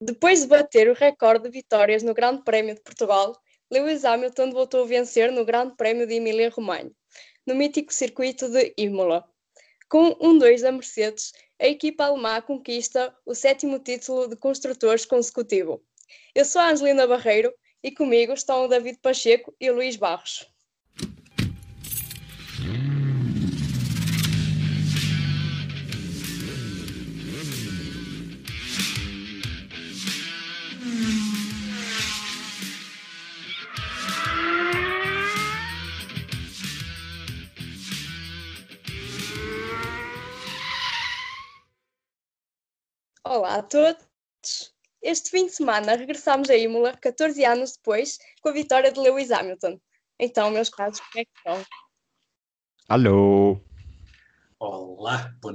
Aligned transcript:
Depois 0.00 0.42
de 0.42 0.46
bater 0.46 0.88
o 0.88 0.94
recorde 0.94 1.44
de 1.44 1.50
vitórias 1.50 2.04
no 2.04 2.14
Grande 2.14 2.44
Prémio 2.44 2.72
de 2.72 2.80
Portugal, 2.80 3.36
Lewis 3.68 4.04
Hamilton 4.04 4.52
voltou 4.52 4.84
a 4.84 4.86
vencer 4.86 5.32
no 5.32 5.44
Grande 5.44 5.74
Prémio 5.74 6.06
de 6.06 6.14
Emília-Romanha, 6.14 6.92
no 7.44 7.56
mítico 7.56 7.92
circuito 7.92 8.48
de 8.48 8.72
Imola. 8.78 9.28
Com 9.88 10.16
um 10.20 10.38
2 10.38 10.62
da 10.62 10.70
Mercedes, 10.70 11.32
a 11.58 11.66
equipa 11.66 12.04
alemã 12.04 12.40
conquista 12.40 13.12
o 13.26 13.34
sétimo 13.34 13.80
título 13.80 14.28
de 14.28 14.36
construtores 14.36 15.04
consecutivo. 15.04 15.82
Eu 16.32 16.44
sou 16.44 16.60
a 16.60 16.70
Angelina 16.70 17.04
Barreiro 17.04 17.52
e 17.82 17.90
comigo 17.90 18.32
estão 18.32 18.66
o 18.66 18.68
David 18.68 19.00
Pacheco 19.02 19.52
e 19.60 19.68
o 19.68 19.74
Luís 19.74 19.96
Barros. 19.96 20.46
Olá 43.30 43.56
a 43.56 43.62
todos! 43.62 44.72
Este 45.02 45.28
fim 45.28 45.44
de 45.44 45.52
semana 45.52 45.96
regressámos 45.96 46.48
a 46.48 46.56
Imola, 46.56 46.96
14 46.96 47.44
anos 47.44 47.76
depois, 47.76 48.18
com 48.40 48.48
a 48.48 48.52
vitória 48.52 48.90
de 48.90 48.98
Lewis 48.98 49.30
Hamilton. 49.30 49.78
Então, 50.18 50.50
meus 50.50 50.70
caros, 50.70 50.98
como 50.98 51.20
é 51.20 51.24
que 51.26 51.30
estão? 51.36 51.62
Alô! 52.88 53.60
Olá, 54.58 55.30
boa, 55.42 55.54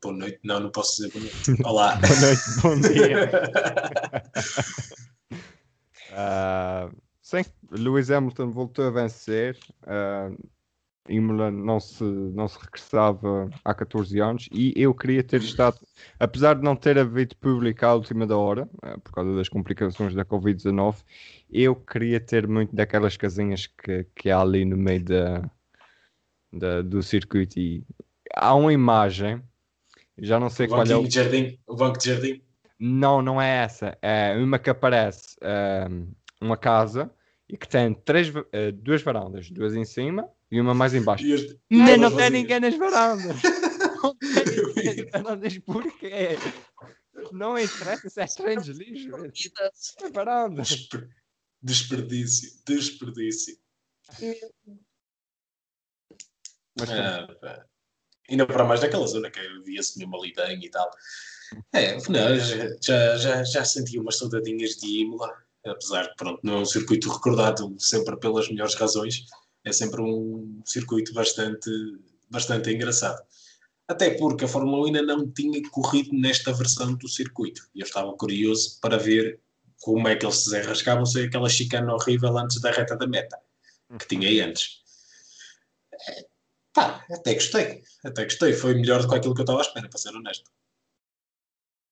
boa 0.00 0.14
noite. 0.14 0.38
Não, 0.44 0.60
não 0.60 0.70
posso 0.70 1.02
dizer 1.02 1.10
boa 1.10 1.24
noite. 1.24 1.62
Olá. 1.66 1.96
boa 1.96 2.20
noite, 2.20 2.42
bom 2.62 2.80
dia. 2.88 3.30
uh, 6.12 6.96
sim, 7.20 7.44
Lewis 7.72 8.12
Hamilton 8.12 8.52
voltou 8.52 8.86
a 8.86 8.90
vencer. 8.90 9.58
Uh, 9.82 10.38
Imola 11.08 11.50
não 11.50 11.80
se, 11.80 12.04
não 12.04 12.46
se 12.46 12.58
regressava 12.58 13.50
há 13.64 13.74
14 13.74 14.20
anos 14.20 14.48
e 14.52 14.72
eu 14.76 14.94
queria 14.94 15.22
ter 15.22 15.40
estado, 15.40 15.78
apesar 16.18 16.54
de 16.54 16.62
não 16.62 16.76
ter 16.76 16.98
havido 16.98 17.36
público 17.36 17.84
à 17.84 17.94
última 17.94 18.26
da 18.26 18.36
hora, 18.36 18.68
eh, 18.82 18.96
por 18.98 19.12
causa 19.12 19.34
das 19.34 19.48
complicações 19.48 20.14
da 20.14 20.24
Covid-19, 20.24 20.96
eu 21.50 21.74
queria 21.74 22.20
ter 22.20 22.46
muito 22.46 22.74
daquelas 22.74 23.16
casinhas 23.16 23.66
que, 23.66 24.06
que 24.14 24.30
há 24.30 24.40
ali 24.40 24.64
no 24.64 24.76
meio 24.76 25.02
da, 25.04 25.50
da, 26.52 26.82
do 26.82 27.02
circuito 27.02 27.58
e 27.58 27.84
há 28.34 28.54
uma 28.54 28.72
imagem, 28.72 29.42
já 30.18 30.38
não 30.38 30.50
sei 30.50 30.66
o 30.66 30.68
qual 30.68 30.82
é 30.84 30.96
o... 30.96 31.02
De 31.02 31.14
jardim, 31.14 31.58
o 31.66 31.74
banco 31.74 31.98
de 31.98 32.08
jardim? 32.08 32.42
Não, 32.78 33.20
não 33.22 33.40
é 33.40 33.64
essa, 33.64 33.98
é 34.00 34.36
uma 34.36 34.58
que 34.58 34.70
aparece 34.70 35.36
um, 35.42 35.46
eh, 35.46 35.88
uma 36.40 36.56
casa 36.56 37.10
e 37.48 37.56
que 37.56 37.66
tem 37.66 37.94
três, 37.94 38.28
uh, 38.28 38.44
duas 38.74 39.02
varandas, 39.02 39.50
duas 39.50 39.74
em 39.74 39.84
cima 39.84 40.28
e 40.50 40.60
uma 40.60 40.74
mais 40.74 40.94
embaixo. 40.94 41.26
Este... 41.26 41.58
Não, 41.70 41.96
não 41.96 42.16
tem 42.16 42.30
ninguém 42.30 42.60
nas 42.60 42.76
varandas. 42.76 43.36
não 44.02 44.14
tem 44.14 44.44
ninguém 44.44 45.04
nas 45.04 45.10
varandas 45.10 45.58
porque 45.58 46.38
não 47.32 47.58
interessa, 47.58 48.22
é 48.22 48.26
trens 48.26 48.66
lixo. 48.68 49.10
É 50.02 50.10
varanda. 50.10 50.62
Desper... 50.62 51.08
Desperdício, 51.60 52.52
desperdício. 52.64 53.58
Mas, 56.78 56.90
ah, 56.90 57.66
ainda 58.30 58.46
para 58.46 58.64
mais 58.64 58.80
naquela 58.80 59.06
zona 59.06 59.30
que 59.30 59.40
via-se 59.64 59.98
mesmo 59.98 60.16
ali 60.16 60.32
bem 60.32 60.64
e 60.64 60.70
tal. 60.70 60.88
É, 61.72 61.96
não, 62.08 62.38
já, 62.80 63.16
já, 63.16 63.42
já 63.42 63.64
senti 63.64 63.98
umas 63.98 64.18
saudadinhas 64.18 64.76
de 64.76 65.00
Imola, 65.00 65.32
apesar 65.66 66.08
que 66.08 66.16
pronto, 66.16 66.40
não 66.44 66.58
é 66.58 66.58
um 66.58 66.64
circuito 66.64 67.10
recordado 67.10 67.74
sempre 67.80 68.16
pelas 68.20 68.48
melhores 68.48 68.74
razões, 68.74 69.24
é 69.68 69.72
sempre 69.72 70.00
um 70.00 70.60
circuito 70.64 71.12
bastante, 71.12 71.70
bastante 72.30 72.70
engraçado. 72.70 73.22
Até 73.86 74.10
porque 74.10 74.44
a 74.44 74.48
Fórmula 74.48 74.82
1 74.82 74.86
ainda 74.86 75.02
não 75.02 75.30
tinha 75.30 75.62
corrido 75.70 76.12
nesta 76.12 76.52
versão 76.52 76.94
do 76.94 77.08
circuito. 77.08 77.68
E 77.74 77.80
eu 77.80 77.86
estava 77.86 78.12
curioso 78.12 78.78
para 78.80 78.98
ver 78.98 79.40
como 79.80 80.08
é 80.08 80.16
que 80.16 80.26
eles 80.26 80.36
se 80.36 80.50
desenrascavam 80.50 81.06
sem 81.06 81.26
aquela 81.26 81.48
chicana 81.48 81.94
horrível 81.94 82.36
antes 82.36 82.60
da 82.60 82.70
reta 82.70 82.96
da 82.96 83.06
meta, 83.06 83.38
que 83.98 84.06
tinha 84.06 84.28
aí 84.28 84.40
antes. 84.40 84.82
É, 85.92 86.26
pá, 86.74 87.04
até 87.10 87.34
gostei. 87.34 87.82
Até 88.04 88.24
gostei. 88.24 88.52
Foi 88.52 88.74
melhor 88.74 89.00
do 89.00 89.08
que 89.08 89.14
aquilo 89.14 89.34
que 89.34 89.40
eu 89.40 89.44
estava 89.44 89.60
à 89.60 89.62
espera, 89.62 89.88
para 89.88 89.98
ser 89.98 90.14
honesto. 90.14 90.50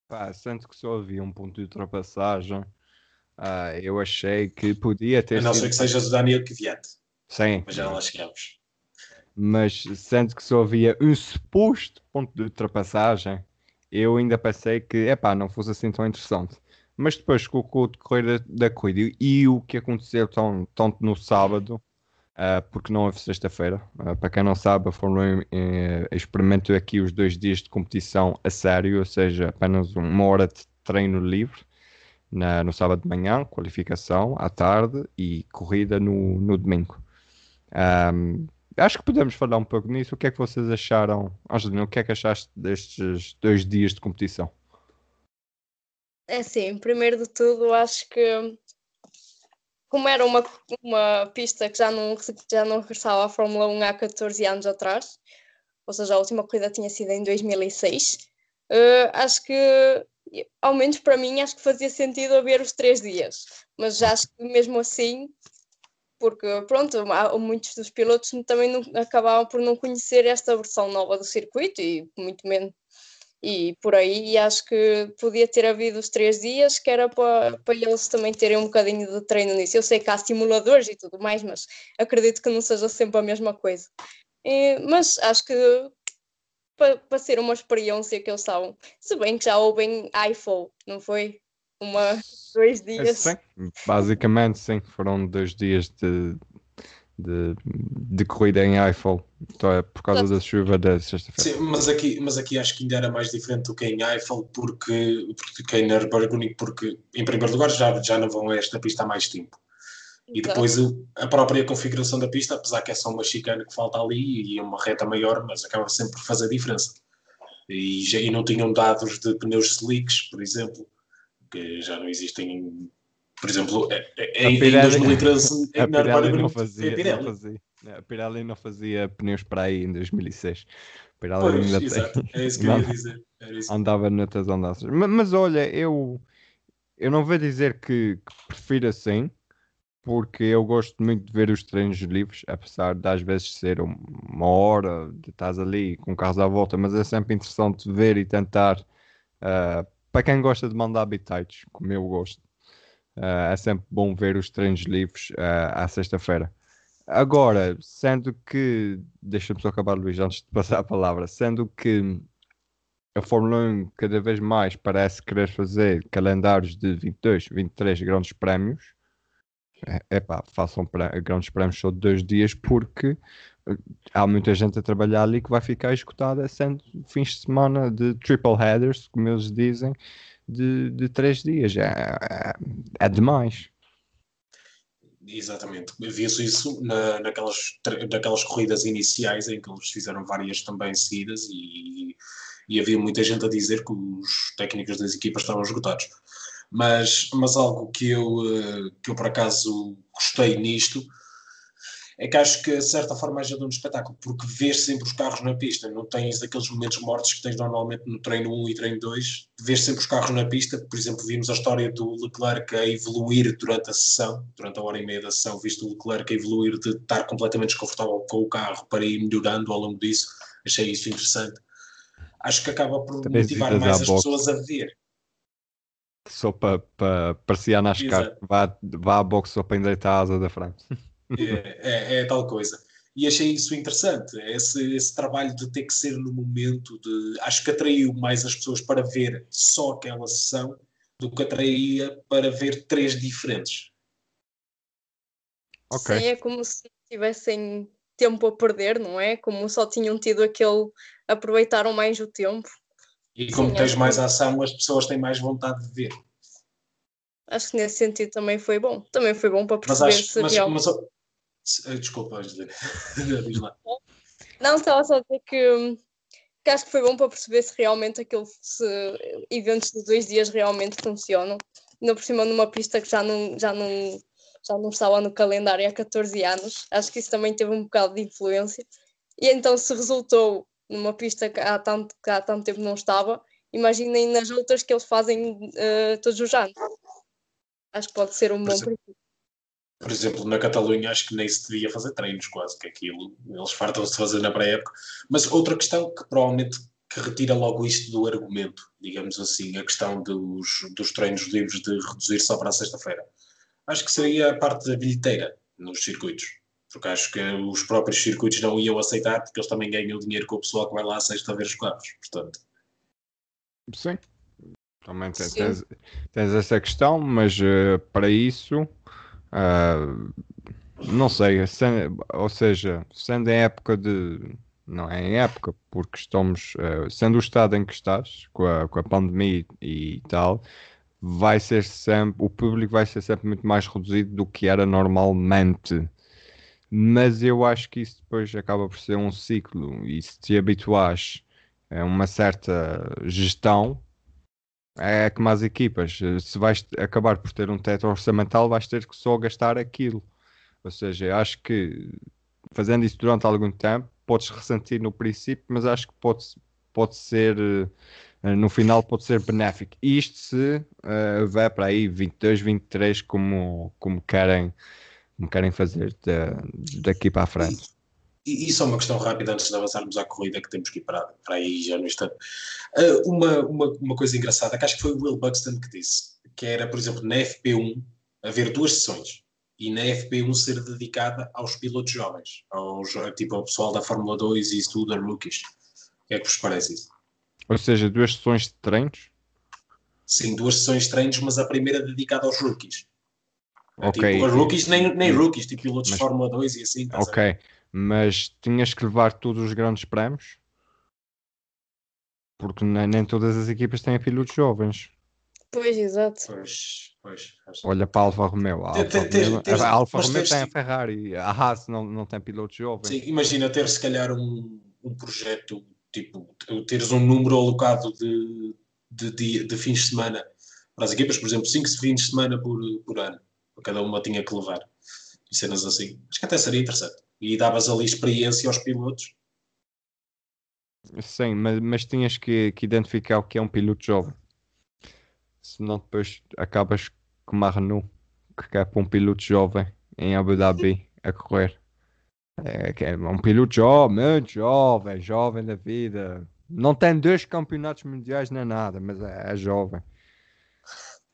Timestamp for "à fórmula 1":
53.24-53.82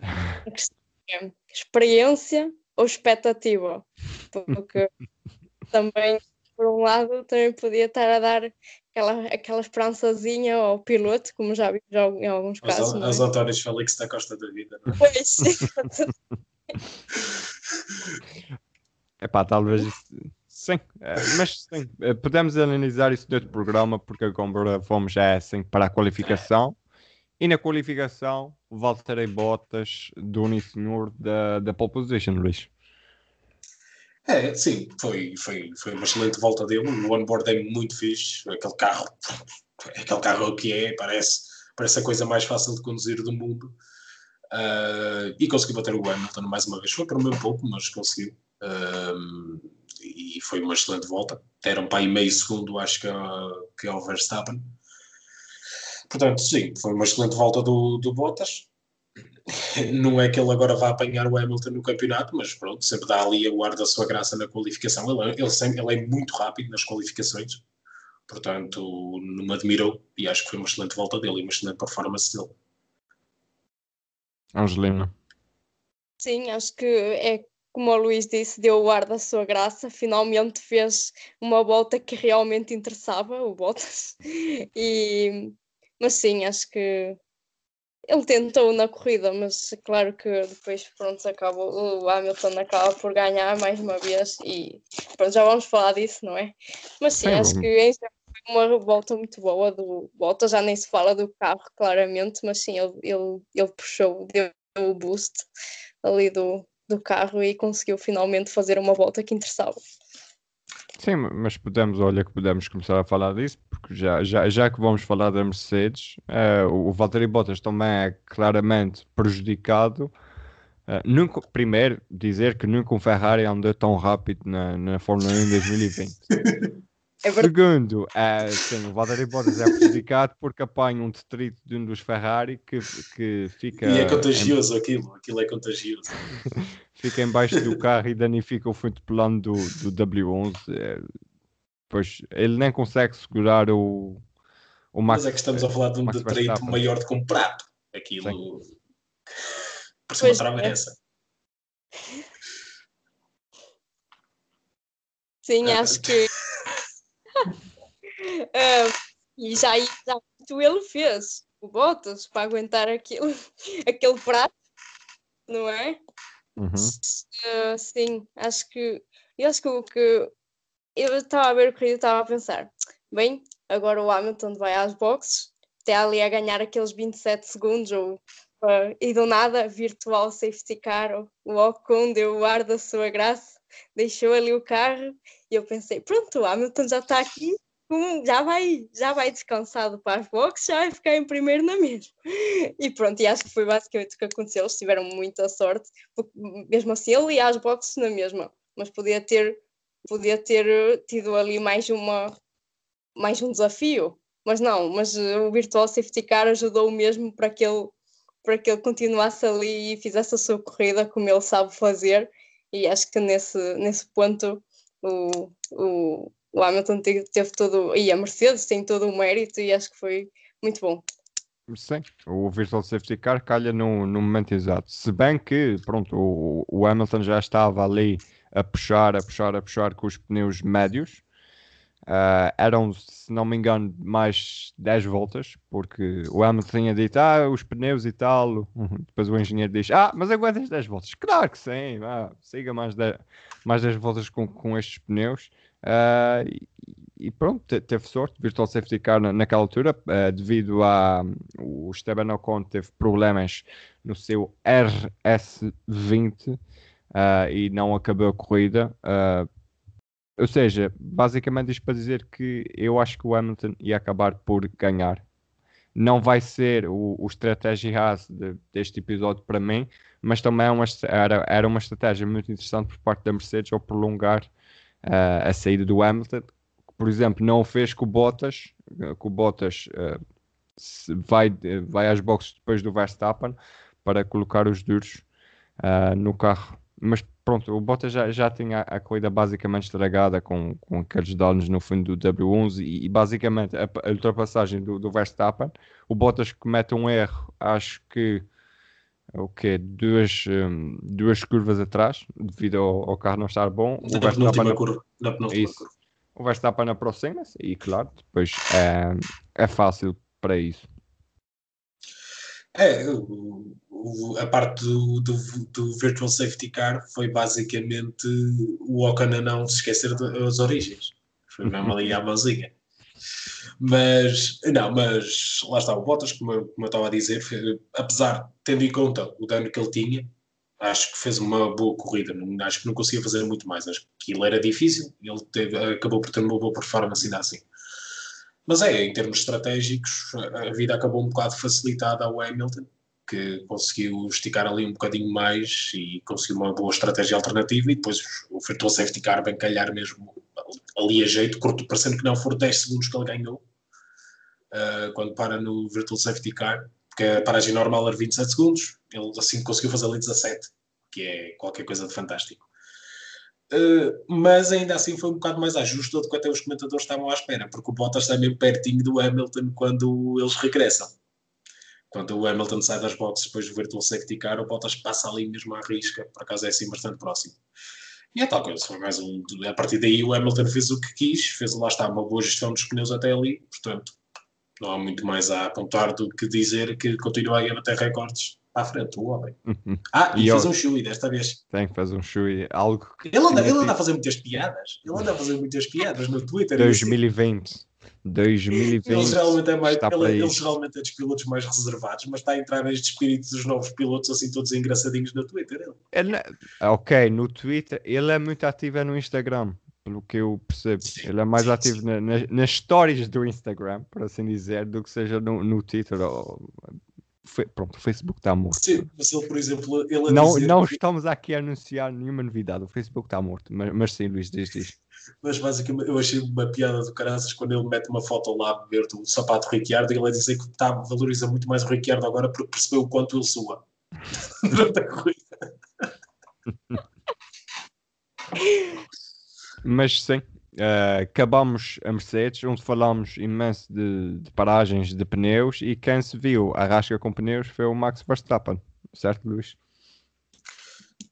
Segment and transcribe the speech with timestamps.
[0.00, 3.84] É experiência ou expectativa?
[4.30, 4.90] Porque
[5.72, 6.20] também,
[6.56, 8.52] por um lado, também podia estar a dar
[8.94, 12.92] aquela, aquela esperançazinha ao piloto, como já vimos em alguns casos.
[12.92, 13.24] Os, é?
[13.24, 14.96] Antónios Félix da Costa da Vida, não é?
[14.96, 15.36] Pois,
[19.20, 19.82] Epá, talvez
[20.48, 25.36] sim, é, mas sim, é, podemos analisar isso dentro do programa porque agora fomos já
[25.36, 26.74] assim para a qualificação
[27.38, 32.68] e na qualificação Valtteri Bottas do Senhor da, da pole position, Luís.
[34.26, 36.88] É, sim, foi, foi, foi uma excelente volta dele.
[36.88, 38.48] O onboard é muito fixe.
[38.48, 39.06] Aquele carro,
[39.96, 41.40] aquele carro que é, parece,
[41.76, 43.74] parece a coisa mais fácil de conduzir do mundo.
[44.52, 46.92] Uh, e conseguiu bater o Hamilton mais uma vez.
[46.92, 48.36] Foi para o meu pouco, mas conseguiu.
[48.62, 51.40] Uh, e foi uma excelente volta.
[51.62, 53.08] Deram para aí meio segundo, acho que,
[53.78, 54.62] que ao Verstappen.
[56.08, 58.68] Portanto, sim, foi uma excelente volta do, do Bottas
[59.92, 63.22] não é que ele agora vá apanhar o Hamilton no campeonato, mas pronto, sempre dá
[63.22, 65.10] ali a guarda a sua graça na qualificação.
[65.10, 67.62] Ele, ele, sempre, ele é muito rápido nas qualificações,
[68.28, 68.80] portanto,
[69.20, 72.36] não me admirou e acho que foi uma excelente volta dele e uma excelente performance
[72.36, 72.50] dele.
[74.54, 75.12] Angelina.
[76.18, 80.60] Sim, acho que é como o Luís disse, deu o ar da sua graça, finalmente
[80.60, 84.16] fez uma volta que realmente interessava, o Bottas.
[84.76, 85.52] E,
[85.98, 87.16] mas sim, acho que
[88.08, 93.56] ele tentou na corrida, mas claro que depois pronto, acaba, o Hamilton acaba por ganhar
[93.58, 94.82] mais uma vez e
[95.16, 96.52] pronto, já vamos falar disso, não é?
[97.00, 100.88] Mas sim, acho que em foi uma volta muito boa do volta, já nem se
[100.88, 105.44] fala do carro claramente, mas sim, ele, ele, ele puxou, deu o boost
[106.02, 109.76] ali do, do carro e conseguiu finalmente fazer uma volta que interessava.
[111.02, 114.80] Sim, mas podemos, olha que podemos começar a falar disso, porque já, já, já que
[114.80, 120.04] vamos falar da Mercedes, uh, o Valtteri Bottas também é claramente prejudicado.
[120.86, 125.34] Uh, nunca, primeiro, dizer que nunca um Ferrari andou tão rápido na, na Fórmula 1
[125.34, 126.82] em 2020.
[127.24, 131.84] É Segundo, é, sim, o Valtteri Bottas é prejudicado porque apanha um detrito de um
[131.84, 132.80] dos Ferrari que,
[133.14, 133.86] que fica.
[133.86, 134.78] E é contagioso em...
[134.78, 136.10] aquilo, aquilo é contagioso.
[136.94, 140.56] fica embaixo do carro e danifica o fundo plano do, do W11.
[140.70, 141.00] É,
[141.88, 144.20] pois ele nem consegue segurar o,
[144.92, 145.22] o Max.
[145.22, 147.64] Mas é que estamos a falar de um detrito maior do que um prato.
[147.94, 148.32] Aquilo.
[148.32, 148.76] Sim.
[150.08, 150.96] Por cima travessa.
[155.40, 156.26] Sim, acho que
[158.22, 158.92] uh,
[159.38, 160.18] e já, já
[160.50, 163.32] ele fez o Bottas para aguentar aquilo,
[163.86, 164.54] aquele prato,
[165.48, 165.98] não é?
[166.56, 166.66] Uhum.
[166.74, 169.02] Uh, sim, acho que
[169.38, 170.30] eu acho que o que
[170.94, 172.70] eu estava a ver o que eu estava a pensar,
[173.10, 178.14] bem, agora o Hamilton vai às boxes, está ali a ganhar aqueles 27 segundos ou
[178.14, 183.58] uh, e do nada virtual safety car, o Ocon deu o ar da sua graça,
[183.96, 185.16] deixou ali o carro
[185.50, 187.56] e eu pensei, pronto, o Hamilton já está aqui,
[188.24, 192.12] já vai, já vai descansado para as boxes, já vai ficar em primeiro na mesma.
[192.78, 194.62] E pronto, e acho que foi basicamente o que aconteceu.
[194.62, 196.30] Eles tiveram muita sorte, porque
[196.68, 199.58] mesmo assim ele ia às boxes na mesma, mas podia ter,
[200.08, 202.36] podia ter tido ali mais uma
[203.16, 204.18] mais um desafio.
[204.44, 207.88] Mas não, mas o Virtual Safety Car ajudou mesmo para que ele
[208.42, 212.28] para que ele continuasse ali e fizesse a sua corrida como ele sabe fazer.
[212.72, 214.62] E acho que nesse, nesse ponto
[215.00, 217.24] o, o, o Hamilton teve,
[217.56, 220.28] todo, e a Mercedes tem todo o mérito e acho que foi
[220.62, 221.02] muito bom.
[221.76, 224.90] Sim, o Virtual Safety Car calha no, no momento exato.
[224.90, 228.18] Se bem que, pronto, o, o Hamilton já estava ali
[228.52, 231.22] a puxar, a puxar, a puxar com os pneus médios.
[232.02, 237.48] Uh, eram, se não me engano, mais 10 voltas, porque o Hamilton tinha dito, ah,
[237.48, 238.68] os pneus e tal.
[239.06, 241.14] Depois o engenheiro diz, ah, mas aguentas 10 voltas.
[241.14, 243.16] Claro que sim, ah, siga mais 10,
[243.64, 245.48] mais 10 voltas com, com estes pneus.
[245.84, 246.44] Uh,
[247.18, 251.24] e, pronto, teve sorte, Virtual Safety Car na, naquela altura, uh, devido a
[251.58, 253.64] o Esteban Ocon teve problemas
[254.04, 256.58] no seu RS20
[257.50, 258.96] e não acabou a corrida.
[260.38, 264.66] Ou seja, basicamente isto para dizer que eu acho que o Hamilton ia acabar por
[264.78, 265.24] ganhar.
[265.94, 269.86] Não vai ser o, o estratégia Haas de, deste episódio para mim,
[270.22, 273.78] mas também é uma, era, era uma estratégia muito interessante por parte da Mercedes ao
[273.78, 274.42] prolongar
[275.04, 276.42] uh, a saída do Hamilton.
[276.96, 278.72] Por exemplo, não fez com o Bottas,
[279.18, 280.24] com o Bottas uh,
[281.26, 281.52] vai,
[281.88, 283.54] vai às boxes depois do Verstappen
[284.04, 285.22] para colocar os duros
[285.82, 290.76] uh, no carro mas pronto, o Bottas já, já tinha a corrida basicamente estragada com,
[290.76, 295.10] com aqueles danos no fundo do W11 e, e basicamente a, a ultrapassagem do, do,
[295.10, 295.68] Verstappen,
[296.08, 298.40] o Bottas comete um erro, acho que
[299.34, 304.00] o que duas, um, duas curvas atrás, devido ao, ao, carro não estar bom.
[304.02, 305.04] Na o Verstappen, curva.
[305.20, 305.92] Na isso, curva.
[306.34, 309.14] O Verstappen aproxima-se e claro, depois é,
[309.54, 310.86] é fácil para isso.
[312.74, 313.04] É,
[314.40, 315.34] a parte do, do,
[315.72, 318.26] do, Virtual Safety Car foi basicamente
[318.80, 321.12] o Ocon a não se esquecer das origens.
[321.48, 322.72] Foi mesmo ali à mãozinha.
[323.80, 327.42] Mas, não, mas lá está, o Bottas, como eu, como eu estava a dizer,
[327.96, 330.30] apesar, tendo em conta o dano que ele tinha,
[330.80, 332.34] acho que fez uma boa corrida.
[332.62, 333.86] Acho que não conseguia fazer muito mais.
[333.86, 337.58] Acho que aquilo era difícil ele teve, acabou por ter uma boa performance ainda assim.
[338.66, 342.86] Mas é, em termos estratégicos, a vida acabou um bocado facilitada ao Hamilton,
[343.28, 348.20] que conseguiu esticar ali um bocadinho mais e conseguiu uma boa estratégia alternativa e depois
[348.50, 350.34] o Virtual Safety Car bem calhar mesmo
[350.98, 353.62] ali a jeito, curto, parecendo que não foram 10 segundos que ele ganhou
[354.72, 359.30] uh, quando para no Virtual Safety Car, porque a paragem normal era 27 segundos, ele
[359.38, 360.68] assim conseguiu fazer ali 17,
[361.10, 362.66] que é qualquer coisa de fantástico.
[363.72, 367.30] Uh, mas ainda assim foi um bocado mais ajuste do que até os comentadores estavam
[367.30, 371.08] à espera, porque o Bottas está mesmo pertinho do Hamilton quando eles regressam.
[372.10, 375.48] Quando o Hamilton sai das boxes depois do Virtual Safety Car, o Bottas passa ali
[375.48, 377.54] mesmo à risca, por acaso é assim bastante próximo.
[378.34, 379.42] E é tal coisa, foi mais um.
[379.66, 382.72] A partir daí o Hamilton fez o que quis, fez lá está uma boa gestão
[382.72, 384.12] dos pneus até ali, portanto
[384.80, 388.84] não há muito mais a apontar do que dizer que continua a bater recordes à
[388.84, 389.54] frente, o homem.
[389.66, 389.98] Uhum.
[390.12, 390.70] Ah, e, e fez eu...
[390.70, 391.64] um chui desta vez.
[391.70, 393.28] Tem que fazer um chui, algo que...
[393.28, 395.00] Ele anda, ele anda a fazer muitas piadas.
[395.04, 396.78] Ele anda a fazer muitas piadas no Twitter.
[396.78, 397.86] 2020.
[398.24, 399.06] 2020.
[399.08, 402.58] Ele geralmente é, mais, ele, ele geralmente é dos pilotos mais reservados, mas está a
[402.58, 405.80] entrar neste espírito dos novos pilotos assim todos engraçadinhos no Twitter.
[406.12, 406.30] Ele.
[406.30, 406.42] Ele,
[406.80, 409.74] ok, no Twitter, ele é muito ativo é no Instagram,
[410.04, 411.02] pelo que eu percebo.
[411.02, 412.06] Sim, ele é mais sim, ativo sim.
[412.06, 416.20] Na, na, nas stories do Instagram, por assim dizer, do que seja no, no Twitter
[416.20, 416.70] ou
[417.74, 418.78] pronto, o Facebook está morto.
[418.82, 420.94] Sim, mas ele, por exemplo, ele não, não que...
[420.94, 422.84] estamos aqui a anunciar nenhuma novidade.
[422.84, 425.01] O Facebook está morto, mas, mas sim, Luís, diz, diz.
[425.42, 428.78] Mas basicamente eu achei uma piada do caraças quando ele mete uma foto lá a
[428.84, 432.26] beber do sapato Ricciardo e ele a dizer que tá, valoriza muito mais o Ricciardo
[432.26, 433.84] agora porque percebeu o quanto ele sua
[434.62, 435.74] durante a corrida.
[439.84, 440.42] mas sim,
[440.74, 446.38] Uh, acabamos a Mercedes, onde falámos imenso de, de, paragens de pneus e quem se
[446.38, 448.80] viu a rasca com pneus foi o Max Verstappen,
[449.12, 449.76] certo, Luís?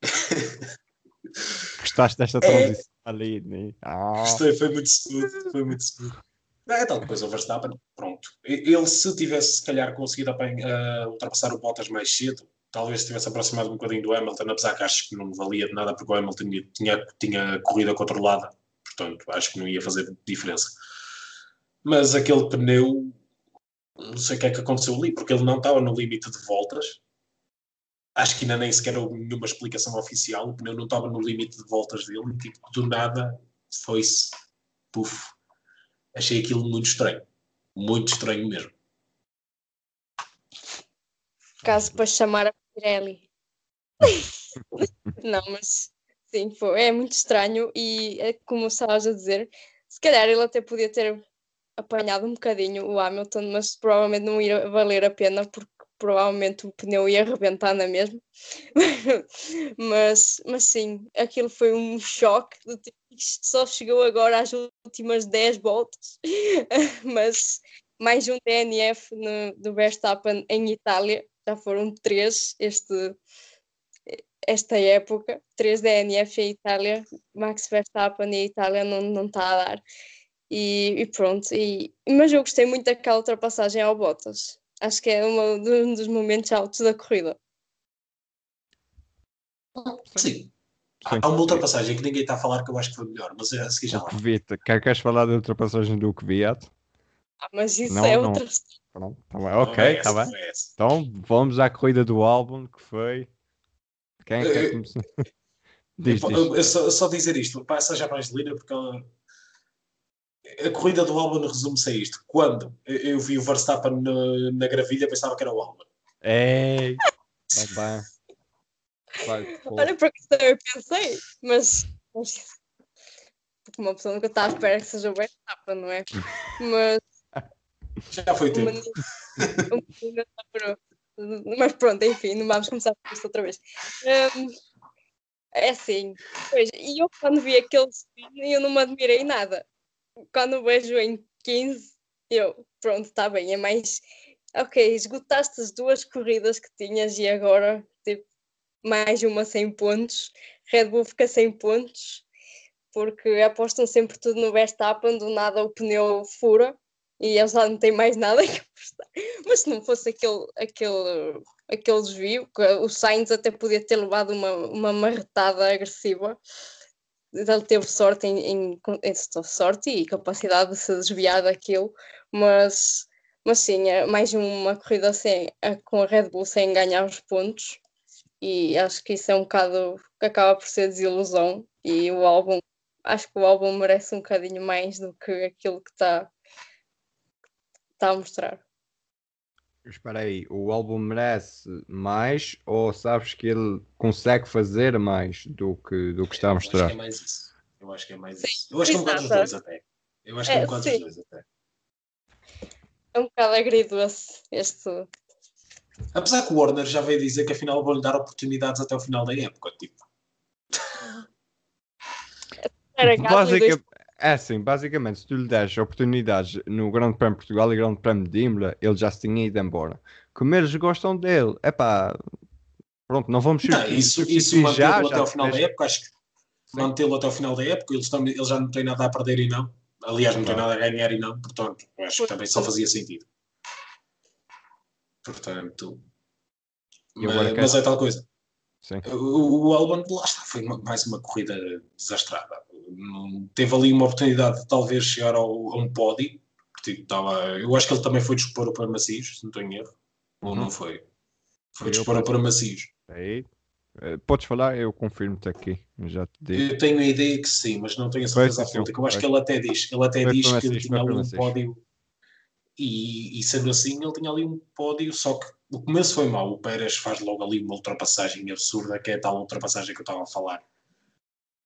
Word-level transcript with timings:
Gostaste 1.80 2.18
desta 2.18 2.36
é. 2.36 2.40
transição 2.40 2.89
ali? 3.10 3.40
Né? 3.40 3.74
Ah. 3.82 4.24
Foi 4.58 4.68
muito 4.70 4.86
smooth, 4.86 5.50
foi 5.52 5.64
muito 5.64 5.80
smooth. 5.80 6.16
É 6.68 6.86
tal 6.86 7.04
coisa, 7.04 7.26
o 7.26 7.28
Verstappen, 7.28 7.70
pronto. 7.96 8.28
Ele, 8.44 8.86
se 8.86 9.16
tivesse, 9.16 9.58
se 9.58 9.66
calhar, 9.66 9.94
conseguido 9.94 10.30
uh, 10.30 11.08
ultrapassar 11.10 11.52
o 11.52 11.58
Bottas 11.58 11.88
mais 11.88 12.16
cedo, 12.16 12.46
talvez 12.70 13.00
se 13.00 13.08
tivesse 13.08 13.28
aproximado 13.28 13.68
um 13.70 13.72
bocadinho 13.72 14.02
do 14.02 14.14
Hamilton, 14.14 14.44
apesar 14.50 14.76
que 14.76 14.84
acho 14.84 15.08
que 15.08 15.16
não 15.16 15.34
valia 15.34 15.66
de 15.66 15.72
nada, 15.72 15.94
porque 15.96 16.12
o 16.12 16.14
Hamilton 16.14 16.48
tinha, 16.72 17.04
tinha 17.18 17.60
corrida 17.64 17.92
controlada 17.92 18.50
portanto 19.00 19.24
acho 19.30 19.52
que 19.52 19.58
não 19.58 19.68
ia 19.68 19.80
fazer 19.80 20.14
diferença. 20.26 20.70
Mas 21.82 22.14
aquele 22.14 22.48
pneu, 22.48 23.10
não 23.96 24.16
sei 24.16 24.36
o 24.36 24.40
que 24.40 24.46
é 24.46 24.50
que 24.50 24.60
aconteceu 24.60 24.94
ali, 24.94 25.12
porque 25.12 25.32
ele 25.32 25.44
não 25.44 25.56
estava 25.56 25.80
no 25.80 25.94
limite 25.94 26.30
de 26.30 26.46
voltas. 26.46 27.00
Acho 28.14 28.38
que 28.38 28.44
ainda 28.44 28.56
nem 28.56 28.72
sequer 28.72 28.98
houve 28.98 29.18
nenhuma 29.18 29.46
explicação 29.46 29.98
oficial. 29.98 30.48
O 30.48 30.56
pneu 30.56 30.74
não 30.74 30.84
estava 30.84 31.08
no 31.08 31.20
limite 31.20 31.56
de 31.56 31.68
voltas 31.68 32.06
dele, 32.06 32.36
tipo, 32.38 32.58
do 32.72 32.86
nada 32.86 33.40
foi-se. 33.84 34.30
Puf. 34.92 35.32
Achei 36.16 36.40
aquilo 36.40 36.68
muito 36.68 36.86
estranho. 36.86 37.22
Muito 37.76 38.12
estranho 38.12 38.48
mesmo. 38.48 38.72
Caso 41.62 41.92
para 41.92 42.06
chamar 42.06 42.46
a 42.48 42.54
Pirelli. 42.74 43.30
não, 45.22 45.42
mas 45.50 45.92
Sim, 46.32 46.50
foi, 46.54 46.80
é 46.82 46.92
muito 46.92 47.12
estranho 47.12 47.72
e 47.74 48.20
é 48.20 48.32
como 48.32 48.68
estavas 48.68 49.04
a 49.04 49.12
dizer, 49.12 49.50
se 49.88 50.00
calhar 50.00 50.28
ele 50.28 50.42
até 50.42 50.60
podia 50.60 50.90
ter 50.90 51.20
apanhado 51.76 52.24
um 52.24 52.34
bocadinho 52.34 52.86
o 52.86 53.00
Hamilton, 53.00 53.50
mas 53.50 53.74
provavelmente 53.76 54.24
não 54.24 54.40
ia 54.40 54.68
valer 54.70 55.04
a 55.04 55.10
pena 55.10 55.44
porque 55.44 55.68
provavelmente 56.00 56.66
o 56.66 56.72
pneu 56.72 57.08
ia 57.08 57.20
arrebentar 57.20 57.74
na 57.74 57.86
mesma. 57.86 58.20
mas, 59.78 60.40
mas 60.46 60.64
sim, 60.64 61.06
aquilo 61.16 61.50
foi 61.50 61.72
um 61.72 62.00
choque 62.00 62.56
do 62.66 62.76
tipo, 62.78 62.96
isto 63.12 63.46
só 63.46 63.66
chegou 63.66 64.02
agora 64.02 64.40
às 64.40 64.52
últimas 64.52 65.26
10 65.26 65.58
voltas, 65.58 66.18
mas 67.04 67.60
mais 68.00 68.26
um 68.28 68.38
DNF 68.44 69.14
no, 69.14 69.54
do 69.56 69.74
Verstappen 69.74 70.44
em 70.48 70.72
Itália, 70.72 71.24
já 71.46 71.56
foram 71.56 71.94
três 72.02 72.56
este 72.58 73.14
esta 74.48 74.76
época, 74.78 75.40
3 75.54 75.82
DNF 75.82 76.40
em 76.40 76.50
Itália, 76.50 77.04
Max 77.34 77.68
Verstappen 77.68 78.34
e 78.34 78.46
Itália 78.46 78.82
não, 78.84 79.02
não 79.02 79.26
está 79.26 79.46
a 79.46 79.64
dar. 79.64 79.82
E, 80.50 81.02
e 81.02 81.06
pronto, 81.06 81.46
e, 81.54 81.94
mas 82.08 82.32
eu 82.32 82.40
gostei 82.40 82.66
muito 82.66 82.86
daquela 82.86 83.18
ultrapassagem 83.18 83.82
ao 83.82 83.94
Bottas. 83.94 84.59
Acho 84.80 85.02
que 85.02 85.10
é 85.10 85.24
uma, 85.24 85.42
um 85.42 85.94
dos 85.94 86.08
momentos 86.08 86.50
altos 86.52 86.80
da 86.80 86.94
corrida. 86.94 87.36
Sim. 90.16 90.50
Há 91.04 91.28
uma 91.28 91.40
ultrapassagem 91.40 91.96
que 91.96 92.02
ninguém 92.02 92.22
está 92.22 92.34
a 92.34 92.38
falar 92.38 92.62
que 92.62 92.70
eu 92.70 92.78
acho 92.78 92.90
que 92.90 92.96
foi 92.96 93.06
melhor, 93.06 93.34
mas 93.38 93.52
a 93.52 93.70
seguir 93.70 93.88
já 93.88 94.02
lá. 94.02 94.08
Kvyat. 94.08 94.58
Queres 94.64 94.98
falar 94.98 95.26
da 95.26 95.32
ultrapassagem 95.32 95.98
do 95.98 96.12
Kvyat? 96.12 96.66
Ah, 97.40 97.48
mas 97.54 97.78
isso 97.78 97.94
não, 97.94 98.04
é 98.04 98.16
não. 98.16 98.28
outra 98.28 98.46
Pronto, 98.92 99.22
tá 99.28 99.38
bem. 99.38 99.48
Ok, 99.48 99.84
está 99.84 100.12
bem. 100.12 100.32
Então 100.74 101.10
vamos 101.26 101.58
à 101.58 101.70
corrida 101.70 102.04
do 102.04 102.22
álbum 102.22 102.66
que 102.66 102.82
foi 102.82 103.28
quem 104.30 104.42
é 104.42 104.52
que 104.52 104.70
começar? 104.70 105.00
diz, 105.98 106.20
diz. 106.20 106.66
Só, 106.66 106.90
só, 106.90 107.08
dizer 107.08 107.36
isto, 107.36 107.64
passa 107.64 107.96
já 107.96 108.06
mais 108.08 108.28
linda 108.28 108.54
porque 108.54 108.72
ela... 108.72 109.04
a 110.66 110.70
corrida 110.70 111.04
do 111.04 111.18
Albon 111.18 111.46
resume-se 111.46 111.90
a 111.90 111.92
isto. 111.92 112.24
Quando 112.26 112.76
eu 112.84 113.18
vi 113.18 113.38
o 113.38 113.42
Verstappen 113.42 114.00
na, 114.00 114.50
na 114.52 114.68
gravilha, 114.68 115.08
pensava 115.08 115.36
que 115.36 115.42
era 115.42 115.52
o 115.52 115.60
Albon. 115.60 115.84
Tá 117.48 117.64
bem. 117.74 119.26
Vai, 119.26 119.60
Olha, 119.64 119.96
para 119.96 120.10
que 120.12 120.20
eu 120.40 120.56
pensei, 120.72 121.18
mas, 121.42 121.86
porque 122.12 123.82
uma 123.82 123.94
pessoa 123.94 124.14
nunca 124.14 124.28
está 124.28 124.44
à 124.44 124.48
espera 124.48 124.78
que 124.78 124.86
seja 124.86 125.10
o 125.10 125.14
Verstappen, 125.14 125.74
não 125.74 125.90
é? 125.90 126.04
Mas 126.60 127.00
já 128.10 128.34
foi 128.34 128.52
tempo. 128.52 128.70
Mas 131.58 131.72
pronto, 131.72 132.02
enfim, 132.04 132.34
não 132.34 132.46
vamos 132.46 132.68
começar 132.68 132.94
por 133.02 133.12
isso 133.12 133.26
outra 133.26 133.42
vez. 133.42 133.58
Um, 134.36 134.46
É 135.52 135.70
assim, 135.70 136.14
pois, 136.50 136.70
e 136.72 137.02
eu 137.02 137.10
quando 137.20 137.40
vi 137.40 137.56
aquele 137.56 137.88
spin, 137.88 138.52
eu 138.52 138.60
não 138.60 138.70
me 138.70 138.78
admirei 138.78 139.24
nada. 139.24 139.66
Quando 140.32 140.62
vejo 140.62 140.98
em 140.98 141.24
15, 141.44 141.92
eu, 142.30 142.66
pronto, 142.80 143.06
está 143.06 143.28
bem, 143.28 143.52
é 143.52 143.56
mais. 143.56 144.00
Ok, 144.54 144.94
esgotaste 144.94 145.60
as 145.60 145.70
duas 145.72 146.04
corridas 146.04 146.58
que 146.58 146.68
tinhas 146.76 147.18
e 147.18 147.28
agora, 147.28 147.86
tipo, 148.04 148.26
mais 148.84 149.22
uma 149.22 149.44
100 149.44 149.72
pontos. 149.72 150.32
Red 150.66 150.86
Bull 150.86 151.04
fica 151.04 151.26
sem 151.26 151.52
pontos, 151.52 152.24
porque 152.92 153.28
apostam 153.40 153.86
sempre 153.86 154.18
tudo 154.18 154.40
no 154.40 154.52
Verstappen, 154.52 155.18
do 155.18 155.30
nada 155.30 155.62
o 155.62 155.70
pneu 155.70 156.24
fura 156.38 156.76
e 157.20 157.38
eles 157.38 157.52
já 157.52 157.68
não 157.68 157.76
têm 157.76 157.92
mais 157.92 158.16
nada 158.16 158.42
que 158.46 158.60
apostar. 158.60 159.08
Mas 159.46 159.60
se 159.60 159.70
não 159.70 159.82
fosse 159.82 160.08
aquele, 160.08 160.46
aquele, 160.56 161.42
aquele 161.68 162.02
desvio, 162.02 162.48
o 162.80 162.88
Sainz 162.88 163.30
até 163.30 163.50
podia 163.50 163.84
ter 163.84 163.96
levado 163.96 164.32
uma, 164.32 164.52
uma 164.68 164.92
marretada 164.92 165.72
agressiva. 165.72 166.38
Ele 167.32 167.62
teve 167.62 167.86
sorte 167.86 168.26
em, 168.26 168.38
em, 168.38 168.80
em 169.02 169.14
sorte 169.14 169.90
e 169.90 170.06
capacidade 170.06 170.70
de 170.70 170.76
se 170.76 170.94
desviar 170.94 171.42
daquilo, 171.42 171.92
mas, 172.32 173.06
mas 173.44 173.60
sim, 173.60 173.88
é 173.88 174.04
mais 174.06 174.34
uma 174.34 174.76
corrida 174.76 175.12
sem, 175.12 175.48
com 175.84 176.02
a 176.02 176.06
Red 176.06 176.30
Bull 176.30 176.44
sem 176.44 176.72
ganhar 176.72 177.04
os 177.04 177.20
pontos 177.20 177.78
e 178.42 178.76
acho 178.78 179.04
que 179.04 179.14
isso 179.14 179.30
é 179.30 179.34
um 179.34 179.42
bocado 179.42 179.96
que 180.18 180.26
acaba 180.26 180.58
por 180.58 180.66
ser 180.66 180.88
desilusão 180.88 181.64
e 181.84 182.10
o 182.10 182.26
álbum 182.26 182.58
acho 183.04 183.32
que 183.32 183.38
o 183.38 183.46
álbum 183.46 183.76
merece 183.78 184.14
um 184.14 184.18
bocadinho 184.18 184.62
mais 184.62 184.98
do 184.98 185.14
que 185.14 185.44
aquilo 185.44 185.80
que 185.80 185.90
está 185.90 186.30
tá 187.98 188.10
a 188.10 188.16
mostrar. 188.16 188.58
Espera 189.84 190.20
aí, 190.20 190.46
o 190.50 190.70
álbum 190.72 190.98
merece 190.98 191.68
mais 191.88 192.56
ou 192.66 192.92
sabes 192.92 193.32
que 193.32 193.46
ele 193.46 193.80
consegue 193.96 194.46
fazer 194.46 194.98
mais 194.98 195.46
do 195.46 195.76
que, 195.76 196.12
do 196.12 196.28
que 196.28 196.34
está 196.34 196.50
a 196.50 196.54
mostrar? 196.54 196.80
Eu 196.80 196.84
acho 196.84 196.88
que 196.88 196.92
é 196.92 196.96
mais 196.96 197.20
isso. 197.20 197.50
Eu 197.80 197.92
acho 197.92 198.06
que 198.06 198.12
é 198.12 198.16
mais 198.16 198.44
isso. 198.44 198.68
Eu 198.70 198.82
acho 198.82 198.90
que 198.90 198.96
é 198.96 199.00
um 199.00 199.04
bocado 199.04 199.20
dos 199.22 199.28
dois 199.30 199.54
até. 199.54 199.82
Eu 200.24 200.38
acho 200.38 200.50
que 200.50 200.56
é, 200.56 200.60
é 200.60 200.62
um 200.62 200.66
bocado 200.66 200.82
dos 200.84 201.00
dois 201.00 201.18
até. 201.18 201.44
É 203.14 203.20
um 203.20 203.24
bocado 203.24 203.54
agridoce 203.54 204.42
este. 204.52 205.08
Apesar 206.14 206.46
que 206.46 206.52
o 206.52 206.56
Warner 206.56 206.86
já 206.86 207.00
veio 207.00 207.18
dizer 207.18 207.44
que 207.44 207.52
afinal 207.52 207.82
vou-lhe 207.82 208.02
dar 208.02 208.16
oportunidades 208.16 208.80
até 208.80 208.94
o 208.94 209.00
final 209.00 209.24
da 209.24 209.34
época, 209.34 209.70
tipo. 209.78 210.08
Basic, 213.30 213.82
é 214.20 214.32
assim, 214.32 214.60
basicamente, 214.60 215.20
se 215.20 215.26
tu 215.26 215.34
lhe 215.34 215.48
deres 215.48 215.76
oportunidades 215.78 216.60
no 216.66 216.90
Grande 216.90 217.16
Prémio 217.16 217.34
de 217.34 217.38
Portugal 217.38 217.72
e 217.72 217.76
Grande 217.76 218.00
Prémio 218.00 218.28
de 218.28 218.40
Imola, 218.40 218.76
ele 218.80 218.96
já 218.96 219.10
se 219.10 219.20
tinha 219.20 219.46
ido 219.46 219.58
embora. 219.58 220.00
Como 220.34 220.54
eles 220.54 220.74
gostam 220.76 221.16
dele, 221.16 221.56
é 221.62 221.72
pá, 221.72 222.16
pronto, 223.08 223.30
não 223.30 223.40
vamos 223.40 223.64
não, 223.64 223.86
isso, 223.86 224.22
isso 224.30 224.60
mantê-lo 224.60 225.08
até 225.08 225.20
o 225.20 225.26
final 225.26 225.50
da 225.50 225.60
época, 225.60 225.84
acho 225.84 226.00
que 226.00 226.06
mantê-lo 226.74 227.14
até 227.14 227.26
o 227.26 227.32
final 227.32 227.56
da 227.56 227.64
época, 227.64 227.94
eles, 227.94 228.08
também, 228.08 228.34
eles 228.34 228.48
já 228.48 228.60
não 228.60 228.70
têm 228.70 228.84
nada 228.84 229.04
a 229.04 229.10
perder 229.10 229.38
e 229.38 229.48
não. 229.48 229.72
Aliás, 230.04 230.36
não 230.36 230.44
têm 230.44 230.56
nada 230.56 230.74
a 230.74 230.76
ganhar 230.76 231.12
e 231.12 231.18
não, 231.18 231.40
portanto, 231.40 231.86
acho 232.00 232.22
que 232.22 232.28
também 232.28 232.46
só 232.46 232.62
fazia 232.62 232.86
sentido. 232.86 233.26
Portanto, 235.24 236.00
mas, 237.16 237.52
mas 237.52 237.74
é 237.74 237.82
tal 237.82 237.98
coisa. 237.98 238.26
Sim. 238.80 239.00
O, 239.12 239.68
o 239.68 239.74
Albon, 239.74 240.02
lá 240.08 240.24
está, 240.24 240.42
foi 240.42 240.64
uma, 240.64 240.78
mais 240.78 241.06
uma 241.06 241.20
corrida 241.20 241.54
desastrada 241.96 242.56
teve 243.54 243.74
ali 243.74 243.92
uma 243.92 244.04
oportunidade 244.04 244.60
de 244.60 244.68
talvez 244.68 245.04
chegar 245.04 245.34
ao, 245.34 245.72
a 245.72 245.76
um 245.76 245.92
pódio. 245.92 246.40
Tipo, 246.82 247.06
tava, 247.06 247.58
eu 247.58 247.74
acho 247.76 247.86
que 247.86 247.94
ele 247.94 248.02
também 248.02 248.20
foi 248.20 248.36
dispor 248.36 248.72
para 248.72 248.86
Macios, 248.86 249.38
se 249.38 249.44
não 249.44 249.50
estou 249.50 249.62
em 249.62 249.76
erro. 249.76 249.94
Ou 250.42 250.54
não 250.54 250.64
uhum. 250.64 250.70
foi? 250.70 251.04
Foi 251.72 251.90
dispor 251.90 252.22
para 252.22 252.38
Macios. 252.38 252.88
Aí. 253.08 253.44
Eh, 254.00 254.16
podes 254.26 254.46
falar, 254.46 254.76
eu 254.78 254.92
confirmo-te 254.92 255.48
aqui. 255.48 255.78
Já 255.98 256.26
te 256.26 256.38
digo. 256.40 256.74
Eu 256.74 256.78
tenho 256.78 256.98
a 256.98 257.04
ideia 257.04 257.40
que 257.40 257.48
sim, 257.48 257.78
mas 257.80 257.96
não 257.96 258.08
tenho 258.08 258.24
a 258.24 258.28
certeza 258.28 258.62
absoluta. 258.62 258.92
Eu 258.92 259.06
acho 259.06 259.18
que 259.18 259.26
ele 259.26 259.36
até 259.36 259.58
diz, 259.58 259.90
ele 259.92 260.04
até 260.04 260.24
diz 260.24 260.52
que 260.58 260.66
ele 260.66 260.80
tinha 260.80 261.00
ali 261.00 261.12
um 261.12 261.30
pódio 261.30 261.76
e, 262.78 263.38
e, 263.38 263.42
sendo 263.42 263.68
assim 263.68 264.02
ele 264.02 264.12
tinha 264.12 264.30
ali 264.30 264.44
um 264.44 264.58
pódio, 264.74 265.12
só 265.12 265.38
que 265.38 265.46
o 265.70 265.82
começo 265.82 266.14
foi 266.14 266.28
mau. 266.28 266.52
O 266.52 266.58
Pérez 266.58 266.96
faz 266.96 267.20
logo 267.20 267.44
ali 267.44 267.62
uma 267.62 267.74
ultrapassagem 267.74 268.50
absurda, 268.50 268.98
que 268.98 269.10
é 269.10 269.14
a 269.14 269.20
tal 269.20 269.38
ultrapassagem 269.38 269.94
que 269.94 270.00
eu 270.00 270.04
estava 270.04 270.22
a 270.22 270.26
falar 270.26 270.62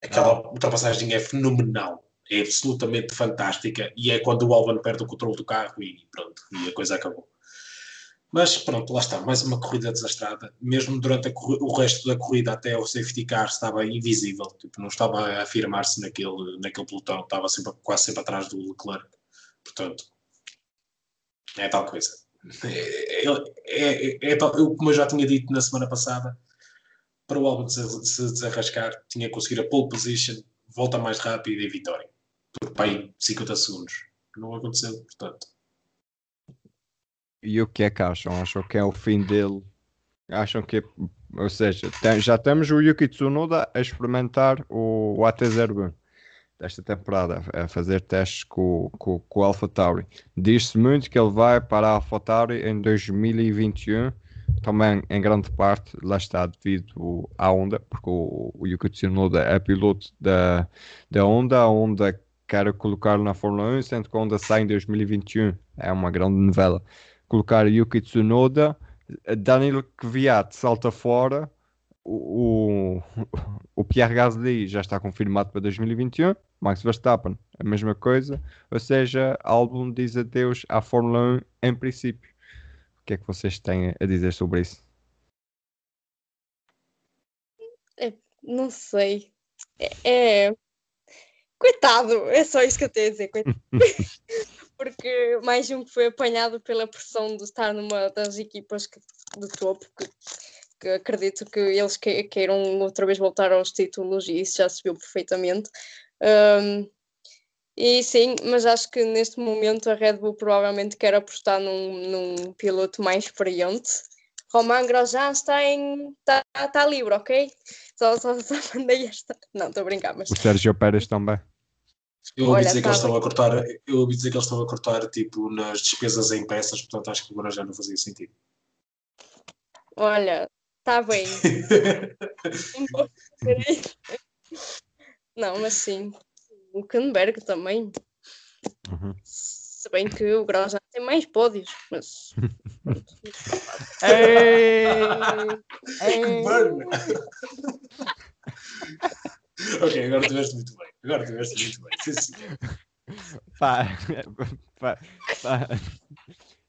Aquela 0.04 0.46
ultrapassagem 0.50 1.14
é 1.14 1.18
fenomenal, 1.18 2.04
é 2.30 2.40
absolutamente 2.40 3.14
fantástica 3.14 3.92
e 3.96 4.10
é 4.10 4.18
quando 4.18 4.46
o 4.46 4.52
Alban 4.52 4.78
perde 4.82 5.02
o 5.02 5.06
controle 5.06 5.36
do 5.36 5.44
carro 5.44 5.82
e 5.82 6.06
pronto, 6.10 6.42
e 6.52 6.68
a 6.68 6.74
coisa 6.74 6.96
acabou. 6.96 7.28
Mas 8.30 8.58
pronto, 8.58 8.92
lá 8.92 9.00
está, 9.00 9.20
mais 9.20 9.42
uma 9.42 9.60
corrida 9.60 9.92
desastrada. 9.92 10.52
Mesmo 10.60 11.00
durante 11.00 11.32
o 11.36 11.72
resto 11.78 12.08
da 12.08 12.18
corrida, 12.18 12.52
até 12.52 12.76
o 12.76 12.84
safety 12.84 13.24
car 13.24 13.46
estava 13.46 13.86
invisível, 13.86 14.46
tipo, 14.58 14.80
não 14.80 14.88
estava 14.88 15.20
a 15.20 15.42
afirmar-se 15.42 16.00
naquele, 16.00 16.58
naquele 16.60 16.84
pelotão, 16.84 17.20
estava 17.20 17.48
sempre, 17.48 17.72
quase 17.82 18.06
sempre 18.06 18.22
atrás 18.22 18.48
do 18.48 18.58
Leclerc. 18.58 19.06
Portanto, 19.62 20.04
é 21.56 21.68
tal 21.68 21.86
coisa. 21.86 22.10
É, 22.64 23.24
é, 23.24 24.18
é, 24.20 24.32
é 24.32 24.36
como 24.36 24.90
eu 24.90 24.94
já 24.94 25.06
tinha 25.06 25.26
dito 25.26 25.52
na 25.52 25.60
semana 25.60 25.88
passada, 25.88 26.36
para 27.26 27.38
o 27.38 27.46
álbum 27.46 27.68
se 27.68 28.22
desarrascar, 28.22 28.92
tinha 29.08 29.28
que 29.28 29.34
conseguir 29.34 29.60
a 29.60 29.68
pole 29.68 29.88
position, 29.88 30.34
volta 30.74 30.98
mais 30.98 31.18
rápida 31.18 31.62
e 31.62 31.68
vitória. 31.68 32.08
Por 32.60 32.72
pai 32.72 33.12
50 33.18 33.56
segundos. 33.56 33.94
Não 34.36 34.54
aconteceu, 34.54 34.92
portanto. 34.92 35.46
E 37.42 37.60
o 37.60 37.66
que 37.66 37.82
é 37.82 37.90
que 37.90 38.02
acham? 38.02 38.32
Acham 38.40 38.62
que 38.62 38.78
é 38.78 38.84
o 38.84 38.92
fim 38.92 39.22
dele? 39.22 39.62
Acham 40.28 40.62
que, 40.62 40.82
ou 41.36 41.50
seja, 41.50 41.90
tem, 42.00 42.20
já 42.20 42.38
temos 42.38 42.70
o 42.70 42.80
Yuki 42.80 43.08
Tsunoda 43.08 43.68
a 43.74 43.80
experimentar 43.80 44.64
o, 44.68 45.14
o 45.18 45.22
AT01 45.24 45.92
desta 46.58 46.82
temporada, 46.82 47.42
a 47.52 47.68
fazer 47.68 48.00
testes 48.00 48.44
com, 48.44 48.88
com, 48.98 49.18
com 49.20 49.40
o 49.40 49.44
Alpha 49.44 49.68
Tauri. 49.68 50.06
Diz-se 50.36 50.78
muito 50.78 51.10
que 51.10 51.18
ele 51.18 51.30
vai 51.30 51.60
para 51.60 51.86
a 51.86 51.90
Alpha 51.90 52.18
Tauri 52.18 52.66
em 52.66 52.80
2021 52.80 54.12
também 54.62 55.02
em 55.10 55.20
grande 55.20 55.50
parte 55.50 55.96
lá 56.02 56.16
está 56.16 56.46
devido 56.46 57.28
à 57.36 57.50
Honda, 57.50 57.80
porque 57.80 58.08
o, 58.08 58.52
Yuki 58.66 58.88
Tsunoda 58.88 59.40
é 59.40 59.58
piloto 59.58 60.12
da, 60.20 60.68
da 61.10 61.24
Honda, 61.24 61.60
a 61.60 61.66
Honda 61.66 62.20
quer 62.46 62.72
colocar 62.74 63.18
na 63.18 63.34
Fórmula 63.34 63.78
1, 63.78 63.82
sendo 63.82 64.08
que 64.08 64.16
a 64.16 64.20
Honda 64.20 64.38
sai 64.38 64.62
em 64.62 64.66
2021, 64.66 65.54
é 65.78 65.92
uma 65.92 66.10
grande 66.10 66.36
novela. 66.36 66.82
Colocar 67.28 67.66
Yuki 67.66 68.00
Tsunoda, 68.00 68.76
Daniel 69.38 69.82
Kvyat 69.96 70.54
salta 70.54 70.90
fora, 70.90 71.50
o, 72.04 73.00
o, 73.16 73.26
o 73.76 73.84
Pierre 73.84 74.14
Gasly 74.14 74.66
já 74.66 74.80
está 74.80 75.00
confirmado 75.00 75.50
para 75.50 75.60
2021, 75.62 76.34
Max 76.60 76.82
Verstappen, 76.82 77.38
a 77.58 77.64
mesma 77.64 77.94
coisa, 77.94 78.42
ou 78.70 78.78
seja, 78.78 79.38
Albon 79.42 79.90
diz 79.90 80.16
adeus 80.16 80.64
à 80.68 80.80
Fórmula 80.80 81.38
1 81.62 81.68
em 81.68 81.74
princípio. 81.74 82.33
O 83.04 83.06
que 83.06 83.12
é 83.12 83.18
que 83.18 83.26
vocês 83.26 83.58
têm 83.58 83.94
a 84.00 84.06
dizer 84.06 84.32
sobre 84.32 84.62
isso? 84.62 84.82
É, 87.98 88.14
não 88.42 88.70
sei. 88.70 89.30
É, 89.78 90.46
é, 90.46 90.56
Coitado, 91.58 92.30
é 92.30 92.42
só 92.44 92.62
isso 92.62 92.78
que 92.78 92.84
eu 92.84 92.88
tenho 92.88 93.08
a 93.08 93.10
dizer. 93.10 93.30
Porque 94.78 95.38
mais 95.44 95.70
um 95.70 95.84
que 95.84 95.90
foi 95.90 96.06
apanhado 96.06 96.58
pela 96.60 96.86
pressão 96.86 97.36
de 97.36 97.44
estar 97.44 97.74
numa 97.74 98.08
das 98.08 98.38
equipas 98.38 98.86
que, 98.86 98.98
de 99.38 99.48
topo, 99.48 99.86
que, 99.98 100.08
que 100.80 100.88
acredito 100.88 101.44
que 101.44 101.60
eles 101.60 101.98
queiram 101.98 102.80
outra 102.80 103.04
vez 103.04 103.18
voltar 103.18 103.52
aos 103.52 103.70
títulos 103.70 104.28
e 104.28 104.40
isso 104.40 104.56
já 104.56 104.68
se 104.68 104.80
viu 104.82 104.94
perfeitamente. 104.94 105.68
Um, 106.22 106.90
e 107.76 108.04
sim, 108.04 108.36
mas 108.44 108.64
acho 108.64 108.88
que 108.90 109.04
neste 109.04 109.40
momento 109.40 109.90
a 109.90 109.94
Red 109.94 110.18
Bull 110.18 110.34
provavelmente 110.34 110.96
quer 110.96 111.14
apostar 111.14 111.60
num, 111.60 112.08
num 112.08 112.52
piloto 112.52 113.02
mais 113.02 113.24
experiente. 113.24 113.90
Romain 114.52 114.86
Grosjean 114.86 115.32
está 115.32 115.64
em. 115.64 116.14
está, 116.20 116.44
está 116.56 116.86
livre, 116.86 117.14
ok? 117.14 117.50
Só, 117.98 118.16
só, 118.16 118.38
só 118.40 118.54
mandei 118.78 119.06
esta. 119.06 119.36
Não, 119.52 119.68
estou 119.68 119.80
a 119.80 119.84
brincar, 119.84 120.16
mas. 120.16 120.30
O 120.30 120.36
Sérgio 120.36 120.72
Pérez 120.72 121.08
também. 121.08 121.40
Eu 122.36 122.48
ouvi 122.48 122.64
dizer 122.64 122.80
tá 122.80 122.82
que 122.82 122.88
eles 122.88 122.96
estão 122.96 123.16
a 123.16 123.20
cortar, 123.20 123.64
eu 123.86 123.98
ouvi 123.98 124.16
dizer 124.16 124.30
que 124.30 124.36
eles 124.36 124.46
estão 124.46 124.62
a 124.62 124.66
cortar 124.66 125.10
tipo 125.10 125.50
nas 125.50 125.82
despesas 125.82 126.30
em 126.30 126.46
peças, 126.46 126.80
portanto 126.80 127.10
acho 127.10 127.26
que 127.26 127.34
agora 127.34 127.50
já 127.50 127.62
não 127.64 127.74
fazia 127.74 127.98
sentido. 127.98 128.32
Olha, 129.96 130.48
está 130.78 131.02
bem. 131.02 131.26
não, 135.36 135.58
mas 135.58 135.74
sim 135.74 136.14
o 136.74 136.84
Canberg 136.84 137.40
também. 137.40 137.90
Uhum. 138.90 139.14
Se 139.22 139.88
bem 139.90 140.08
que 140.08 140.34
o 140.34 140.44
Grau 140.44 140.68
já 140.68 140.78
tem 140.90 141.04
mais 141.04 141.24
pódios, 141.24 141.70
mas. 141.90 142.34
ei, 144.02 144.94
ok, 149.80 150.06
agora 150.06 150.28
tiveste 150.28 150.54
muito 150.56 150.76
bem. 150.76 150.88
Agora 151.04 151.24
tiveste 151.24 151.62
muito 151.62 151.80
bem. 151.82 151.92
Sim, 152.02 152.12
sim. 152.14 152.32
Pá, 153.58 153.86
pá, 154.80 154.98
pá. 155.42 155.68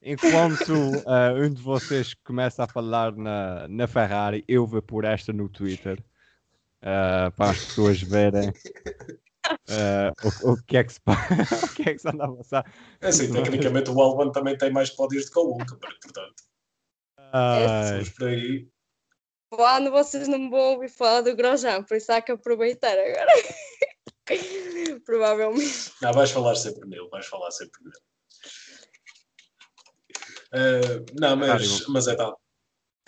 Enquanto 0.02 0.72
uh, 0.72 1.34
um 1.42 1.50
de 1.52 1.62
vocês 1.62 2.14
começa 2.22 2.62
a 2.62 2.68
falar 2.68 3.16
na, 3.16 3.66
na 3.66 3.88
Ferrari, 3.88 4.44
eu 4.46 4.66
vou 4.66 4.82
por 4.82 5.04
esta 5.04 5.32
no 5.32 5.48
Twitter. 5.48 5.98
uh, 6.82 7.30
para 7.32 7.50
as 7.50 7.64
pessoas 7.64 8.00
verem 8.02 8.52
uh, 9.68 10.46
o, 10.48 10.52
o, 10.52 10.62
que 10.64 10.76
é 10.76 10.84
que 10.84 10.92
se 10.92 11.00
o 11.06 11.74
que 11.74 11.90
é 11.90 11.94
que 11.94 11.98
se 11.98 12.08
anda 12.08 12.24
a 12.24 12.32
passar. 12.32 12.72
É 13.00 13.08
assim, 13.08 13.32
tecnicamente 13.32 13.90
o 13.90 14.00
Albon 14.00 14.30
também 14.30 14.56
tem 14.56 14.70
mais 14.70 14.90
pódios 14.90 15.26
do 15.26 15.32
que 15.32 15.38
o 15.38 15.52
Hulkenberg, 15.52 15.96
portanto. 16.02 16.44
Ai. 17.32 18.04
por 18.16 18.28
aí. 18.28 18.68
Quando 19.50 19.90
vocês 19.90 20.28
não 20.28 20.50
vão 20.50 20.74
ouvir 20.74 20.88
falar 20.88 21.20
do 21.22 21.36
Grosjean, 21.36 21.82
por 21.82 21.96
isso 21.96 22.12
há 22.12 22.20
que 22.20 22.32
aproveitar 22.32 22.98
agora. 22.98 23.32
Provavelmente. 25.04 25.92
Não, 26.02 26.12
vais 26.12 26.30
falar 26.30 26.56
sempre 26.56 26.88
nele, 26.88 27.08
vais 27.08 27.26
falar 27.26 27.50
sempre 27.52 27.80
nele. 27.84 27.96
Uh, 30.52 31.04
não, 31.18 31.36
mas, 31.36 31.86
mas 31.86 32.08
é 32.08 32.14
tal. 32.16 32.40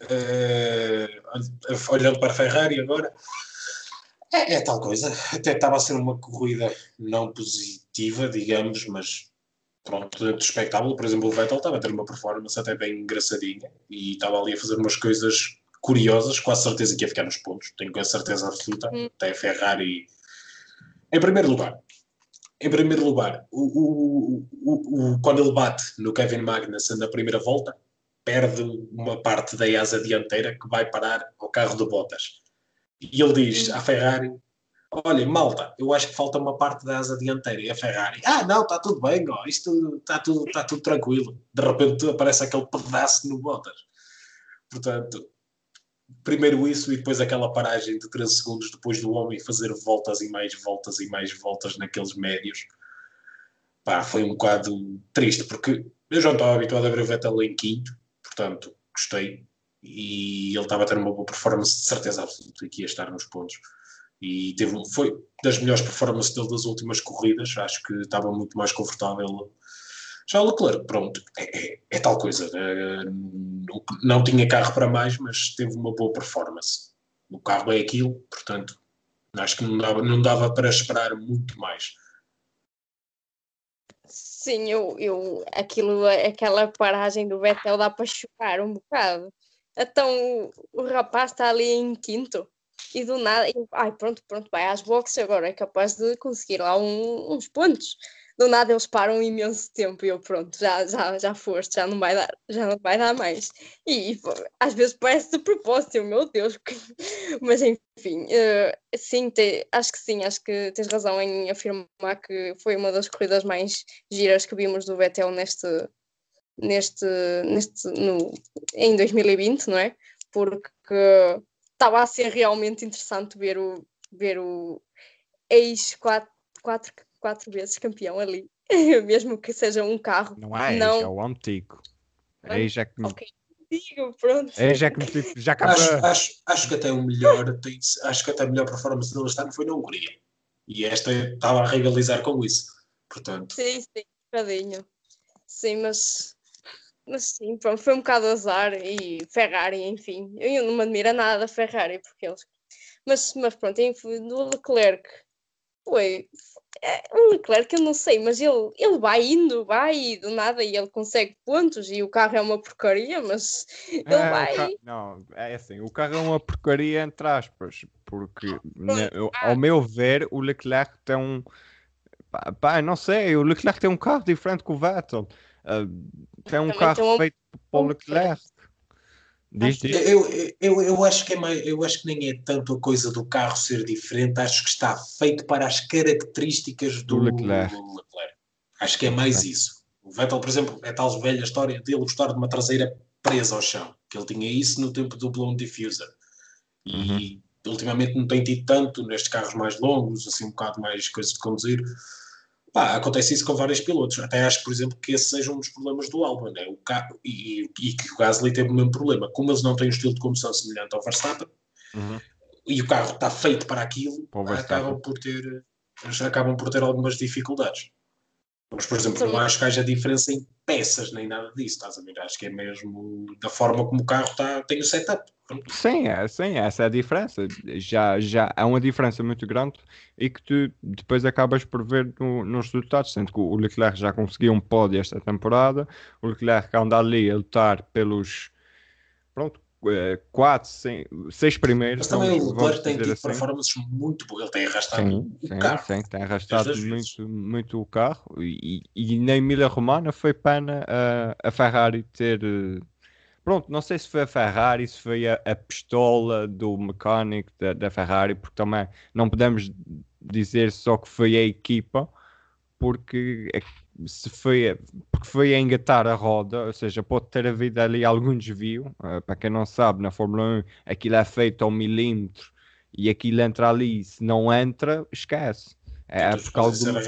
Uh, 0.02 1.92
olhando 1.92 2.20
para 2.20 2.30
a 2.30 2.34
Ferrari 2.34 2.80
agora, 2.80 3.12
é, 4.32 4.54
é, 4.54 4.60
tal 4.60 4.80
coisa. 4.80 5.12
Até 5.32 5.52
estava 5.52 5.76
a 5.76 5.80
ser 5.80 5.94
uma 5.94 6.18
corrida 6.18 6.74
não 6.98 7.32
positiva, 7.32 8.28
digamos, 8.28 8.86
mas 8.86 9.30
pronto, 9.84 10.18
dentro 10.18 10.36
do 10.36 10.42
espectáculo. 10.42 10.96
Por 10.96 11.04
exemplo, 11.04 11.28
o 11.28 11.32
Vettel 11.32 11.56
estava 11.56 11.76
a 11.76 11.80
ter 11.80 11.90
uma 11.90 12.04
performance 12.04 12.58
até 12.58 12.74
bem 12.74 13.00
engraçadinha 13.00 13.70
e 13.88 14.12
estava 14.12 14.40
ali 14.40 14.52
a 14.52 14.56
fazer 14.56 14.76
umas 14.76 14.96
coisas 14.96 15.58
curiosas, 15.80 16.40
com 16.40 16.50
a 16.50 16.56
certeza 16.56 16.96
que 16.96 17.04
ia 17.04 17.08
ficar 17.08 17.24
nos 17.24 17.38
pontos. 17.38 17.72
Tenho 17.76 17.92
a 17.96 18.04
certeza 18.04 18.48
absoluta. 18.48 18.90
Hum. 18.92 19.08
Até 19.16 19.30
a 19.30 19.34
Ferrari. 19.34 20.06
Em 21.10 21.20
primeiro 21.20 21.48
lugar, 21.48 21.78
em 22.60 22.68
primeiro 22.68 23.04
lugar, 23.04 23.46
o, 23.50 23.62
o, 23.62 24.48
o, 24.52 25.12
o, 25.14 25.20
quando 25.20 25.42
ele 25.42 25.52
bate 25.52 25.84
no 25.98 26.12
Kevin 26.12 26.42
Magnussen 26.42 26.98
na 26.98 27.08
primeira 27.08 27.38
volta, 27.38 27.74
perde 28.24 28.62
uma 28.92 29.22
parte 29.22 29.56
da 29.56 29.64
asa 29.80 30.02
dianteira 30.02 30.58
que 30.58 30.68
vai 30.68 30.90
parar 30.90 31.24
ao 31.38 31.48
carro 31.48 31.76
de 31.76 31.88
Bottas. 31.88 32.42
E 33.00 33.22
ele 33.22 33.32
diz 33.32 33.70
à 33.70 33.80
Ferrari: 33.80 34.30
Olha, 34.90 35.26
malta, 35.26 35.74
eu 35.78 35.92
acho 35.92 36.08
que 36.08 36.14
falta 36.14 36.38
uma 36.38 36.56
parte 36.56 36.84
da 36.84 36.98
asa 36.98 37.18
dianteira. 37.18 37.60
E 37.60 37.70
a 37.70 37.74
Ferrari: 37.74 38.20
Ah, 38.24 38.44
não, 38.44 38.62
está 38.62 38.78
tudo 38.78 39.00
bem, 39.00 39.24
ó, 39.28 39.44
isto 39.46 39.96
está 39.96 40.18
tudo, 40.18 40.46
está 40.46 40.64
tudo 40.64 40.82
tranquilo. 40.82 41.38
De 41.52 41.62
repente 41.62 42.08
aparece 42.08 42.44
aquele 42.44 42.66
pedaço 42.66 43.28
no 43.28 43.38
Bottas. 43.38 43.86
Portanto, 44.70 45.28
primeiro 46.24 46.66
isso 46.66 46.92
e 46.92 46.96
depois 46.96 47.20
aquela 47.20 47.52
paragem 47.52 47.98
de 47.98 48.08
13 48.10 48.36
segundos 48.36 48.70
depois 48.70 49.00
do 49.00 49.12
homem 49.12 49.38
fazer 49.40 49.72
voltas 49.84 50.20
e 50.20 50.30
mais 50.30 50.52
voltas 50.62 51.00
e 51.00 51.08
mais 51.08 51.38
voltas 51.38 51.76
naqueles 51.78 52.14
médios. 52.14 52.66
Pá, 53.84 54.02
foi 54.02 54.22
um 54.22 54.30
bocado 54.30 55.00
triste, 55.12 55.44
porque 55.44 55.86
eu 56.10 56.20
já 56.20 56.32
estava 56.32 56.54
habituado 56.54 56.86
a 56.86 56.90
ver 56.90 57.00
o 57.00 57.06
Vettel 57.06 57.42
em 57.42 57.54
quinto, 57.54 57.96
portanto, 58.22 58.74
gostei. 58.94 59.47
E 59.82 60.56
ele 60.56 60.64
estava 60.64 60.82
a 60.82 60.86
ter 60.86 60.98
uma 60.98 61.12
boa 61.12 61.24
performance, 61.24 61.80
de 61.80 61.86
certeza 61.86 62.22
absoluta, 62.22 62.68
que 62.68 62.82
ia 62.82 62.86
estar 62.86 63.10
nos 63.10 63.24
pontos. 63.24 63.56
E 64.20 64.54
teve, 64.56 64.76
foi 64.92 65.14
das 65.44 65.58
melhores 65.58 65.82
performances 65.82 66.34
dele 66.34 66.48
das 66.48 66.64
últimas 66.64 67.00
corridas. 67.00 67.56
Acho 67.56 67.82
que 67.82 67.94
estava 68.00 68.30
muito 68.32 68.58
mais 68.58 68.72
confortável 68.72 69.52
já 70.30 70.42
o 70.42 70.44
Leclerc, 70.44 70.86
pronto, 70.86 71.22
é, 71.38 71.58
é, 71.58 71.80
é 71.90 71.98
tal 71.98 72.18
coisa. 72.18 72.50
É, 72.54 73.04
não 74.02 74.22
tinha 74.22 74.46
carro 74.46 74.74
para 74.74 74.86
mais, 74.86 75.16
mas 75.16 75.54
teve 75.54 75.74
uma 75.74 75.94
boa 75.94 76.12
performance. 76.12 76.92
O 77.30 77.40
carro 77.40 77.72
é 77.72 77.80
aquilo, 77.80 78.14
portanto, 78.30 78.78
acho 79.38 79.56
que 79.56 79.64
não 79.64 79.78
dava, 79.78 80.02
não 80.02 80.20
dava 80.20 80.52
para 80.52 80.68
esperar 80.68 81.14
muito 81.16 81.58
mais. 81.58 81.94
Sim, 84.06 84.70
eu, 84.70 84.96
eu 84.98 85.44
aquilo, 85.54 86.06
aquela 86.06 86.68
paragem 86.68 87.26
do 87.26 87.40
Vettel 87.40 87.78
dá 87.78 87.88
para 87.88 88.04
chorar 88.06 88.60
um 88.60 88.74
bocado. 88.74 89.32
Então 89.78 90.50
o, 90.72 90.82
rapaz 90.82 91.30
está 91.30 91.48
ali 91.48 91.64
em 91.70 91.94
quinto 91.94 92.48
e 92.94 93.04
do 93.04 93.18
nada, 93.18 93.48
eu, 93.54 93.68
ai 93.72 93.92
pronto, 93.92 94.22
pronto, 94.26 94.48
vai 94.50 94.66
às 94.66 94.82
boxes 94.82 95.18
agora, 95.18 95.48
é 95.48 95.52
capaz 95.52 95.96
de 95.96 96.16
conseguir 96.16 96.58
lá 96.58 96.76
um, 96.76 97.32
uns 97.32 97.48
pontos 97.48 97.96
do 98.38 98.46
nada 98.48 98.72
eles 98.72 98.86
param 98.86 99.16
um 99.16 99.22
imenso 99.22 99.70
tempo 99.74 100.04
e 100.04 100.08
eu 100.08 100.20
pronto, 100.20 100.56
já, 100.56 100.86
já, 100.86 101.18
já 101.18 101.34
foste, 101.34 101.74
já 101.74 101.86
não 101.86 101.98
vai 101.98 102.14
dar, 102.14 102.30
já 102.48 102.66
não 102.66 102.78
vai 102.80 102.96
dar 102.96 103.12
mais. 103.12 103.50
E, 103.84 104.12
e 104.12 104.20
às 104.60 104.74
vezes 104.74 104.96
parece 104.98 105.32
de 105.32 105.38
propósito, 105.40 105.96
eu, 105.96 106.04
meu 106.04 106.30
Deus, 106.30 106.56
mas 107.42 107.60
enfim, 107.62 108.26
uh, 108.26 108.96
sim, 108.96 109.28
te, 109.28 109.66
acho 109.72 109.90
que 109.92 109.98
sim, 109.98 110.22
acho 110.24 110.42
que 110.42 110.70
tens 110.72 110.86
razão 110.86 111.20
em 111.20 111.50
afirmar 111.50 111.88
que 112.24 112.54
foi 112.62 112.76
uma 112.76 112.92
das 112.92 113.08
corridas 113.08 113.42
mais 113.42 113.84
giras 114.10 114.46
que 114.46 114.54
vimos 114.54 114.84
do 114.84 114.96
Vettel 114.96 115.32
neste, 115.32 115.66
neste, 116.58 117.06
neste 117.44 117.88
no, 117.88 118.32
em 118.74 118.96
2020, 118.96 119.68
não 119.68 119.78
é? 119.78 119.94
Porque 120.32 121.40
estava 121.72 122.02
a 122.02 122.06
ser 122.06 122.30
realmente 122.30 122.84
interessante 122.84 123.38
ver 123.38 123.58
o, 123.58 123.86
ver 124.12 124.38
o 124.38 124.82
ex-quatro 125.50 126.30
quatro 126.62 126.92
quatro 127.20 127.50
vezes 127.50 127.78
campeão 127.78 128.18
ali, 128.18 128.50
mesmo 129.04 129.38
que 129.38 129.52
seja 129.52 129.82
um 129.82 129.98
carro. 129.98 130.36
Não 130.38 130.56
é, 130.56 130.76
não... 130.76 131.00
é 131.00 131.06
o 131.06 131.20
antigo. 131.20 131.80
Aí 132.42 132.68
já 132.68 132.84
que. 132.84 133.02
Okay. 133.04 133.28
Digo, 133.70 134.14
pronto. 134.18 134.50
É, 134.56 134.74
já 134.74 134.90
que 134.90 135.00
já 135.36 135.52
acaba... 135.52 135.72
acho, 135.72 136.06
acho, 136.06 136.32
acho 136.46 136.68
que 136.68 136.74
até 136.74 136.90
o 136.90 137.02
melhor, 137.02 137.60
acho 138.04 138.24
que 138.24 138.30
até 138.30 138.44
a 138.44 138.46
melhor 138.46 138.64
performance 138.64 139.12
dele 139.12 139.26
este 139.26 139.40
ano 139.42 139.52
foi 139.52 139.66
na 139.66 139.74
Hungria. 139.74 140.10
E 140.66 140.86
esta 140.86 141.12
estava 141.12 141.60
a 141.60 141.66
rivalizar 141.66 142.22
com 142.22 142.42
isso. 142.42 142.66
Portanto. 143.10 143.54
Sim, 143.54 143.80
sim, 143.82 143.88
um 143.98 144.38
bocadinho. 144.38 144.86
Sim, 145.46 145.82
mas 145.82 146.34
mas 147.08 147.24
sim, 147.36 147.56
pronto, 147.56 147.82
foi 147.82 147.94
um 147.94 147.98
bocado 147.98 148.26
azar 148.26 148.74
e 148.74 149.18
Ferrari, 149.30 149.82
enfim. 149.82 150.34
Eu 150.38 150.64
não 150.64 150.74
me 150.74 150.82
admira 150.82 151.12
nada 151.12 151.40
da 151.40 151.48
Ferrari, 151.48 152.00
porque 152.00 152.26
eles. 152.26 152.46
Mas, 153.06 153.32
mas 153.34 153.54
pronto, 153.54 153.80
enfim, 153.80 154.26
do 154.28 154.50
Leclerc 154.50 155.08
foi, 155.84 156.28
é, 156.82 157.02
o 157.12 157.30
Leclerc 157.30 157.74
eu 157.74 157.80
não 157.80 157.94
sei, 157.94 158.18
mas 158.18 158.40
ele, 158.40 158.70
ele 158.78 158.98
vai 158.98 159.24
indo, 159.24 159.64
vai 159.64 159.96
e 159.96 160.16
do 160.18 160.30
nada 160.30 160.62
e 160.62 160.76
ele 160.76 160.88
consegue 160.88 161.36
pontos 161.44 161.90
e 161.90 162.02
o 162.02 162.08
carro 162.08 162.36
é 162.36 162.40
uma 162.40 162.60
porcaria, 162.60 163.20
mas 163.20 163.66
ele 163.90 164.04
é, 164.06 164.30
vai. 164.30 164.54
Ca... 164.54 164.68
Não, 164.82 165.24
é 165.34 165.54
assim, 165.54 165.80
o 165.80 165.90
carro 165.90 166.14
é 166.14 166.18
uma 166.18 166.38
porcaria 166.38 167.02
entre 167.02 167.26
aspas, 167.26 167.84
porque 168.04 168.46
né, 168.76 169.08
eu, 169.12 169.30
ao 169.42 169.56
meu 169.56 169.80
ver 169.80 170.28
o 170.30 170.40
Leclerc 170.40 170.96
tem 171.04 171.16
um 171.16 171.42
pá, 172.30 172.52
pá, 172.52 172.82
não 172.82 172.94
sei, 172.94 173.34
o 173.36 173.42
Leclerc 173.42 173.80
tem 173.80 173.90
um 173.90 173.96
carro 173.96 174.22
diferente 174.22 174.62
que 174.62 174.72
o 174.72 174.78
Vettel. 174.78 175.26
Uh, 175.64 176.42
tem 176.44 176.58
um 176.60 176.70
carro 176.70 177.14
um... 177.14 177.16
feito 177.16 177.36
para 177.70 177.80
o 177.80 177.86
Leclerc. 177.86 178.42
Diz, 179.50 179.78
diz. 179.78 179.96
Eu, 180.06 180.28
eu, 180.60 180.82
eu, 180.82 181.04
acho 181.04 181.24
que 181.24 181.32
é 181.32 181.36
mais, 181.36 181.66
eu 181.66 181.82
acho 181.82 182.02
que 182.02 182.06
nem 182.06 182.28
é 182.28 182.40
tanto 182.44 182.74
a 182.74 182.80
coisa 182.80 183.10
do 183.10 183.24
carro 183.24 183.56
ser 183.56 183.84
diferente, 183.84 184.38
acho 184.40 184.62
que 184.62 184.70
está 184.70 184.96
feito 185.18 185.46
para 185.46 185.66
as 185.66 185.80
características 185.80 187.02
do, 187.02 187.16
do 187.16 187.22
Leclerc. 187.22 187.74
Do 187.74 187.96
Leclerc. 187.96 188.34
Acho 188.80 188.98
que 188.98 189.06
é 189.06 189.10
mais 189.10 189.44
é. 189.44 189.48
isso. 189.48 189.82
O 190.02 190.12
Vettel, 190.12 190.40
por 190.40 190.48
exemplo, 190.48 190.80
é 190.82 190.92
tal 190.92 191.20
velha 191.20 191.42
história 191.42 191.80
dele 191.80 191.98
gostar 191.98 192.28
de 192.28 192.34
uma 192.34 192.48
traseira 192.48 192.94
presa 193.22 193.54
ao 193.54 193.62
chão, 193.62 193.94
que 194.08 194.18
ele 194.18 194.26
tinha 194.26 194.50
isso 194.50 194.80
no 194.80 194.92
tempo 194.92 195.16
do 195.16 195.30
blown 195.30 195.56
diffuser. 195.56 196.08
E 196.86 196.94
uhum. 196.94 197.42
ultimamente 197.66 198.14
não 198.14 198.26
tem 198.26 198.44
tido 198.44 198.64
tanto 198.64 199.06
nestes 199.06 199.28
carros 199.28 199.54
mais 199.54 199.80
longos, 199.80 200.26
assim 200.26 200.44
um 200.44 200.50
bocado 200.50 200.80
mais 200.80 201.08
coisas 201.08 201.32
de 201.32 201.38
conduzir. 201.38 201.82
Pá, 202.72 202.96
acontece 202.96 203.34
isso 203.34 203.44
com 203.44 203.54
vários 203.54 203.80
pilotos. 203.80 204.18
Até 204.18 204.42
acho, 204.44 204.62
por 204.62 204.72
exemplo, 204.72 204.98
que 204.98 205.12
esse 205.12 205.30
seja 205.30 205.52
um 205.52 205.58
dos 205.58 205.70
problemas 205.70 206.08
do 206.08 206.24
Albon, 206.24 206.50
né? 206.52 206.66
o 206.68 206.76
carro, 206.76 207.18
e, 207.24 207.62
e, 207.80 207.94
que 207.94 208.12
o 208.12 208.16
Gasly 208.16 208.52
teve 208.52 208.68
o 208.68 208.74
mesmo 208.74 208.90
problema. 208.90 209.30
Como 209.32 209.50
eles 209.50 209.62
não 209.62 209.74
têm 209.74 209.86
um 209.86 209.90
estilo 209.90 210.14
de 210.14 210.20
condução 210.20 210.52
semelhante 210.52 210.94
ao 210.94 211.02
Verstappen, 211.02 211.48
uhum. 211.94 212.20
e 212.66 212.82
o 212.82 212.86
carro 212.86 213.14
está 213.14 213.30
feito 213.30 213.66
para 213.66 213.82
aquilo, 213.82 214.28
acabam, 214.56 215.00
por 215.00 215.14
ter, 215.18 215.64
acabam 216.24 216.56
por 216.56 216.68
ter 216.70 216.82
algumas 216.82 217.16
dificuldades. 217.16 217.90
Mas, 218.70 218.84
por 218.84 218.98
exemplo, 218.98 219.26
não 219.26 219.38
acho 219.38 219.58
que 219.58 219.64
haja 219.64 219.82
diferença 219.82 220.30
em 220.30 220.46
peças 220.66 221.10
nem 221.12 221.26
nada 221.26 221.50
disso, 221.56 221.76
estás 221.76 221.96
a 221.96 222.02
ver? 222.02 222.18
Acho 222.20 222.38
que 222.38 222.46
é 222.46 222.50
mesmo 222.50 223.24
da 223.40 223.48
forma 223.48 223.86
como 223.88 224.02
o 224.02 224.06
carro 224.06 224.30
está, 224.30 224.62
tem 224.62 224.80
o 224.80 224.84
setup. 224.84 225.24
Sim, 225.68 226.08
é, 226.08 226.28
sim, 226.28 226.58
essa 226.58 226.82
é 226.82 226.86
a 226.86 226.90
diferença. 226.90 227.46
Já, 227.76 228.20
já 228.20 228.52
há 228.54 228.66
uma 228.66 228.80
diferença 228.80 229.22
muito 229.22 229.46
grande 229.46 229.78
e 230.16 230.28
que 230.28 230.42
tu 230.42 230.72
depois 230.82 231.24
acabas 231.24 231.64
por 231.64 231.82
ver 231.86 232.12
no, 232.20 232.44
nos 232.44 232.66
resultados, 232.66 233.12
sendo 233.12 233.32
que 233.32 233.40
o 233.40 233.56
Leclerc 233.56 233.98
já 233.98 234.12
conseguiu 234.12 234.52
um 234.52 234.60
pódio 234.60 235.00
esta 235.00 235.18
temporada, 235.20 235.88
o 236.20 236.28
Leclerc 236.28 236.76
anda 236.76 236.98
ali 236.98 237.30
a 237.30 237.36
lutar 237.36 237.82
pelos 237.92 238.50
pronto, 239.34 239.58
eh, 239.86 240.20
quatro, 240.32 240.68
seis 241.30 241.56
primeiros. 241.56 242.08
Mas 242.08 242.08
também 242.08 242.40
o 242.40 242.50
Leclerc 242.50 242.82
tem 242.82 242.96
tido 242.98 243.12
assim. 243.12 243.28
performances 243.28 243.74
muito 243.88 244.26
boas, 244.26 244.42
ele 244.42 244.50
tem 244.50 244.66
arrastado 244.66 245.08
sim, 245.08 245.32
o 245.42 245.46
sim, 245.46 245.58
carro. 245.58 245.86
Sim, 245.86 246.02
tem 246.02 246.22
arrastado 246.22 246.76
muito, 246.76 247.28
muito 247.28 247.80
o 247.80 247.86
carro 247.86 248.34
e, 248.38 248.82
e, 248.94 249.14
e 249.14 249.18
na 249.18 249.36
Emília 249.36 249.66
Romana 249.66 250.12
foi 250.12 250.34
pena 250.34 250.84
a, 250.86 251.48
a 251.48 251.50
Ferrari 251.50 252.02
ter. 252.02 252.40
Pronto, 253.48 253.72
não 253.72 253.80
sei 253.80 253.98
se 253.98 254.06
foi 254.06 254.20
a 254.20 254.26
Ferrari, 254.26 254.86
se 254.86 255.00
foi 255.00 255.26
a, 255.26 255.40
a 255.42 255.56
pistola 255.56 256.46
do 256.46 256.76
mecânico 256.76 257.50
da, 257.58 257.72
da 257.72 257.88
Ferrari, 257.88 258.34
porque 258.34 258.54
também 258.54 258.86
não 259.14 259.30
podemos 259.30 259.72
dizer 260.20 260.70
só 260.70 260.98
que 260.98 261.08
foi 261.08 261.34
a 261.34 261.42
equipa, 261.42 262.06
porque 262.78 263.48
é 263.54 263.62
se 264.06 264.28
foi, 264.28 264.78
porque 265.10 265.26
foi 265.26 265.54
a 265.54 265.58
engatar 265.58 266.06
a 266.06 266.12
roda, 266.12 266.66
ou 266.66 266.74
seja, 266.74 267.02
pode 267.02 267.28
ter 267.28 267.46
havido 267.46 267.80
ali 267.80 268.04
algum 268.04 268.36
desvio. 268.36 268.94
Uh, 269.02 269.22
para 269.22 269.34
quem 269.34 269.48
não 269.48 269.64
sabe, 269.64 270.02
na 270.02 270.10
Fórmula 270.10 270.58
1 270.58 270.64
aquilo 270.84 271.14
é 271.14 271.24
feito 271.24 271.64
ao 271.64 271.70
milímetro 271.70 272.52
E 272.92 273.08
aquilo 273.08 273.40
entra 273.40 273.70
ali, 273.70 274.04
se 274.04 274.22
não 274.22 274.52
entra, 274.52 275.06
esquece. 275.10 275.74
É, 276.06 276.24
é 276.24 276.36
porque 276.36 276.60
alguma, 276.60 277.00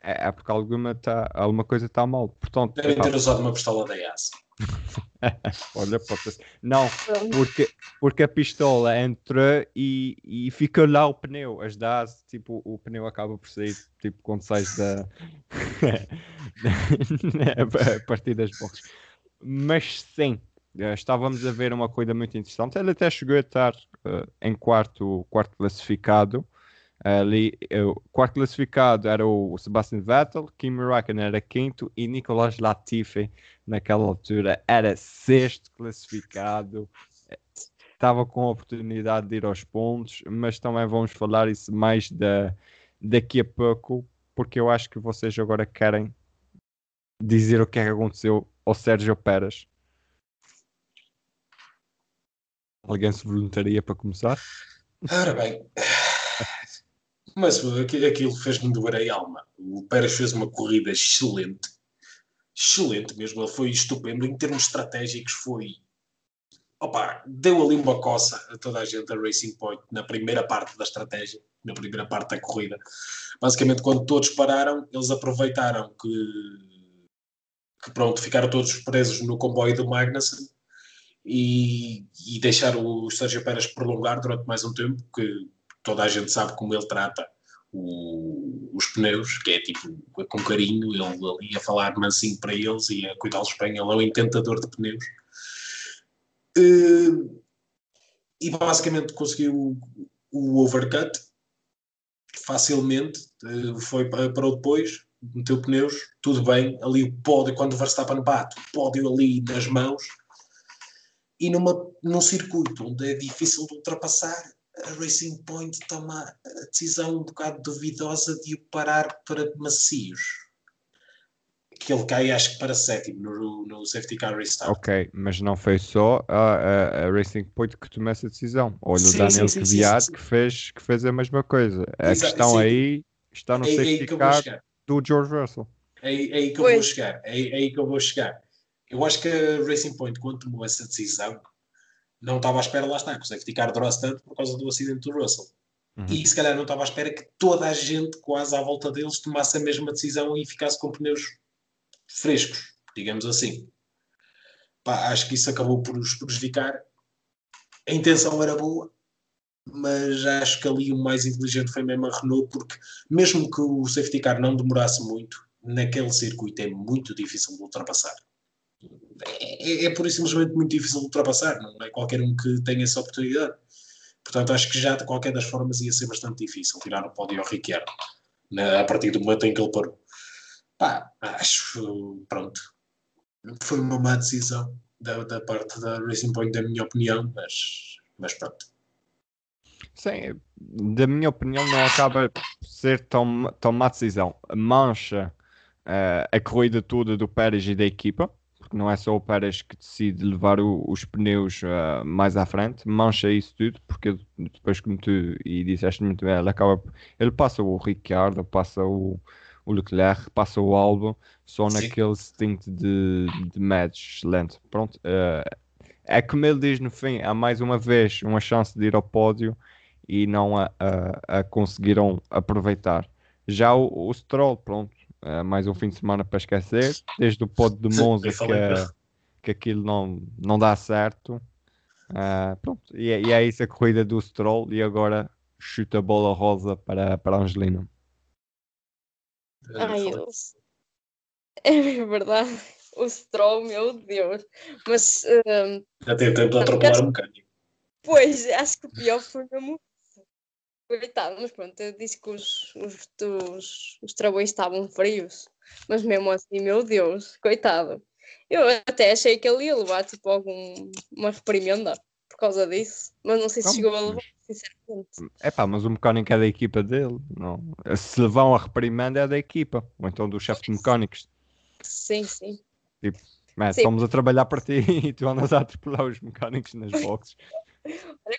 é, 0.00 0.28
é 0.28 0.32
porque 0.32 0.50
alguma, 0.50 0.94
tá, 0.94 1.30
alguma 1.34 1.62
coisa 1.62 1.84
está 1.84 2.06
mal. 2.06 2.30
Portanto, 2.30 2.74
Devem 2.74 2.98
ter 3.02 3.14
usado 3.14 3.40
uma 3.40 3.52
pistola 3.52 3.86
da 3.86 3.94
IAS. 3.94 4.30
Olha, 5.74 5.98
pode 6.00 6.22
Não, 6.62 6.88
porque, 7.32 7.70
porque 8.00 8.22
a 8.22 8.28
pistola 8.28 8.98
entra 8.98 9.66
e, 9.74 10.16
e 10.24 10.50
fica 10.50 10.86
lá 10.86 11.06
o 11.06 11.14
pneu. 11.14 11.60
As 11.60 11.76
DAS, 11.76 12.24
tipo, 12.28 12.62
o 12.64 12.78
pneu 12.78 13.06
acaba 13.06 13.36
por 13.36 13.48
sair, 13.48 13.76
tipo, 14.00 14.18
quando 14.22 14.42
sais 14.42 14.76
da. 14.76 15.06
a 17.96 18.00
partir 18.06 18.34
das 18.34 18.50
boxes. 18.52 18.82
Mas 19.40 20.02
sim, 20.14 20.40
eh, 20.78 20.94
estávamos 20.94 21.44
a 21.44 21.52
ver 21.52 21.72
uma 21.72 21.88
coisa 21.88 22.12
muito 22.12 22.36
interessante. 22.36 22.78
Ele 22.78 22.90
até 22.90 23.08
chegou 23.10 23.36
a 23.36 23.40
estar 23.40 23.74
uh, 24.04 24.30
em 24.42 24.54
quarto, 24.54 25.26
quarto 25.30 25.56
classificado. 25.56 26.44
Ali, 27.04 27.56
o 27.72 28.00
quarto 28.10 28.34
classificado 28.34 29.08
era 29.08 29.24
o 29.24 29.56
Sebastian 29.56 30.00
Vettel, 30.00 30.48
Kimi 30.58 30.82
Raikkonen 30.84 31.26
era 31.26 31.40
quinto 31.40 31.92
e 31.96 32.08
Nicolas 32.08 32.58
Latifi, 32.58 33.30
naquela 33.64 34.04
altura, 34.04 34.62
era 34.66 34.96
sexto 34.96 35.70
classificado. 35.72 36.88
Estava 37.92 38.26
com 38.26 38.42
a 38.42 38.50
oportunidade 38.50 39.28
de 39.28 39.36
ir 39.36 39.44
aos 39.44 39.62
pontos, 39.62 40.22
mas 40.28 40.58
também 40.58 40.86
vamos 40.86 41.12
falar 41.12 41.48
isso 41.48 41.72
mais 41.72 42.10
da, 42.10 42.54
daqui 43.00 43.40
a 43.40 43.44
pouco, 43.44 44.04
porque 44.34 44.58
eu 44.58 44.68
acho 44.68 44.90
que 44.90 44.98
vocês 44.98 45.38
agora 45.38 45.64
querem 45.64 46.12
dizer 47.22 47.60
o 47.60 47.66
que 47.66 47.78
é 47.78 47.84
que 47.84 47.90
aconteceu 47.90 48.48
ao 48.64 48.74
Sérgio 48.74 49.14
Pérez. 49.14 49.68
Alguém 52.82 53.12
se 53.12 53.24
voluntaria 53.24 53.82
para 53.82 53.94
começar? 53.94 54.38
Ora 55.10 55.34
bem, 55.34 55.64
mas 57.38 57.64
aquilo 58.04 58.34
fez-me 58.34 58.72
doer 58.72 59.10
a 59.10 59.14
alma. 59.14 59.44
O 59.56 59.84
Pérez 59.84 60.14
fez 60.14 60.32
uma 60.32 60.50
corrida 60.50 60.90
excelente. 60.90 61.68
Excelente 62.56 63.16
mesmo. 63.16 63.42
Ele 63.42 63.50
foi 63.50 63.70
estupendo. 63.70 64.26
Em 64.26 64.36
termos 64.36 64.64
estratégicos, 64.64 65.32
foi. 65.34 65.76
Opa, 66.80 67.22
deu 67.26 67.64
ali 67.64 67.76
uma 67.76 68.00
coça 68.00 68.36
a 68.50 68.58
toda 68.58 68.80
a 68.80 68.84
gente, 68.84 69.12
a 69.12 69.16
Racing 69.16 69.56
Point, 69.56 69.82
na 69.90 70.02
primeira 70.02 70.46
parte 70.46 70.76
da 70.76 70.84
estratégia, 70.84 71.40
na 71.64 71.74
primeira 71.74 72.06
parte 72.06 72.30
da 72.30 72.40
corrida. 72.40 72.76
Basicamente, 73.40 73.82
quando 73.82 74.06
todos 74.06 74.30
pararam, 74.30 74.86
eles 74.92 75.10
aproveitaram 75.10 75.92
que, 76.00 76.08
que 77.84 77.90
pronto, 77.92 78.20
ficaram 78.20 78.48
todos 78.48 78.74
presos 78.84 79.26
no 79.26 79.38
comboio 79.38 79.74
do 79.74 79.88
Magnussen 79.88 80.48
e, 81.24 82.06
e 82.26 82.40
deixaram 82.40 82.84
o 82.84 83.10
Sérgio 83.10 83.44
Pérez 83.44 83.66
prolongar 83.66 84.20
durante 84.20 84.46
mais 84.46 84.64
um 84.64 84.72
tempo, 84.72 85.02
que 85.14 85.48
toda 85.82 86.02
a 86.02 86.08
gente 86.08 86.30
sabe 86.30 86.56
como 86.56 86.74
ele 86.74 86.86
trata 86.86 87.26
o, 87.72 88.70
os 88.74 88.86
pneus, 88.86 89.38
que 89.38 89.52
é 89.52 89.60
tipo 89.60 89.96
com 90.12 90.42
carinho, 90.42 90.94
ele 90.94 91.04
ali 91.04 91.56
a 91.56 91.60
falar 91.60 91.96
mansinho 91.96 92.38
para 92.40 92.54
eles 92.54 92.88
e 92.90 93.06
a 93.06 93.16
cuidá-los 93.18 93.54
bem, 93.58 93.70
ele 93.70 93.78
é 93.78 93.84
um 93.84 94.02
encantador 94.02 94.60
de 94.60 94.68
pneus. 94.68 95.04
Uh, 96.56 97.42
e 98.40 98.50
basicamente 98.50 99.12
conseguiu 99.12 99.78
o 100.32 100.62
overcut 100.62 101.10
facilmente, 102.44 103.20
uh, 103.44 103.80
foi 103.80 104.08
para, 104.08 104.32
para 104.32 104.50
depois, 104.50 105.04
meteu 105.22 105.60
pneus, 105.60 105.94
tudo 106.22 106.42
bem, 106.42 106.78
ali 106.82 107.04
o 107.04 107.12
pódio, 107.22 107.54
quando 107.54 107.74
o 107.74 107.76
Verstappen 107.76 108.22
bate, 108.22 108.58
o 108.58 108.72
pódio 108.72 109.12
ali 109.12 109.42
nas 109.42 109.66
mãos, 109.66 110.02
e 111.40 111.50
numa, 111.50 111.86
num 112.02 112.20
circuito 112.20 112.86
onde 112.86 113.10
é 113.10 113.14
difícil 113.14 113.66
de 113.66 113.76
ultrapassar, 113.76 114.52
a 114.84 114.90
Racing 115.00 115.42
Point 115.44 115.78
toma 115.88 116.22
a 116.22 116.66
decisão 116.70 117.20
um 117.20 117.24
bocado 117.24 117.60
duvidosa 117.62 118.38
de 118.40 118.54
o 118.54 118.60
parar 118.70 119.08
para 119.26 119.50
macios. 119.56 120.20
Que 121.80 121.92
ele 121.92 122.04
cai, 122.06 122.30
acho 122.32 122.52
que 122.52 122.58
para 122.58 122.74
sétimo 122.74 123.22
no, 123.22 123.66
no 123.66 123.86
safety 123.86 124.16
car 124.16 124.36
restart. 124.36 124.70
Ok, 124.70 125.10
mas 125.12 125.40
não 125.40 125.56
foi 125.56 125.78
só 125.78 126.24
a, 126.26 126.54
a, 126.54 127.06
a 127.06 127.10
Racing 127.12 127.44
Point 127.44 127.76
que 127.76 127.88
tomou 127.88 128.10
essa 128.10 128.28
decisão. 128.28 128.76
Olha 128.82 129.06
o 129.06 129.12
Daniel 129.12 129.48
sim, 129.48 129.60
Kvyat 129.60 130.10
que 130.10 130.20
fez, 130.20 130.70
que 130.72 130.82
fez 130.82 131.04
a 131.04 131.12
mesma 131.12 131.42
coisa. 131.44 131.84
A 131.98 132.10
Exato, 132.10 132.32
questão 132.32 132.50
sim. 132.50 132.58
aí 132.58 133.04
está 133.32 133.56
no 133.56 133.64
é, 133.64 133.76
safety 133.76 134.02
é 134.02 134.16
car 134.16 134.62
do 134.86 135.00
George 135.06 135.30
Russell. 135.30 135.68
É, 136.02 136.08
é 136.08 136.34
aí 136.34 136.52
que 136.52 136.60
eu 136.60 136.64
vou 136.64 136.82
chegar. 136.82 137.20
É, 137.24 137.40
é 137.40 137.54
aí 137.54 137.72
que 137.72 137.78
eu 137.78 137.86
vou 137.86 138.00
chegar. 138.00 138.40
Eu 138.90 139.04
acho 139.04 139.20
que 139.20 139.28
a 139.28 139.64
Racing 139.64 139.96
Point, 139.96 140.18
quando 140.18 140.38
tomou 140.40 140.64
essa 140.64 140.86
decisão, 140.86 141.40
não 142.20 142.38
estava 142.38 142.58
à 142.58 142.60
espera, 142.60 142.86
lá 142.86 142.96
está, 142.96 143.14
que 143.14 143.24
o 143.24 143.26
safety 143.26 143.52
car 143.52 143.72
durasse 143.72 144.00
tanto 144.00 144.22
por 144.22 144.36
causa 144.36 144.56
do 144.56 144.68
acidente 144.68 145.08
do 145.08 145.16
Russell. 145.16 145.46
Uhum. 145.96 146.06
E 146.06 146.26
se 146.26 146.34
calhar 146.34 146.54
não 146.54 146.62
estava 146.62 146.82
à 146.82 146.84
espera 146.84 147.12
que 147.12 147.28
toda 147.38 147.66
a 147.66 147.72
gente, 147.72 148.18
quase 148.20 148.54
à 148.56 148.62
volta 148.62 148.90
deles, 148.90 149.20
tomasse 149.20 149.56
a 149.56 149.60
mesma 149.60 149.92
decisão 149.92 150.36
e 150.36 150.46
ficasse 150.46 150.78
com 150.78 150.90
pneus 150.90 151.20
frescos, 152.06 152.74
digamos 152.96 153.24
assim. 153.24 153.68
Pá, 154.82 155.08
acho 155.08 155.28
que 155.28 155.34
isso 155.34 155.50
acabou 155.50 155.82
por 155.82 155.96
os 155.96 156.14
prejudicar. 156.14 156.80
A 157.88 157.92
intenção 157.92 158.42
era 158.42 158.56
boa, 158.56 158.92
mas 159.66 160.24
acho 160.26 160.60
que 160.60 160.68
ali 160.68 160.92
o 160.92 160.98
mais 160.98 161.26
inteligente 161.26 161.72
foi 161.72 161.82
mesmo 161.82 162.06
a 162.06 162.20
Renault, 162.20 162.48
porque 162.50 162.76
mesmo 163.10 163.50
que 163.50 163.60
o 163.60 163.86
safety 163.86 164.20
car 164.20 164.40
não 164.40 164.56
demorasse 164.56 165.02
muito, 165.04 165.36
naquele 165.62 166.12
circuito 166.12 166.62
é 166.62 166.68
muito 166.68 167.14
difícil 167.14 167.56
de 167.56 167.62
ultrapassar 167.62 168.14
é, 169.26 169.84
é 169.84 169.90
pura 169.90 170.08
e 170.08 170.10
simplesmente 170.10 170.54
muito 170.54 170.70
difícil 170.70 171.00
de 171.00 171.06
ultrapassar, 171.06 171.58
não 171.60 171.76
é 171.82 171.90
qualquer 171.90 172.20
um 172.20 172.34
que 172.36 172.62
tenha 172.62 172.84
essa 172.84 173.00
oportunidade. 173.00 173.54
Portanto, 174.24 174.52
acho 174.52 174.70
que 174.70 174.78
já 174.78 174.96
de 174.96 175.04
qualquer 175.04 175.32
das 175.32 175.44
formas 175.44 175.80
ia 175.80 175.92
ser 175.92 176.06
bastante 176.06 176.44
difícil 176.44 176.78
tirar 176.80 177.04
o 177.04 177.10
pódio 177.10 177.40
ao 177.40 177.46
Ricciardo 177.46 177.90
a 178.78 178.84
partir 178.84 179.10
do 179.10 179.20
momento 179.20 179.46
em 179.46 179.54
que 179.54 179.60
ele 179.60 179.70
parou. 179.70 179.98
Pá, 180.76 181.10
acho, 181.20 182.24
pronto, 182.28 182.60
foi 183.62 183.80
uma 183.80 183.98
má 183.98 184.16
decisão 184.16 184.78
da, 185.00 185.24
da 185.24 185.40
parte 185.40 185.80
da 185.80 185.98
Racing 185.98 186.32
Point, 186.32 186.52
da 186.52 186.62
minha 186.62 186.82
opinião, 186.82 187.32
mas, 187.34 187.96
mas 188.18 188.34
pronto. 188.34 188.66
Sim, 189.94 190.40
da 190.56 191.06
minha 191.06 191.28
opinião, 191.28 191.66
não 191.66 191.84
acaba 191.84 192.28
por 192.28 192.42
ser 192.62 193.06
tão, 193.06 193.52
tão 193.60 193.72
má 193.72 193.88
decisão. 193.88 194.34
Mancha 194.54 195.32
uh, 195.86 196.28
a 196.30 196.40
corrida 196.40 196.80
toda 196.80 197.16
do 197.16 197.26
Pérez 197.26 197.66
e 197.66 197.74
da 197.74 197.84
equipa, 197.84 198.30
porque 198.68 198.76
não 198.76 198.90
é 198.90 198.96
só 198.96 199.16
o 199.16 199.20
Pérez 199.20 199.62
que 199.62 199.74
decide 199.74 200.22
levar 200.22 200.60
o, 200.60 200.84
os 200.86 201.04
pneus 201.04 201.62
uh, 201.62 202.04
mais 202.04 202.36
à 202.36 202.44
frente, 202.44 202.86
mancha 202.86 203.30
isso 203.30 203.54
tudo, 203.56 203.80
porque 203.88 204.18
depois, 204.36 204.78
como 204.78 204.98
tu 204.98 205.10
e 205.44 205.64
disseste 205.64 206.02
muito 206.04 206.24
bem, 206.24 206.36
ele 206.36 206.50
acaba, 206.50 206.82
ele 207.18 207.30
passa 207.30 207.62
o 207.62 207.76
Ricciardo, 207.78 208.44
passa 208.44 208.84
o, 208.84 209.18
o 209.64 209.72
Leclerc, 209.72 210.30
passa 210.30 210.60
o 210.60 210.74
Albon, 210.76 211.16
só 211.46 211.70
Sim. 211.70 211.80
naquele 211.80 212.14
stint 212.14 212.66
de, 212.68 213.26
de 213.50 213.58
match 213.58 214.18
excelente. 214.18 214.60
Pronto, 214.70 214.96
uh, 214.96 215.56
é 216.04 216.20
como 216.20 216.44
ele 216.44 216.60
diz 216.60 216.78
no 216.78 216.90
fim, 216.90 217.22
há 217.22 217.32
mais 217.32 217.62
uma 217.62 217.78
vez 217.78 218.20
uma 218.22 218.40
chance 218.40 218.78
de 218.78 218.86
ir 218.86 218.94
ao 218.94 219.02
pódio 219.02 219.56
e 220.06 220.26
não 220.26 220.58
a, 220.58 220.70
a, 220.78 221.38
a 221.38 221.44
conseguiram 221.44 222.20
aproveitar. 222.30 223.08
Já 223.46 223.74
o, 223.74 224.08
o 224.08 224.12
Stroll, 224.12 224.58
pronto, 224.58 224.94
Uh, 225.24 225.42
mais 225.44 225.66
um 225.66 225.74
fim 225.74 225.88
de 225.88 225.96
semana 225.96 226.24
para 226.24 226.36
esquecer. 226.36 226.94
Desde 227.18 227.42
o 227.42 227.48
pódio 227.48 227.88
de 227.88 227.96
Monza 227.96 228.28
que, 228.28 228.92
que 229.42 229.50
aquilo 229.50 229.82
não, 229.82 230.22
não 230.38 230.58
dá 230.58 230.74
certo. 230.76 231.42
Uh, 232.10 232.56
pronto, 232.62 232.96
e 232.96 233.10
é, 233.10 233.20
e 233.20 233.32
é, 233.32 233.44
isso 233.44 233.62
a 233.62 233.66
corrida 233.66 234.04
do 234.04 234.20
Stroll. 234.20 234.72
E 234.72 234.82
agora 234.82 235.30
chuta 235.58 235.98
a 235.98 236.02
bola 236.02 236.34
rosa 236.34 236.76
para, 236.76 237.18
para 237.18 237.36
a 237.36 237.40
Angelina. 237.40 237.88
Ai, 239.74 240.08
eu... 240.08 240.26
É 241.64 242.04
verdade. 242.04 242.56
O 242.96 243.08
Stroll, 243.08 243.64
meu 243.64 243.92
Deus. 243.94 244.44
Mas. 244.86 245.24
Uh... 245.24 245.84
Já 246.06 246.16
teve 246.16 246.34
tempo 246.34 246.50
de 246.50 246.58
atropelar 246.58 247.02
um 247.02 247.06
bocadinho. 247.06 247.46
Pois, 248.02 248.46
acho 248.50 248.80
que 248.80 248.86
o 248.86 248.90
pior 248.90 249.20
foi 249.20 249.44
mesmo 249.50 249.78
Coitado, 250.88 251.36
mas 251.38 251.50
pronto, 251.50 251.78
eu 251.80 251.92
disse 251.92 252.18
que 252.18 252.30
os, 252.30 252.74
os, 252.74 253.08
os, 253.22 253.98
os 254.00 254.14
travões 254.14 254.48
estavam 254.48 254.88
frios, 254.88 255.46
mas 255.86 256.02
mesmo 256.02 256.30
assim, 256.30 256.60
meu 256.60 256.82
Deus, 256.82 257.36
coitado. 257.42 258.02
Eu 258.48 258.66
até 258.86 259.12
achei 259.12 259.36
que 259.36 259.46
ele 259.46 259.64
ia 259.64 259.76
levar 259.76 260.02
tipo 260.04 260.26
alguma 260.30 261.30
reprimenda 261.30 261.92
por 262.30 262.38
causa 262.38 262.66
disso, 262.66 263.12
mas 263.22 263.38
não 263.38 263.50
sei 263.50 263.62
se 263.62 263.74
chegou 263.74 263.94
a 263.94 264.00
levar, 264.00 264.22
sinceramente. 264.40 265.10
É 265.40 265.50
pá, 265.50 265.66
mas 265.66 265.84
o 265.84 265.90
mecânico 265.90 266.32
é 266.32 266.38
da 266.38 266.46
equipa 266.46 266.82
dele, 266.82 267.18
não. 267.36 267.62
Se 267.94 268.18
levam 268.22 268.54
a 268.54 268.58
reprimenda 268.58 269.20
é 269.20 269.28
da 269.28 269.36
equipa, 269.36 269.86
ou 269.98 270.08
então 270.08 270.28
do 270.28 270.40
chefe 270.40 270.62
de 270.62 270.70
mecânicos. 270.70 271.28
Sim, 271.82 272.24
sim. 272.24 272.58
Tipo, 273.02 273.18
mas 273.54 273.76
estamos 273.76 274.02
a 274.02 274.08
trabalhar 274.08 274.46
para 274.46 274.62
ti 274.62 274.72
e 275.08 275.12
tu 275.12 275.28
andas 275.28 275.52
a 275.52 275.60
atropelar 275.60 276.06
os 276.06 276.18
mecânicos 276.20 276.72
nas 276.72 276.92
boxes. 276.92 277.36
Olha 278.24 278.38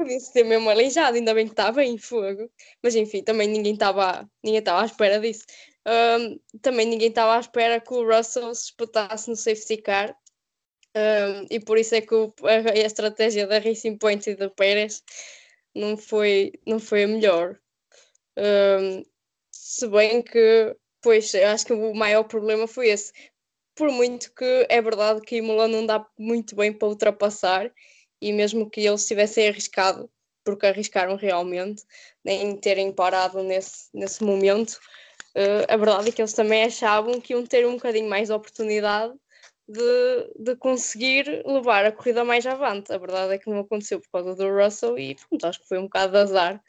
Podia-se 0.00 0.32
ter 0.32 0.44
mesmo 0.44 0.70
aleijado, 0.70 1.18
ainda 1.18 1.34
bem 1.34 1.44
que 1.44 1.52
estava 1.52 1.84
em 1.84 1.98
fogo. 1.98 2.50
Mas 2.82 2.94
enfim, 2.94 3.22
também 3.22 3.46
ninguém 3.46 3.74
estava 3.74 4.26
ninguém 4.42 4.62
à 4.66 4.84
espera 4.86 5.20
disso. 5.20 5.44
Um, 5.86 6.40
também 6.62 6.86
ninguém 6.86 7.08
estava 7.08 7.36
à 7.36 7.40
espera 7.40 7.78
que 7.78 7.92
o 7.92 8.10
Russell 8.10 8.54
se 8.54 8.64
espetasse 8.68 9.28
no 9.28 9.36
safety 9.36 9.76
car. 9.76 10.16
Um, 10.96 11.46
e 11.50 11.60
por 11.60 11.76
isso 11.76 11.94
é 11.94 12.00
que 12.00 12.14
o, 12.14 12.32
a, 12.44 12.70
a, 12.70 12.78
estratégia 12.78 13.46
da 13.46 13.58
Racing 13.58 13.98
Point 13.98 14.30
e 14.30 14.34
do 14.34 14.50
Pérez 14.50 15.02
não 15.74 15.98
foi, 15.98 16.52
não 16.66 16.78
foi 16.80 17.04
a 17.04 17.08
melhor. 17.08 17.60
Um, 18.38 19.02
se 19.52 19.86
bem 19.86 20.22
que, 20.22 20.74
pois, 21.02 21.34
acho 21.34 21.66
que 21.66 21.74
o 21.74 21.92
maior 21.94 22.24
problema 22.24 22.66
foi 22.66 22.88
esse. 22.88 23.12
Por 23.74 23.90
muito 23.92 24.32
que 24.34 24.66
é 24.70 24.80
verdade 24.80 25.20
que 25.20 25.36
Imola 25.36 25.68
não 25.68 25.84
dá 25.84 26.06
muito 26.18 26.56
bem 26.56 26.72
para 26.72 26.88
ultrapassar, 26.88 27.70
e 28.20 28.32
mesmo 28.32 28.68
que 28.68 28.80
eles 28.80 29.06
tivessem 29.06 29.48
arriscado, 29.48 30.10
porque 30.44 30.66
arriscaram 30.66 31.16
realmente, 31.16 31.82
em 32.24 32.56
terem 32.56 32.92
parado 32.92 33.42
nesse, 33.42 33.88
nesse 33.94 34.22
momento, 34.22 34.78
uh, 35.36 35.66
a 35.68 35.76
verdade 35.76 36.08
é 36.08 36.12
que 36.12 36.20
eles 36.20 36.32
também 36.32 36.64
achavam 36.64 37.20
que 37.20 37.32
iam 37.32 37.44
ter 37.46 37.66
um 37.66 37.74
bocadinho 37.74 38.08
mais 38.08 38.28
de 38.28 38.34
oportunidade 38.34 39.14
de, 39.68 40.32
de 40.36 40.56
conseguir 40.56 41.42
levar 41.46 41.84
a 41.84 41.92
corrida 41.92 42.24
mais 42.24 42.44
avante. 42.46 42.92
A 42.92 42.98
verdade 42.98 43.34
é 43.34 43.38
que 43.38 43.48
não 43.48 43.60
aconteceu 43.60 44.00
por 44.00 44.10
causa 44.10 44.34
do 44.34 44.50
Russell 44.50 44.98
e 44.98 45.14
pronto, 45.14 45.46
acho 45.46 45.60
que 45.60 45.68
foi 45.68 45.78
um 45.78 45.84
bocado 45.84 46.12
de 46.12 46.18
azar. 46.18 46.62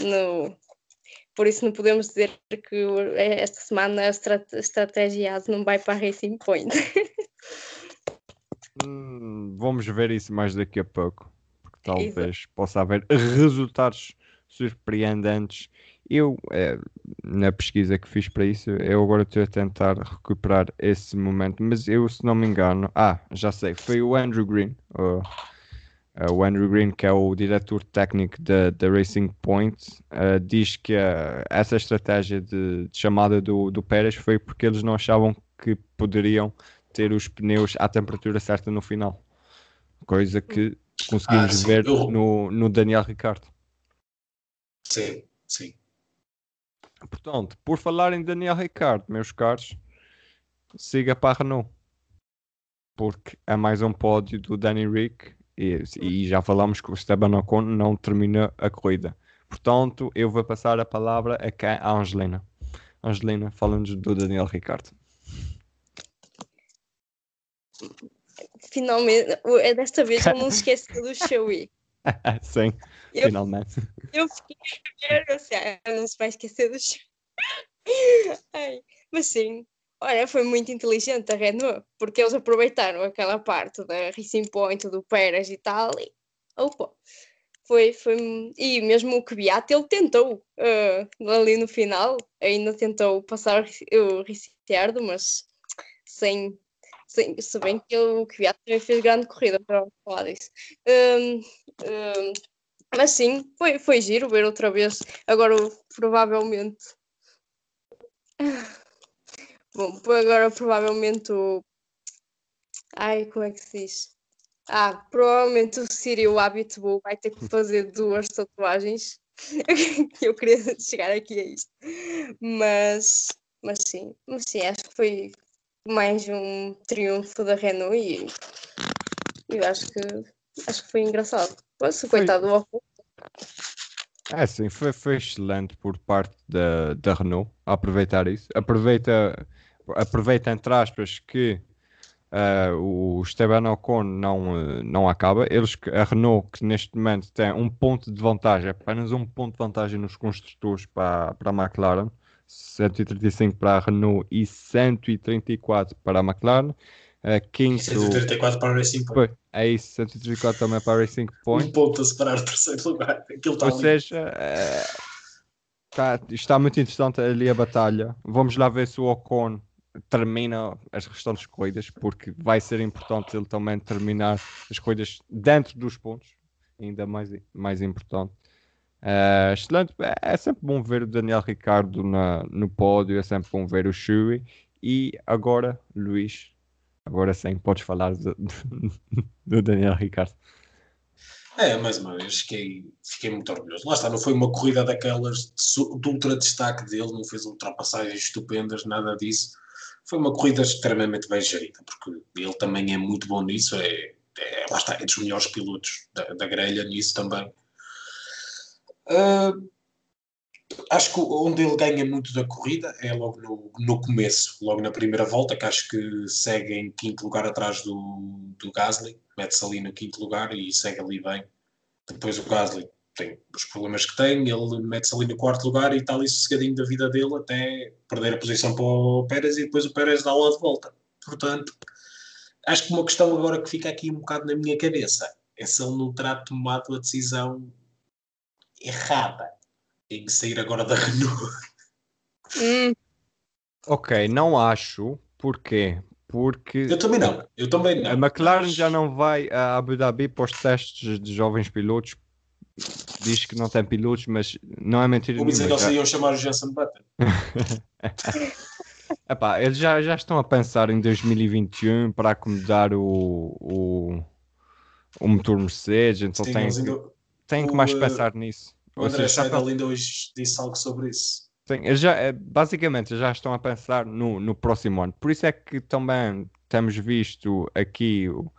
No... 0.00 0.56
Por 1.34 1.46
isso 1.46 1.64
não 1.64 1.72
podemos 1.72 2.08
dizer 2.08 2.32
que 2.48 2.84
esta 3.16 3.60
semana 3.60 4.02
a 4.02 4.58
estratégia 4.58 5.40
não 5.46 5.62
vai 5.62 5.78
para 5.78 5.94
a 5.94 5.96
Racing 5.96 6.36
Point. 6.38 6.74
hum, 8.86 9.54
vamos 9.56 9.86
ver 9.86 10.10
isso 10.10 10.32
mais 10.32 10.54
daqui 10.54 10.80
a 10.80 10.84
pouco. 10.84 11.30
Porque 11.62 11.78
talvez 11.84 12.16
Exato. 12.16 12.48
possa 12.54 12.80
haver 12.80 13.04
resultados 13.08 14.14
surpreendentes 14.46 15.68
eu, 16.08 16.38
é, 16.52 16.78
na 17.22 17.52
pesquisa 17.52 17.98
que 17.98 18.08
fiz 18.08 18.28
para 18.28 18.44
isso, 18.44 18.70
eu 18.70 19.02
agora 19.02 19.22
estou 19.22 19.42
a 19.42 19.46
tentar 19.46 19.98
recuperar 19.98 20.66
esse 20.78 21.16
momento, 21.16 21.62
mas 21.62 21.86
eu, 21.86 22.08
se 22.08 22.24
não 22.24 22.34
me 22.34 22.46
engano, 22.46 22.90
ah, 22.94 23.18
já 23.32 23.52
sei, 23.52 23.74
foi 23.74 24.00
o 24.00 24.16
Andrew 24.16 24.46
Green, 24.46 24.74
o, 24.98 25.18
uh, 25.18 26.32
o 26.32 26.42
Andrew 26.42 26.68
Green, 26.68 26.90
que 26.90 27.06
é 27.06 27.12
o 27.12 27.34
diretor 27.34 27.84
técnico 27.84 28.40
da, 28.40 28.70
da 28.70 28.88
Racing 28.90 29.28
Point, 29.42 29.76
uh, 30.12 30.40
diz 30.40 30.76
que 30.76 30.94
uh, 30.94 31.44
essa 31.50 31.76
estratégia 31.76 32.40
de, 32.40 32.88
de, 32.88 32.98
chamada 32.98 33.40
do, 33.40 33.70
do 33.70 33.82
Pérez 33.82 34.14
foi 34.14 34.38
porque 34.38 34.66
eles 34.66 34.82
não 34.82 34.94
achavam 34.94 35.36
que 35.62 35.76
poderiam 35.96 36.52
ter 36.98 37.12
os 37.12 37.28
pneus 37.28 37.76
à 37.78 37.88
temperatura 37.88 38.40
certa 38.40 38.72
no 38.72 38.82
final, 38.82 39.24
coisa 40.04 40.40
que 40.40 40.76
conseguimos 41.08 41.64
ah, 41.64 41.68
ver 41.68 41.84
no, 41.84 42.50
no 42.50 42.68
Daniel 42.68 43.04
Ricciardo. 43.04 43.46
Sim, 44.82 45.22
sim. 45.46 45.74
Portanto, 47.08 47.56
por 47.64 47.78
falar 47.78 48.12
em 48.12 48.24
Daniel 48.24 48.56
Ricciardo, 48.56 49.04
meus 49.08 49.30
caros, 49.30 49.78
siga 50.74 51.14
para 51.14 51.30
a 51.30 51.38
Renault. 51.44 51.70
Porque 52.96 53.38
é 53.46 53.54
mais 53.54 53.80
um 53.80 53.92
pódio 53.92 54.40
do 54.40 54.56
Danny 54.56 54.84
Rick 54.88 55.36
e, 55.56 55.84
e 56.00 56.26
já 56.26 56.42
falamos 56.42 56.80
que 56.80 56.90
o 56.90 56.94
Esteban 56.94 57.38
Ocon 57.38 57.60
não 57.60 57.94
termina 57.94 58.52
a 58.58 58.68
corrida. 58.68 59.16
Portanto, 59.48 60.10
eu 60.16 60.28
vou 60.28 60.42
passar 60.42 60.80
a 60.80 60.84
palavra 60.84 61.36
a 61.36 61.48
quem? 61.52 61.78
A 61.80 61.92
Angelina. 61.92 62.44
Angelina, 63.04 63.52
falando 63.52 63.94
do 63.94 64.16
Daniel 64.16 64.46
Ricciardo. 64.46 64.90
Finalmente, 68.70 69.40
é 69.60 69.74
desta 69.74 70.04
vez 70.04 70.24
eu 70.26 70.34
não 70.34 70.50
se 70.50 70.58
esqueci 70.58 70.92
do 70.92 71.14
Chewy. 71.14 71.70
Sim, 72.42 72.72
eu, 73.12 73.24
finalmente. 73.24 73.74
Eu 74.12 74.26
fiquei 74.28 74.56
a 75.18 75.24
ver, 75.24 75.32
assim, 75.32 75.54
ah, 75.54 75.92
não 75.92 76.06
se 76.06 76.16
vai 76.18 76.28
esquecer 76.28 76.70
dos. 76.70 76.98
Ai, 78.52 78.80
mas 79.10 79.26
sim, 79.26 79.66
olha, 80.00 80.26
foi 80.26 80.42
muito 80.42 80.70
inteligente 80.70 81.32
a 81.32 81.36
Renault, 81.36 81.84
porque 81.98 82.20
eles 82.20 82.34
aproveitaram 82.34 83.02
aquela 83.02 83.38
parte 83.38 83.84
da 83.84 84.10
Racing 84.10 84.46
Point, 84.46 84.88
do 84.88 85.02
Pérez 85.02 85.48
e 85.48 85.56
tal, 85.56 85.90
e 85.98 86.12
opa, 86.56 86.92
foi, 87.68 87.92
foi, 87.92 88.16
e 88.56 88.80
mesmo 88.80 89.16
o 89.16 89.22
Kvyat, 89.22 89.70
ele 89.70 89.84
tentou, 89.84 90.42
uh, 90.58 91.30
ali 91.30 91.56
no 91.56 91.68
final, 91.68 92.16
ainda 92.40 92.74
tentou 92.74 93.22
passar 93.22 93.64
o 93.92 94.22
Ricciardo, 94.22 95.02
mas 95.02 95.46
sem, 96.06 96.58
sem, 97.08 97.40
se 97.40 97.58
bem 97.58 97.80
que 97.88 97.96
o 97.96 98.26
Kvyat 98.26 98.58
também 98.64 98.78
fez 98.78 99.02
grande 99.02 99.26
corrida 99.26 99.58
para 99.60 99.86
falar 100.04 100.24
disso. 100.24 100.50
Um, 100.86 101.38
um, 101.38 102.32
mas 102.94 103.12
sim, 103.12 103.50
foi, 103.56 103.78
foi 103.78 104.00
giro 104.00 104.28
ver 104.28 104.44
outra 104.44 104.70
vez. 104.70 105.00
Agora, 105.26 105.56
provavelmente. 105.96 106.84
Bom, 109.74 110.00
agora 110.12 110.50
provavelmente 110.50 111.32
o. 111.32 111.62
Ai, 112.96 113.26
como 113.26 113.44
é 113.44 113.50
que 113.50 113.60
se 113.60 113.78
diz? 113.78 114.16
Ah, 114.68 115.06
provavelmente 115.10 115.80
o 115.80 115.90
Sírio 115.90 116.38
Habitbull 116.38 117.00
vai 117.02 117.16
ter 117.16 117.30
que 117.30 117.48
fazer 117.48 117.90
duas 117.92 118.28
tatuagens. 118.28 119.18
Eu 120.20 120.34
queria 120.34 120.58
chegar 120.78 121.10
aqui 121.12 121.40
a 121.40 121.44
isto. 121.44 121.70
Mas, 122.40 123.28
mas 123.62 123.78
sim, 123.86 124.14
mas 124.26 124.44
sim, 124.46 124.60
acho 124.62 124.84
que 124.84 124.94
foi 124.94 125.32
mais 125.88 126.28
um 126.28 126.74
triunfo 126.86 127.42
da 127.42 127.54
Renault 127.54 127.96
e 127.96 128.26
eu 129.48 129.66
acho 129.66 129.88
que 129.88 130.00
acho 130.68 130.84
que 130.84 130.90
foi 130.90 131.00
engraçado. 131.00 131.56
Poxa, 131.78 132.06
coitado 132.08 132.46
do 132.46 132.54
Ocon. 132.54 132.80
É 134.32 134.46
sim, 134.46 134.68
foi, 134.68 134.92
foi 134.92 135.16
excelente 135.16 135.74
por 135.78 135.96
parte 135.98 136.36
da, 136.46 136.92
da 136.94 137.14
Renault 137.14 137.50
aproveitar 137.64 138.28
isso. 138.28 138.48
Aproveita, 138.54 139.46
aproveita 139.96 140.50
entre 140.50 140.74
aspas 140.74 141.18
que 141.20 141.58
uh, 142.32 142.76
o 142.76 143.22
Esteban 143.22 143.70
Ocon 143.70 144.02
não, 144.02 144.82
não 144.82 145.08
acaba. 145.08 145.46
Eles, 145.50 145.74
a 145.90 146.04
Renault, 146.04 146.48
que 146.52 146.64
neste 146.64 146.94
momento 146.94 147.32
tem 147.32 147.50
um 147.52 147.70
ponto 147.70 148.12
de 148.12 148.20
vantagem, 148.20 148.68
apenas 148.68 149.12
um 149.12 149.24
ponto 149.24 149.52
de 149.52 149.58
vantagem 149.58 149.98
nos 149.98 150.16
construtores 150.16 150.84
para, 150.84 151.32
para 151.32 151.50
a 151.50 151.54
McLaren, 151.54 152.10
135 152.48 153.56
para 153.56 153.76
a 153.76 153.80
Renault 153.80 154.26
e 154.30 154.46
134 154.46 155.94
para 156.02 156.20
a 156.20 156.22
McLaren. 156.22 156.70
Uh, 157.22 157.46
quinto... 157.52 157.82
134 157.82 158.58
para 158.58 158.70
a 158.70 158.74
Racing 158.74 159.04
Point. 159.04 159.34
É 159.52 159.68
isso, 159.68 159.94
134 159.94 160.58
também 160.58 160.80
para 160.80 160.94
a 160.94 161.00
Racing 161.00 161.26
Point. 161.44 161.68
Um 161.68 161.72
ponto 161.72 162.00
a 162.00 162.04
separar 162.04 162.38
o 162.38 162.44
terceiro 162.44 162.88
lugar. 162.88 163.24
Aquilo 163.30 163.54
está 163.54 163.66
Ou 163.66 163.72
ali. 163.72 163.80
seja, 163.80 164.32
é... 164.36 164.82
está, 165.90 166.20
está 166.30 166.58
muito 166.58 166.80
interessante 166.80 167.20
ali 167.20 167.50
a 167.50 167.54
batalha. 167.54 168.16
Vamos 168.24 168.56
lá 168.56 168.68
ver 168.68 168.86
se 168.86 169.00
o 169.00 169.04
Ocon 169.04 169.60
termina 170.08 170.78
as 170.92 171.06
restantes 171.06 171.44
corridas, 171.46 171.90
porque 171.90 172.32
vai 172.36 172.60
ser 172.60 172.80
importante 172.80 173.36
ele 173.36 173.46
também 173.46 173.78
terminar 173.78 174.40
as 174.70 174.78
corridas 174.78 175.18
dentro 175.28 175.78
dos 175.78 175.96
pontos, 175.96 176.28
ainda 176.80 177.06
mais, 177.06 177.30
mais 177.52 177.82
importante. 177.82 178.32
Uh, 179.02 179.52
excelente, 179.52 179.94
é, 180.00 180.14
é 180.22 180.36
sempre 180.36 180.60
bom 180.62 180.82
ver 180.82 181.04
o 181.04 181.06
Daniel 181.06 181.40
Ricardo 181.40 182.02
na, 182.02 182.42
no 182.50 182.68
pódio, 182.68 183.18
é 183.18 183.22
sempre 183.22 183.48
bom 183.50 183.66
ver 183.66 183.86
o 183.86 183.92
Shui. 183.92 184.42
E 184.82 185.12
agora, 185.26 185.78
Luís, 185.94 186.52
Agora 187.08 187.32
sim, 187.32 187.56
podes 187.56 187.84
falar 187.84 188.14
do, 188.14 188.36
do 189.46 189.62
Daniel 189.62 189.94
Ricardo. 189.94 190.34
É, 191.56 191.74
mais 191.78 191.98
uma 191.98 192.16
vez, 192.16 192.42
fiquei, 192.42 192.84
fiquei 193.02 193.30
muito 193.30 193.50
orgulhoso. 193.50 193.88
Lá 193.88 193.94
está, 193.94 194.10
não 194.10 194.18
foi 194.18 194.34
uma 194.34 194.52
corrida 194.52 194.84
daquelas 194.84 195.46
de, 195.46 196.00
de 196.00 196.08
ultra 196.08 196.36
destaque 196.36 196.84
dele, 196.84 197.10
não 197.10 197.24
fez 197.24 197.46
ultrapassagens 197.46 198.24
estupendas, 198.24 198.84
nada 198.84 199.16
disso. 199.16 199.56
Foi 200.04 200.18
uma 200.18 200.32
corrida 200.32 200.60
extremamente 200.62 201.28
bem 201.28 201.40
gerida, 201.40 201.80
porque 201.84 202.20
ele 202.36 202.54
também 202.54 202.92
é 202.92 202.98
muito 202.98 203.26
bom 203.26 203.42
nisso, 203.42 203.74
é, 203.76 204.14
é 204.38 204.66
lá 204.70 204.76
está, 204.76 204.94
é 204.94 205.04
dos 205.04 205.16
melhores 205.16 205.46
pilotos 205.46 206.08
da, 206.14 206.24
da 206.34 206.46
grelha 206.46 206.84
nisso 206.84 207.14
também. 207.14 207.50
Uh, 209.10 209.68
acho 210.90 211.14
que 211.14 211.20
onde 211.20 211.62
ele 211.62 211.76
ganha 211.76 212.04
muito 212.04 212.32
da 212.32 212.44
corrida 212.46 212.94
é 213.00 213.12
logo 213.12 213.40
no, 213.40 213.72
no 213.78 214.00
começo, 214.00 214.56
logo 214.62 214.82
na 214.82 214.90
primeira 214.90 215.24
volta, 215.24 215.56
que 215.56 215.64
acho 215.64 215.88
que 215.88 216.28
segue 216.28 216.74
em 216.74 216.90
quinto 216.92 217.24
lugar 217.24 217.46
atrás 217.46 217.82
do, 217.82 218.52
do 218.58 218.70
Gasly, 218.72 219.18
mete-se 219.36 219.64
ali 219.64 219.80
no 219.80 219.92
quinto 219.92 220.20
lugar 220.20 220.54
e 220.54 220.72
segue 220.72 221.00
ali 221.00 221.22
bem. 221.22 221.44
Depois 222.10 222.38
o 222.38 222.42
Gasly 222.44 222.88
tem 223.16 223.38
os 223.54 223.64
problemas 223.64 224.06
que 224.06 224.16
tem, 224.16 224.48
ele 224.48 224.80
mete-se 224.82 225.14
ali 225.14 225.26
no 225.26 225.36
quarto 225.36 225.64
lugar 225.64 225.92
e 225.92 225.98
está 225.98 226.14
ali 226.14 226.28
sossegadinho 226.28 226.74
da 226.74 226.84
vida 226.84 227.10
dele 227.10 227.34
até 227.34 227.92
perder 228.08 228.34
a 228.34 228.38
posição 228.38 228.74
para 228.74 228.84
o 228.84 229.26
Pérez 229.26 229.58
e 229.58 229.64
depois 229.64 229.84
o 229.84 229.92
Pérez 229.92 230.22
dá 230.22 230.32
lá 230.32 230.50
de 230.50 230.60
volta. 230.60 230.94
Portanto, 231.24 231.72
acho 232.66 232.86
que 232.86 232.92
uma 232.92 233.04
questão 233.04 233.36
agora 233.36 233.60
que 233.60 233.68
fica 233.68 233.88
aqui 233.88 234.10
um 234.10 234.20
bocado 234.20 234.46
na 234.46 234.54
minha 234.54 234.78
cabeça 234.78 235.28
é 235.58 235.66
se 235.66 235.82
ele 235.82 235.96
não 235.96 236.14
terá 236.14 236.36
tomado 236.36 236.94
a 236.94 236.98
decisão 236.98 237.70
errada 238.80 239.50
em 240.10 240.28
sair 240.28 240.58
agora 240.58 240.84
da 240.84 240.94
Renault. 240.94 241.42
Hum. 242.56 242.92
Ok, 243.86 244.28
não 244.28 244.58
acho. 244.58 245.18
Porquê? 245.36 246.02
Porque. 246.26 246.86
Eu 246.90 246.98
também 246.98 247.18
não. 247.18 247.46
Eu 247.56 247.70
também 247.70 248.02
não. 248.02 248.10
A 248.10 248.14
McLaren 248.14 248.68
já 248.68 248.90
não 248.90 249.14
vai 249.14 249.48
a 249.50 249.76
Abu 249.76 249.96
Dhabi 249.96 250.28
para 250.28 250.44
os 250.44 250.52
testes 250.52 251.18
de 251.18 251.34
jovens 251.34 251.70
pilotos. 251.70 252.16
Diz 253.20 253.44
que 253.44 253.56
não 253.56 253.68
tem 253.68 253.84
pilotos, 253.84 254.26
mas 254.26 254.56
não 254.80 255.02
é 255.02 255.08
mentira. 255.08 255.38
Vou 255.38 255.46
dizer 255.46 255.66
que 255.66 255.72
eles 255.72 255.88
iam 255.88 256.06
chamar 256.06 256.34
o 256.34 256.36
Jensen 256.36 256.72
Button. 256.72 257.02
Epá, 259.28 259.60
eles 259.62 259.78
já, 259.78 260.00
já 260.02 260.14
estão 260.14 260.38
a 260.38 260.44
pensar 260.44 260.90
em 260.90 261.00
2021 261.00 262.12
para 262.12 262.30
acomodar 262.30 262.92
o, 262.92 263.56
o, 263.58 264.22
o 265.18 265.28
motor 265.28 265.58
Mercedes. 265.58 266.22
Então 266.22 266.44
Sim, 266.44 266.52
tem. 266.52 266.62
Eles 266.64 266.78
ainda, 266.78 267.02
tenho 267.48 267.66
que 267.66 267.74
mais 267.74 267.92
eh, 267.92 267.98
pensar 267.98 268.34
nisso. 268.34 268.74
O 268.94 269.00
Ou 269.00 269.06
André 269.06 269.26
seja, 269.28 269.42
já 269.42 269.42
Seidel 269.42 269.66
ainda 269.68 269.86
hoje 269.86 270.32
disse 270.36 270.60
algo 270.60 270.76
sobre 270.76 271.10
isso. 271.10 271.48
Sim, 271.66 271.94
já, 271.96 272.14
eh, 272.16 272.32
basicamente 272.32 273.16
já 273.16 273.32
estão 273.32 273.52
a 273.52 273.58
pensar 273.58 274.06
no, 274.06 274.38
no 274.38 274.54
próximo 274.54 275.02
ano. 275.02 275.12
Por 275.20 275.30
isso 275.30 275.46
é 275.46 275.52
que 275.52 275.80
também 275.80 276.48
temos 276.68 276.96
visto 276.96 277.70
aqui, 277.74 278.28
o, 278.28 278.50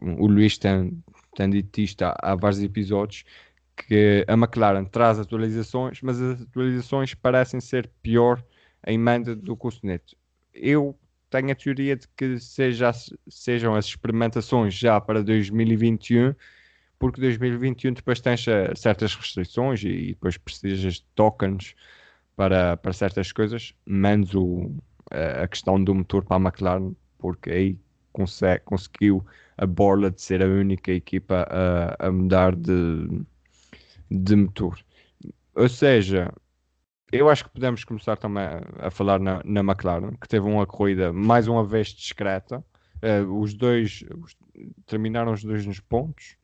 o 0.00 0.26
Luís 0.26 0.56
tem, 0.56 1.02
tem 1.34 1.50
dito 1.50 1.80
isto 1.80 2.02
há, 2.02 2.16
há 2.22 2.34
vários 2.34 2.62
episódios, 2.62 3.24
que 3.76 4.24
a 4.26 4.34
McLaren 4.34 4.84
traz 4.84 5.18
atualizações, 5.18 6.00
mas 6.02 6.20
as 6.20 6.42
atualizações 6.42 7.14
parecem 7.14 7.60
ser 7.60 7.90
pior 8.02 8.42
em 8.86 8.94
emenda 8.94 9.36
do 9.36 9.56
que 9.56 9.66
o 9.66 9.70
soneto. 9.70 10.16
Eu 10.52 10.98
tenho 11.30 11.50
a 11.50 11.54
teoria 11.54 11.96
de 11.96 12.08
que 12.16 12.38
seja, 12.38 12.90
sejam 13.28 13.74
as 13.74 13.86
experimentações 13.86 14.74
já 14.74 15.00
para 15.00 15.22
2021, 15.22 16.34
porque 16.98 17.20
2021 17.20 17.92
depois 17.94 18.20
tens 18.20 18.46
eh, 18.48 18.72
certas 18.76 19.14
restrições 19.14 19.82
e, 19.84 20.08
depois 20.08 20.36
precisas 20.36 20.94
de 20.94 21.02
tokens 21.14 21.74
para, 22.36 22.76
para 22.76 22.92
certas 22.92 23.32
coisas, 23.32 23.74
menos 23.86 24.34
o, 24.34 24.70
a 25.10 25.46
questão 25.48 25.82
do 25.82 25.94
motor 25.94 26.24
para 26.24 26.36
a 26.36 26.40
McLaren, 26.40 26.94
porque 27.18 27.50
aí 27.50 27.78
consegue, 28.12 28.64
conseguiu 28.64 29.24
a 29.56 29.66
borla 29.66 30.10
de 30.10 30.20
ser 30.22 30.42
a 30.42 30.46
única 30.46 30.92
equipa 30.92 31.46
a, 31.50 32.08
a 32.08 32.12
mudar 32.12 32.54
de, 32.56 33.24
de 34.10 34.36
motor. 34.36 34.78
Ou 35.56 35.68
seja, 35.70 36.32
eu 37.12 37.30
acho 37.30 37.44
que 37.46 37.50
podemos 37.52 37.84
começar 37.84 38.18
também 38.18 38.44
a, 38.80 38.90
falar 38.92 39.20
na, 39.20 39.42
na 39.44 39.60
McLaren, 39.62 40.12
que 40.20 40.28
teve 40.28 40.46
uma 40.46 40.66
corrida 40.66 41.12
mais 41.14 41.48
uma 41.48 41.64
vez 41.64 41.88
discreta. 41.90 42.64
Eh, 43.02 43.22
os 43.22 43.54
dois 43.54 44.04
os- 44.24 44.36
terminaram 44.86 45.32
os 45.34 45.44
dois 45.44 45.66
nos 45.66 45.80
pontos. 45.80 46.37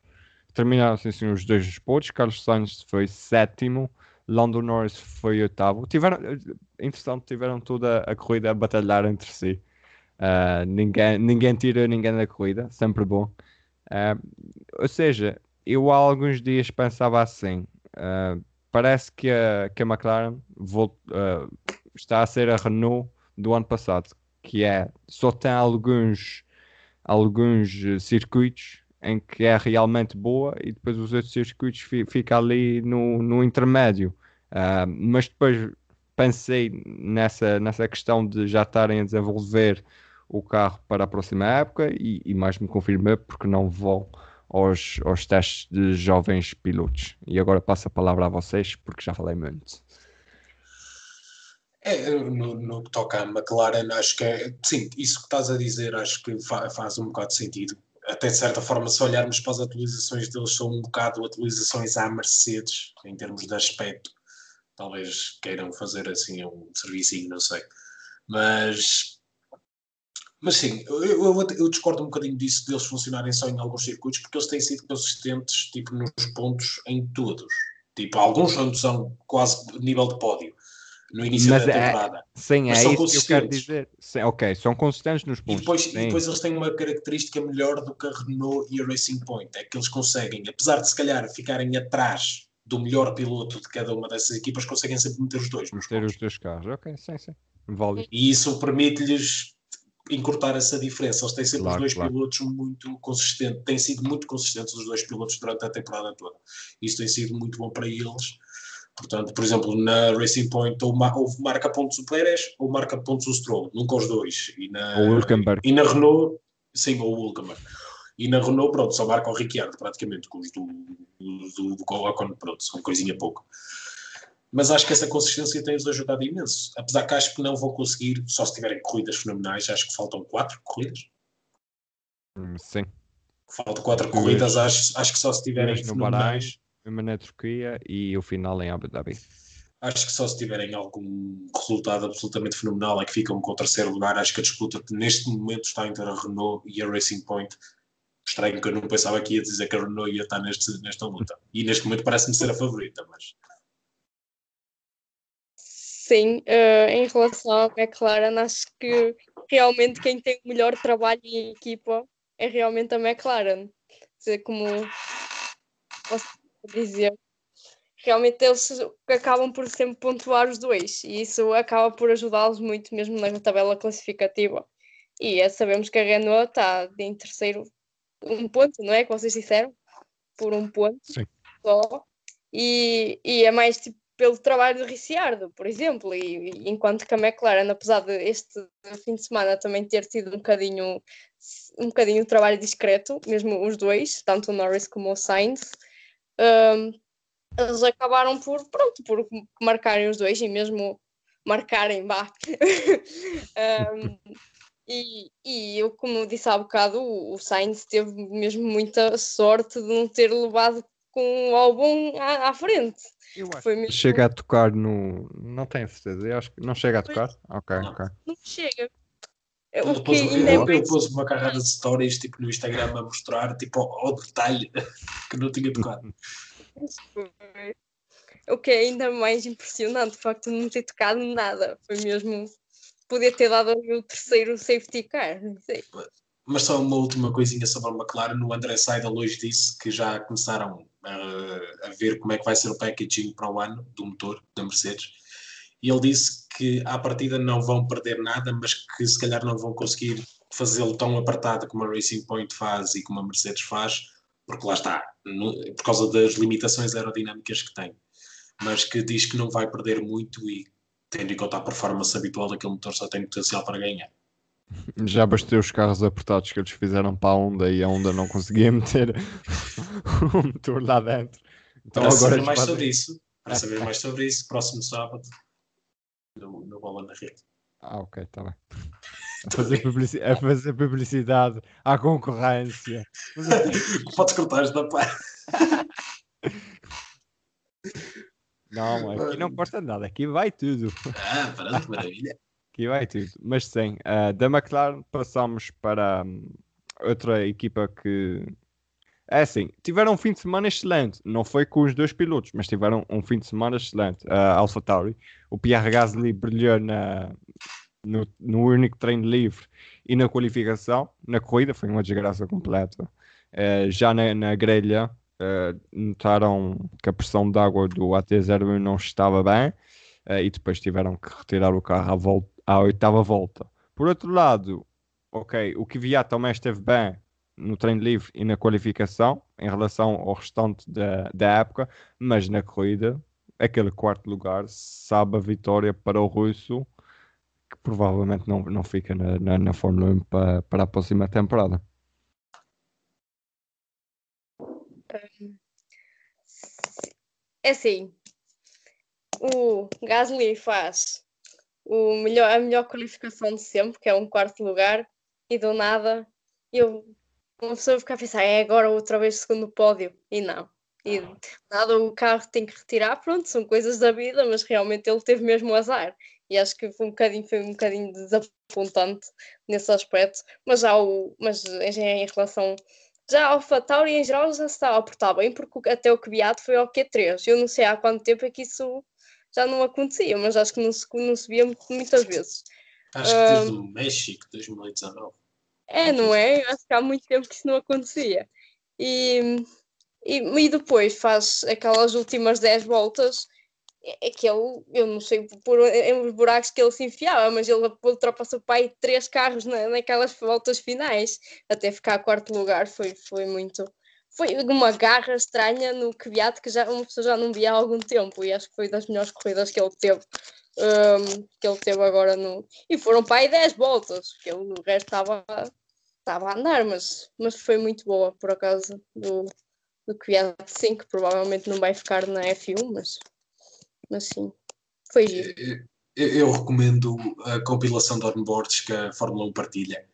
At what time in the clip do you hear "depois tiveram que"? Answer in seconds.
320.51-321.31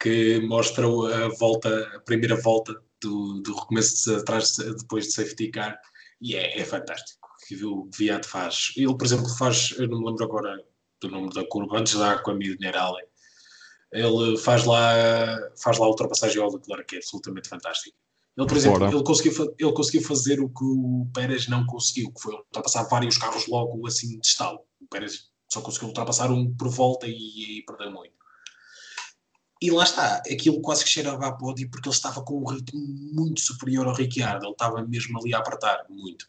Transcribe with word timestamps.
que 0.00 0.40
mostra 0.40 0.86
a 0.86 1.28
volta, 1.38 1.96
a 1.96 2.00
primeira 2.00 2.36
volta 2.36 2.74
do, 3.02 3.42
do 3.42 3.54
recomeço 3.54 4.10
de, 4.10 4.16
atrás 4.16 4.56
depois 4.56 5.06
de 5.06 5.12
safety 5.12 5.50
car 5.50 5.78
e 6.20 6.34
é, 6.34 6.58
é 6.58 6.64
fantástico. 6.64 7.28
Que 7.46 7.62
o 7.64 7.88
Viat 7.96 8.26
faz. 8.26 8.72
Ele, 8.76 8.96
por 8.96 9.04
exemplo, 9.04 9.28
faz, 9.36 9.74
eu 9.78 9.88
não 9.88 10.00
me 10.00 10.06
lembro 10.06 10.24
agora 10.24 10.64
do 11.00 11.10
nome 11.10 11.32
da 11.34 11.46
curva, 11.46 11.78
antes 11.78 11.94
da 11.94 12.12
Aqua 12.12 12.34
Minerale, 12.34 13.06
ele 13.92 14.36
faz 14.38 14.64
lá, 14.64 14.92
faz 15.62 15.78
lá 15.78 15.86
a 15.86 15.88
ultrapassagem 15.88 16.40
ao 16.42 16.52
Leclerc, 16.52 16.86
que 16.86 16.96
é 16.96 16.98
absolutamente 16.98 17.48
fantástico. 17.48 17.96
Ele, 18.36 18.46
por 18.46 18.56
exemplo, 18.56 18.86
ele 18.86 19.02
conseguiu, 19.02 19.54
ele 19.58 19.72
conseguiu 19.72 20.02
fazer 20.02 20.40
o 20.40 20.48
que 20.48 20.64
o 20.64 21.08
Pérez 21.14 21.48
não 21.48 21.64
conseguiu, 21.64 22.12
que 22.12 22.20
foi 22.20 22.34
ultrapassar 22.34 22.82
vários 22.84 23.16
carros 23.16 23.46
logo 23.46 23.86
assim 23.86 24.18
de 24.20 24.26
estalo. 24.26 24.60
O 24.80 24.86
Pérez 24.86 25.30
só 25.50 25.62
conseguiu 25.62 25.88
ultrapassar 25.88 26.30
um 26.30 26.54
por 26.54 26.68
volta 26.68 27.06
e 27.06 27.12
aí 27.12 27.64
perdeu 27.66 27.90
muito. 27.90 28.14
E 29.62 29.70
lá 29.70 29.84
está, 29.84 30.16
aquilo 30.16 30.60
quase 30.60 30.84
que 30.84 30.90
cheirava 30.90 31.26
a 31.26 31.32
pódio 31.32 31.70
porque 31.70 31.88
ele 31.88 31.94
estava 31.94 32.22
com 32.22 32.42
um 32.42 32.46
ritmo 32.46 32.78
muito 33.14 33.40
superior 33.40 33.86
ao 33.86 33.94
Ricciardo, 33.94 34.44
ele 34.44 34.52
estava 34.52 34.84
mesmo 34.84 35.18
ali 35.18 35.34
a 35.34 35.38
apertar 35.38 35.86
muito. 35.88 36.26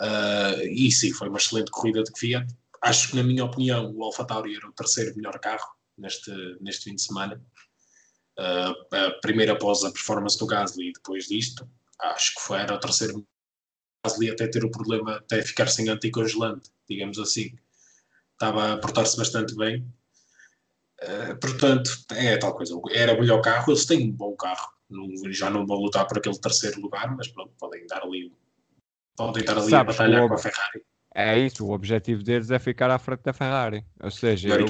Uh, 0.00 0.62
e 0.70 0.92
sim, 0.92 1.12
foi 1.12 1.28
uma 1.28 1.38
excelente 1.38 1.72
corrida 1.72 2.04
de 2.04 2.12
Fiat. 2.16 2.46
Acho 2.82 3.08
que, 3.08 3.16
na 3.16 3.24
minha 3.24 3.44
opinião, 3.44 3.92
o 3.96 4.04
AlphaTauri 4.04 4.54
era 4.54 4.68
o 4.68 4.72
terceiro 4.72 5.16
melhor 5.16 5.36
carro 5.40 5.75
neste, 5.98 6.30
neste 6.60 6.84
fim 6.84 6.94
de 6.94 7.02
semana. 7.02 7.42
Uh, 8.38 9.20
primeiro 9.22 9.52
após 9.52 9.82
a 9.82 9.90
performance 9.90 10.38
do 10.38 10.46
Gasly 10.46 10.90
e 10.90 10.92
depois 10.92 11.24
disto, 11.24 11.68
acho 12.00 12.34
que 12.34 12.40
foi, 12.42 12.58
era 12.58 12.74
o 12.74 12.80
terceiro 12.80 13.26
Gasly 14.04 14.30
até 14.30 14.46
ter 14.46 14.64
o 14.64 14.70
problema, 14.70 15.16
até 15.16 15.42
ficar 15.42 15.68
sem 15.68 15.88
anticongelante, 15.88 16.70
digamos 16.88 17.18
assim. 17.18 17.56
Estava 18.32 18.74
a 18.74 18.78
portar-se 18.78 19.16
bastante 19.16 19.54
bem. 19.56 19.90
Uh, 21.02 21.38
portanto, 21.40 21.90
é 22.12 22.36
tal 22.36 22.54
coisa. 22.54 22.74
Era 22.92 23.14
o 23.14 23.20
melhor 23.20 23.40
carro, 23.40 23.72
eles 23.72 23.86
têm 23.86 24.08
um 24.08 24.12
bom 24.12 24.36
carro. 24.36 24.70
Não, 24.88 25.08
já 25.32 25.50
não 25.50 25.66
vão 25.66 25.78
lutar 25.78 26.06
por 26.06 26.18
aquele 26.18 26.38
terceiro 26.38 26.80
lugar, 26.80 27.14
mas 27.16 27.28
pronto, 27.28 27.52
podem 27.58 27.86
dar 27.86 28.02
ali, 28.02 28.32
podem 29.16 29.40
estar 29.40 29.58
ali 29.58 29.70
Sabes, 29.70 29.74
a 29.74 29.84
batalhar 29.84 30.28
com 30.28 30.34
a 30.34 30.38
Ferrari. 30.38 30.84
É 31.18 31.38
isso, 31.38 31.64
o 31.64 31.70
objetivo 31.70 32.22
deles 32.22 32.50
é 32.50 32.58
ficar 32.58 32.90
à 32.90 32.98
frente 32.98 33.22
da 33.22 33.32
Ferrari. 33.32 33.82
Ou 34.02 34.10
seja, 34.10 34.50
eu, 34.50 34.66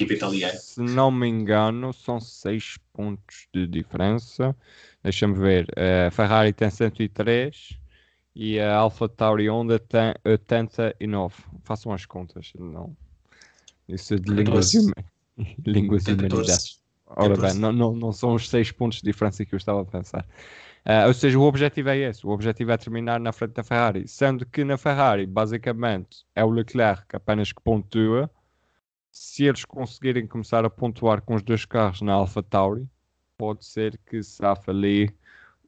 se 0.52 0.80
não 0.80 1.10
me 1.10 1.26
engano, 1.26 1.92
são 1.92 2.20
6 2.20 2.78
pontos 2.92 3.48
de 3.52 3.66
diferença. 3.66 4.56
Deixa-me 5.02 5.34
ver. 5.34 5.66
A 6.06 6.08
Ferrari 6.12 6.52
tem 6.52 6.70
103 6.70 7.76
e 8.32 8.60
a 8.60 8.76
Alpha 8.76 9.08
Tauri 9.08 9.50
Honda 9.50 9.80
tem 9.80 10.14
89. 10.24 11.34
Façam 11.64 11.92
as 11.92 12.06
contas. 12.06 12.52
Não. 12.56 12.96
Isso 13.88 14.14
é 14.14 14.16
de 14.16 14.32
línguas, 14.32 14.72
línguas 15.66 16.06
humanidades. 16.06 16.80
Ora 17.08 17.36
bem, 17.36 17.54
não, 17.54 17.72
não, 17.72 17.92
não 17.92 18.12
são 18.12 18.34
os 18.34 18.48
6 18.48 18.70
pontos 18.70 18.98
de 18.98 19.04
diferença 19.04 19.44
que 19.44 19.52
eu 19.52 19.56
estava 19.56 19.82
a 19.82 19.84
pensar. 19.84 20.24
Uh, 20.86 21.08
ou 21.08 21.14
seja, 21.14 21.36
o 21.36 21.42
objetivo 21.42 21.88
é 21.88 21.98
esse: 21.98 22.24
o 22.24 22.30
objetivo 22.30 22.70
é 22.70 22.76
terminar 22.76 23.18
na 23.18 23.32
frente 23.32 23.54
da 23.54 23.64
Ferrari. 23.64 24.06
Sendo 24.06 24.46
que 24.46 24.62
na 24.62 24.78
Ferrari, 24.78 25.26
basicamente, 25.26 26.24
é 26.34 26.44
o 26.44 26.50
Leclerc 26.50 27.16
apenas 27.16 27.52
que 27.52 27.60
pontua. 27.60 28.30
Se 29.10 29.44
eles 29.44 29.64
conseguirem 29.64 30.26
começar 30.26 30.64
a 30.64 30.70
pontuar 30.70 31.22
com 31.22 31.34
os 31.34 31.42
dois 31.42 31.64
carros 31.64 32.02
na 32.02 32.12
Alpha 32.12 32.42
Tauri, 32.42 32.86
pode 33.36 33.64
ser 33.64 33.98
que 34.06 34.22
safe 34.22 34.70
ali 34.70 35.10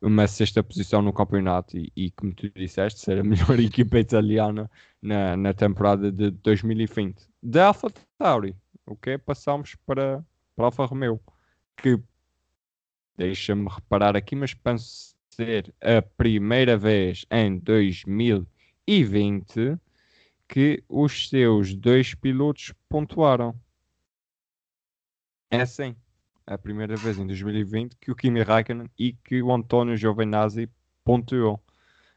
uma 0.01 0.29
sexta 0.29 0.63
posição 0.63 1.03
no 1.03 1.13
campeonato 1.13 1.77
e, 1.77 1.91
e, 1.97 2.11
como 2.13 2.33
tu 2.35 2.49
disseste, 2.51 3.01
ser 3.01 3.19
a 3.19 3.25
melhor 3.25 3.59
equipa 3.59 3.99
italiana 3.99 4.71
na, 5.03 5.37
na 5.37 5.53
temporada 5.53 6.13
de 6.13 6.31
2020. 6.31 7.29
Da 7.43 7.67
Alfa 7.67 7.89
Tauri, 8.19 8.55
ok? 8.87 9.19
Passamos 9.19 9.75
para, 9.87 10.25
para 10.55 10.67
Alfa 10.67 10.85
Romeo, 10.85 11.21
que 11.77 11.99
deixa-me 13.19 13.69
reparar 13.69 14.17
aqui, 14.17 14.35
mas 14.35 14.55
penso 14.55 15.15
ser 15.31 15.75
a 15.83 16.01
primeira 16.01 16.79
vez 16.79 17.27
em 17.31 17.59
2020 17.59 19.77
que 20.49 20.83
os 20.89 21.29
seus 21.29 21.75
dois 21.75 22.15
pilotos 22.15 22.73
pontuaram. 22.89 23.55
É 25.51 25.67
sim 25.67 25.95
a 26.49 26.57
primeira 26.57 26.97
vez 26.97 27.19
em 27.19 27.27
2020 27.27 27.97
que 28.01 28.11
o 28.11 28.17
Kimi 28.17 28.43
Raikkonen 28.43 28.91
e 28.99 29.13
que 29.13 29.43
o 29.43 29.53
António 29.53 29.97
Giovinazzi 29.97 30.69
pontuou. 31.05 31.63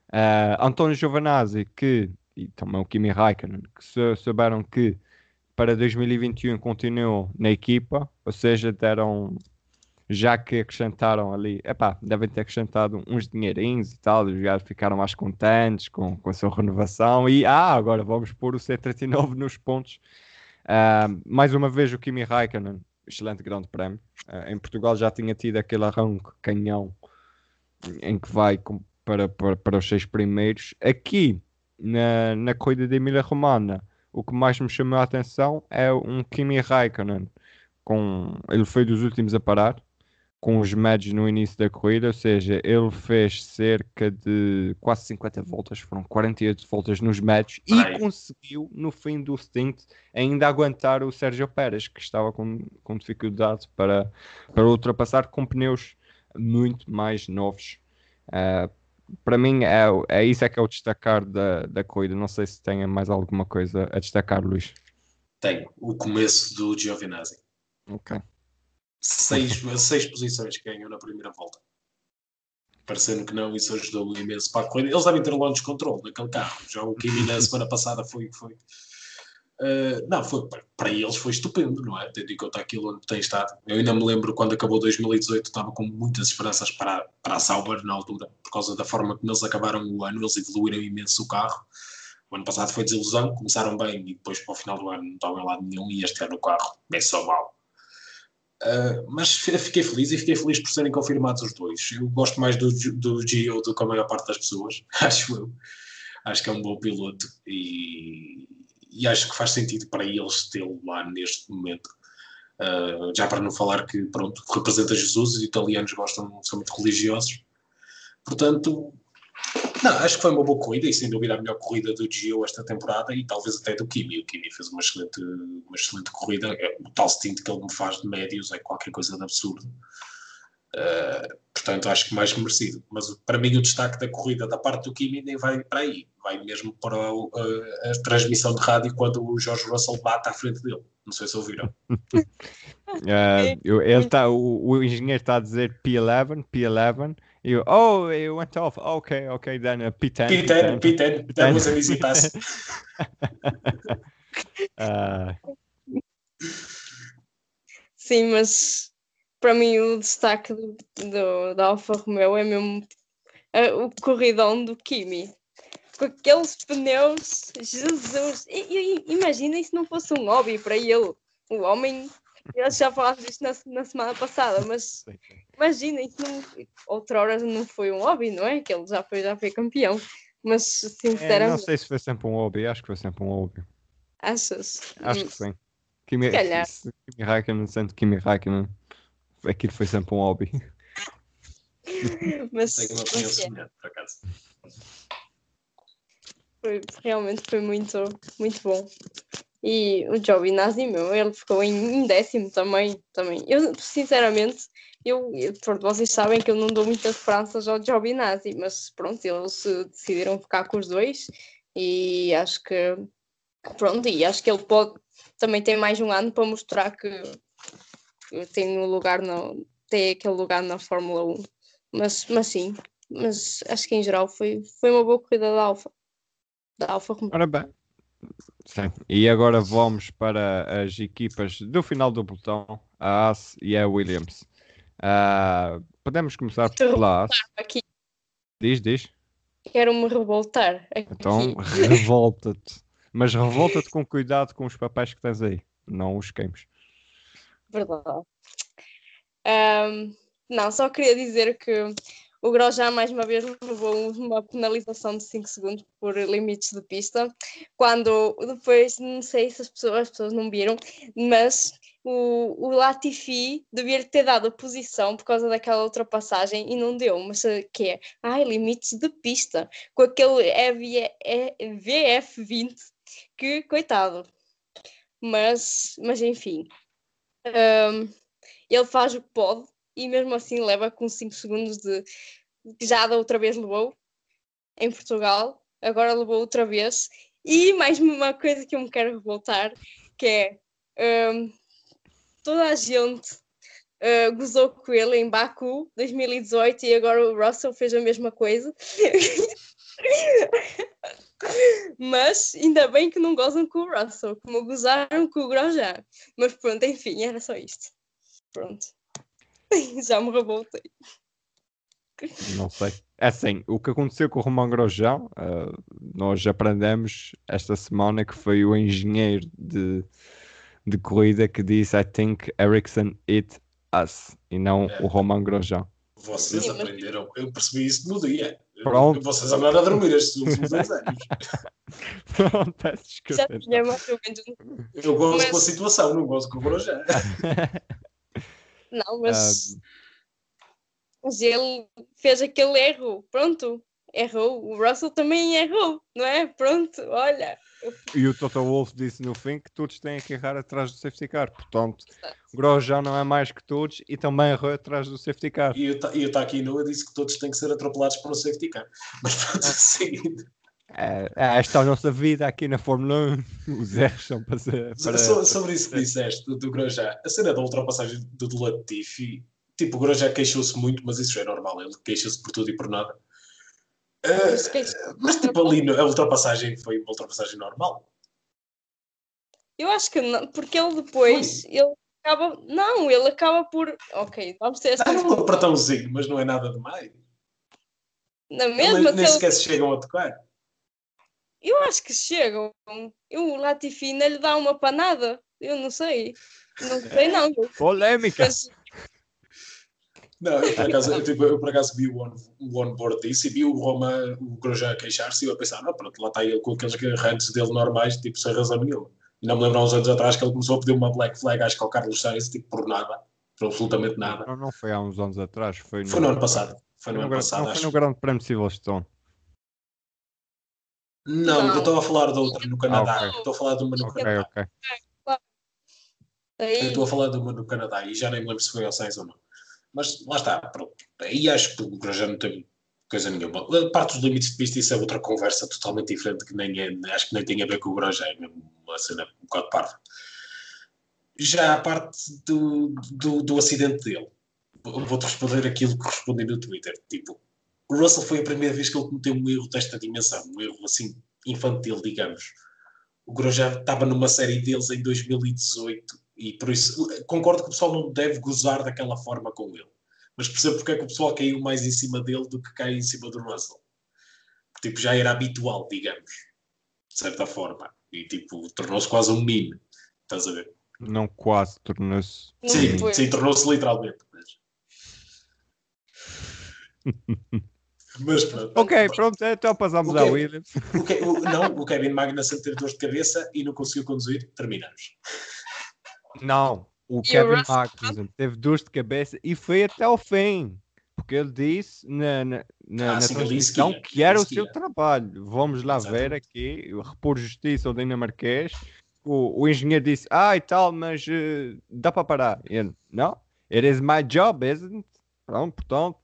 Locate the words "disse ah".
500.04-500.58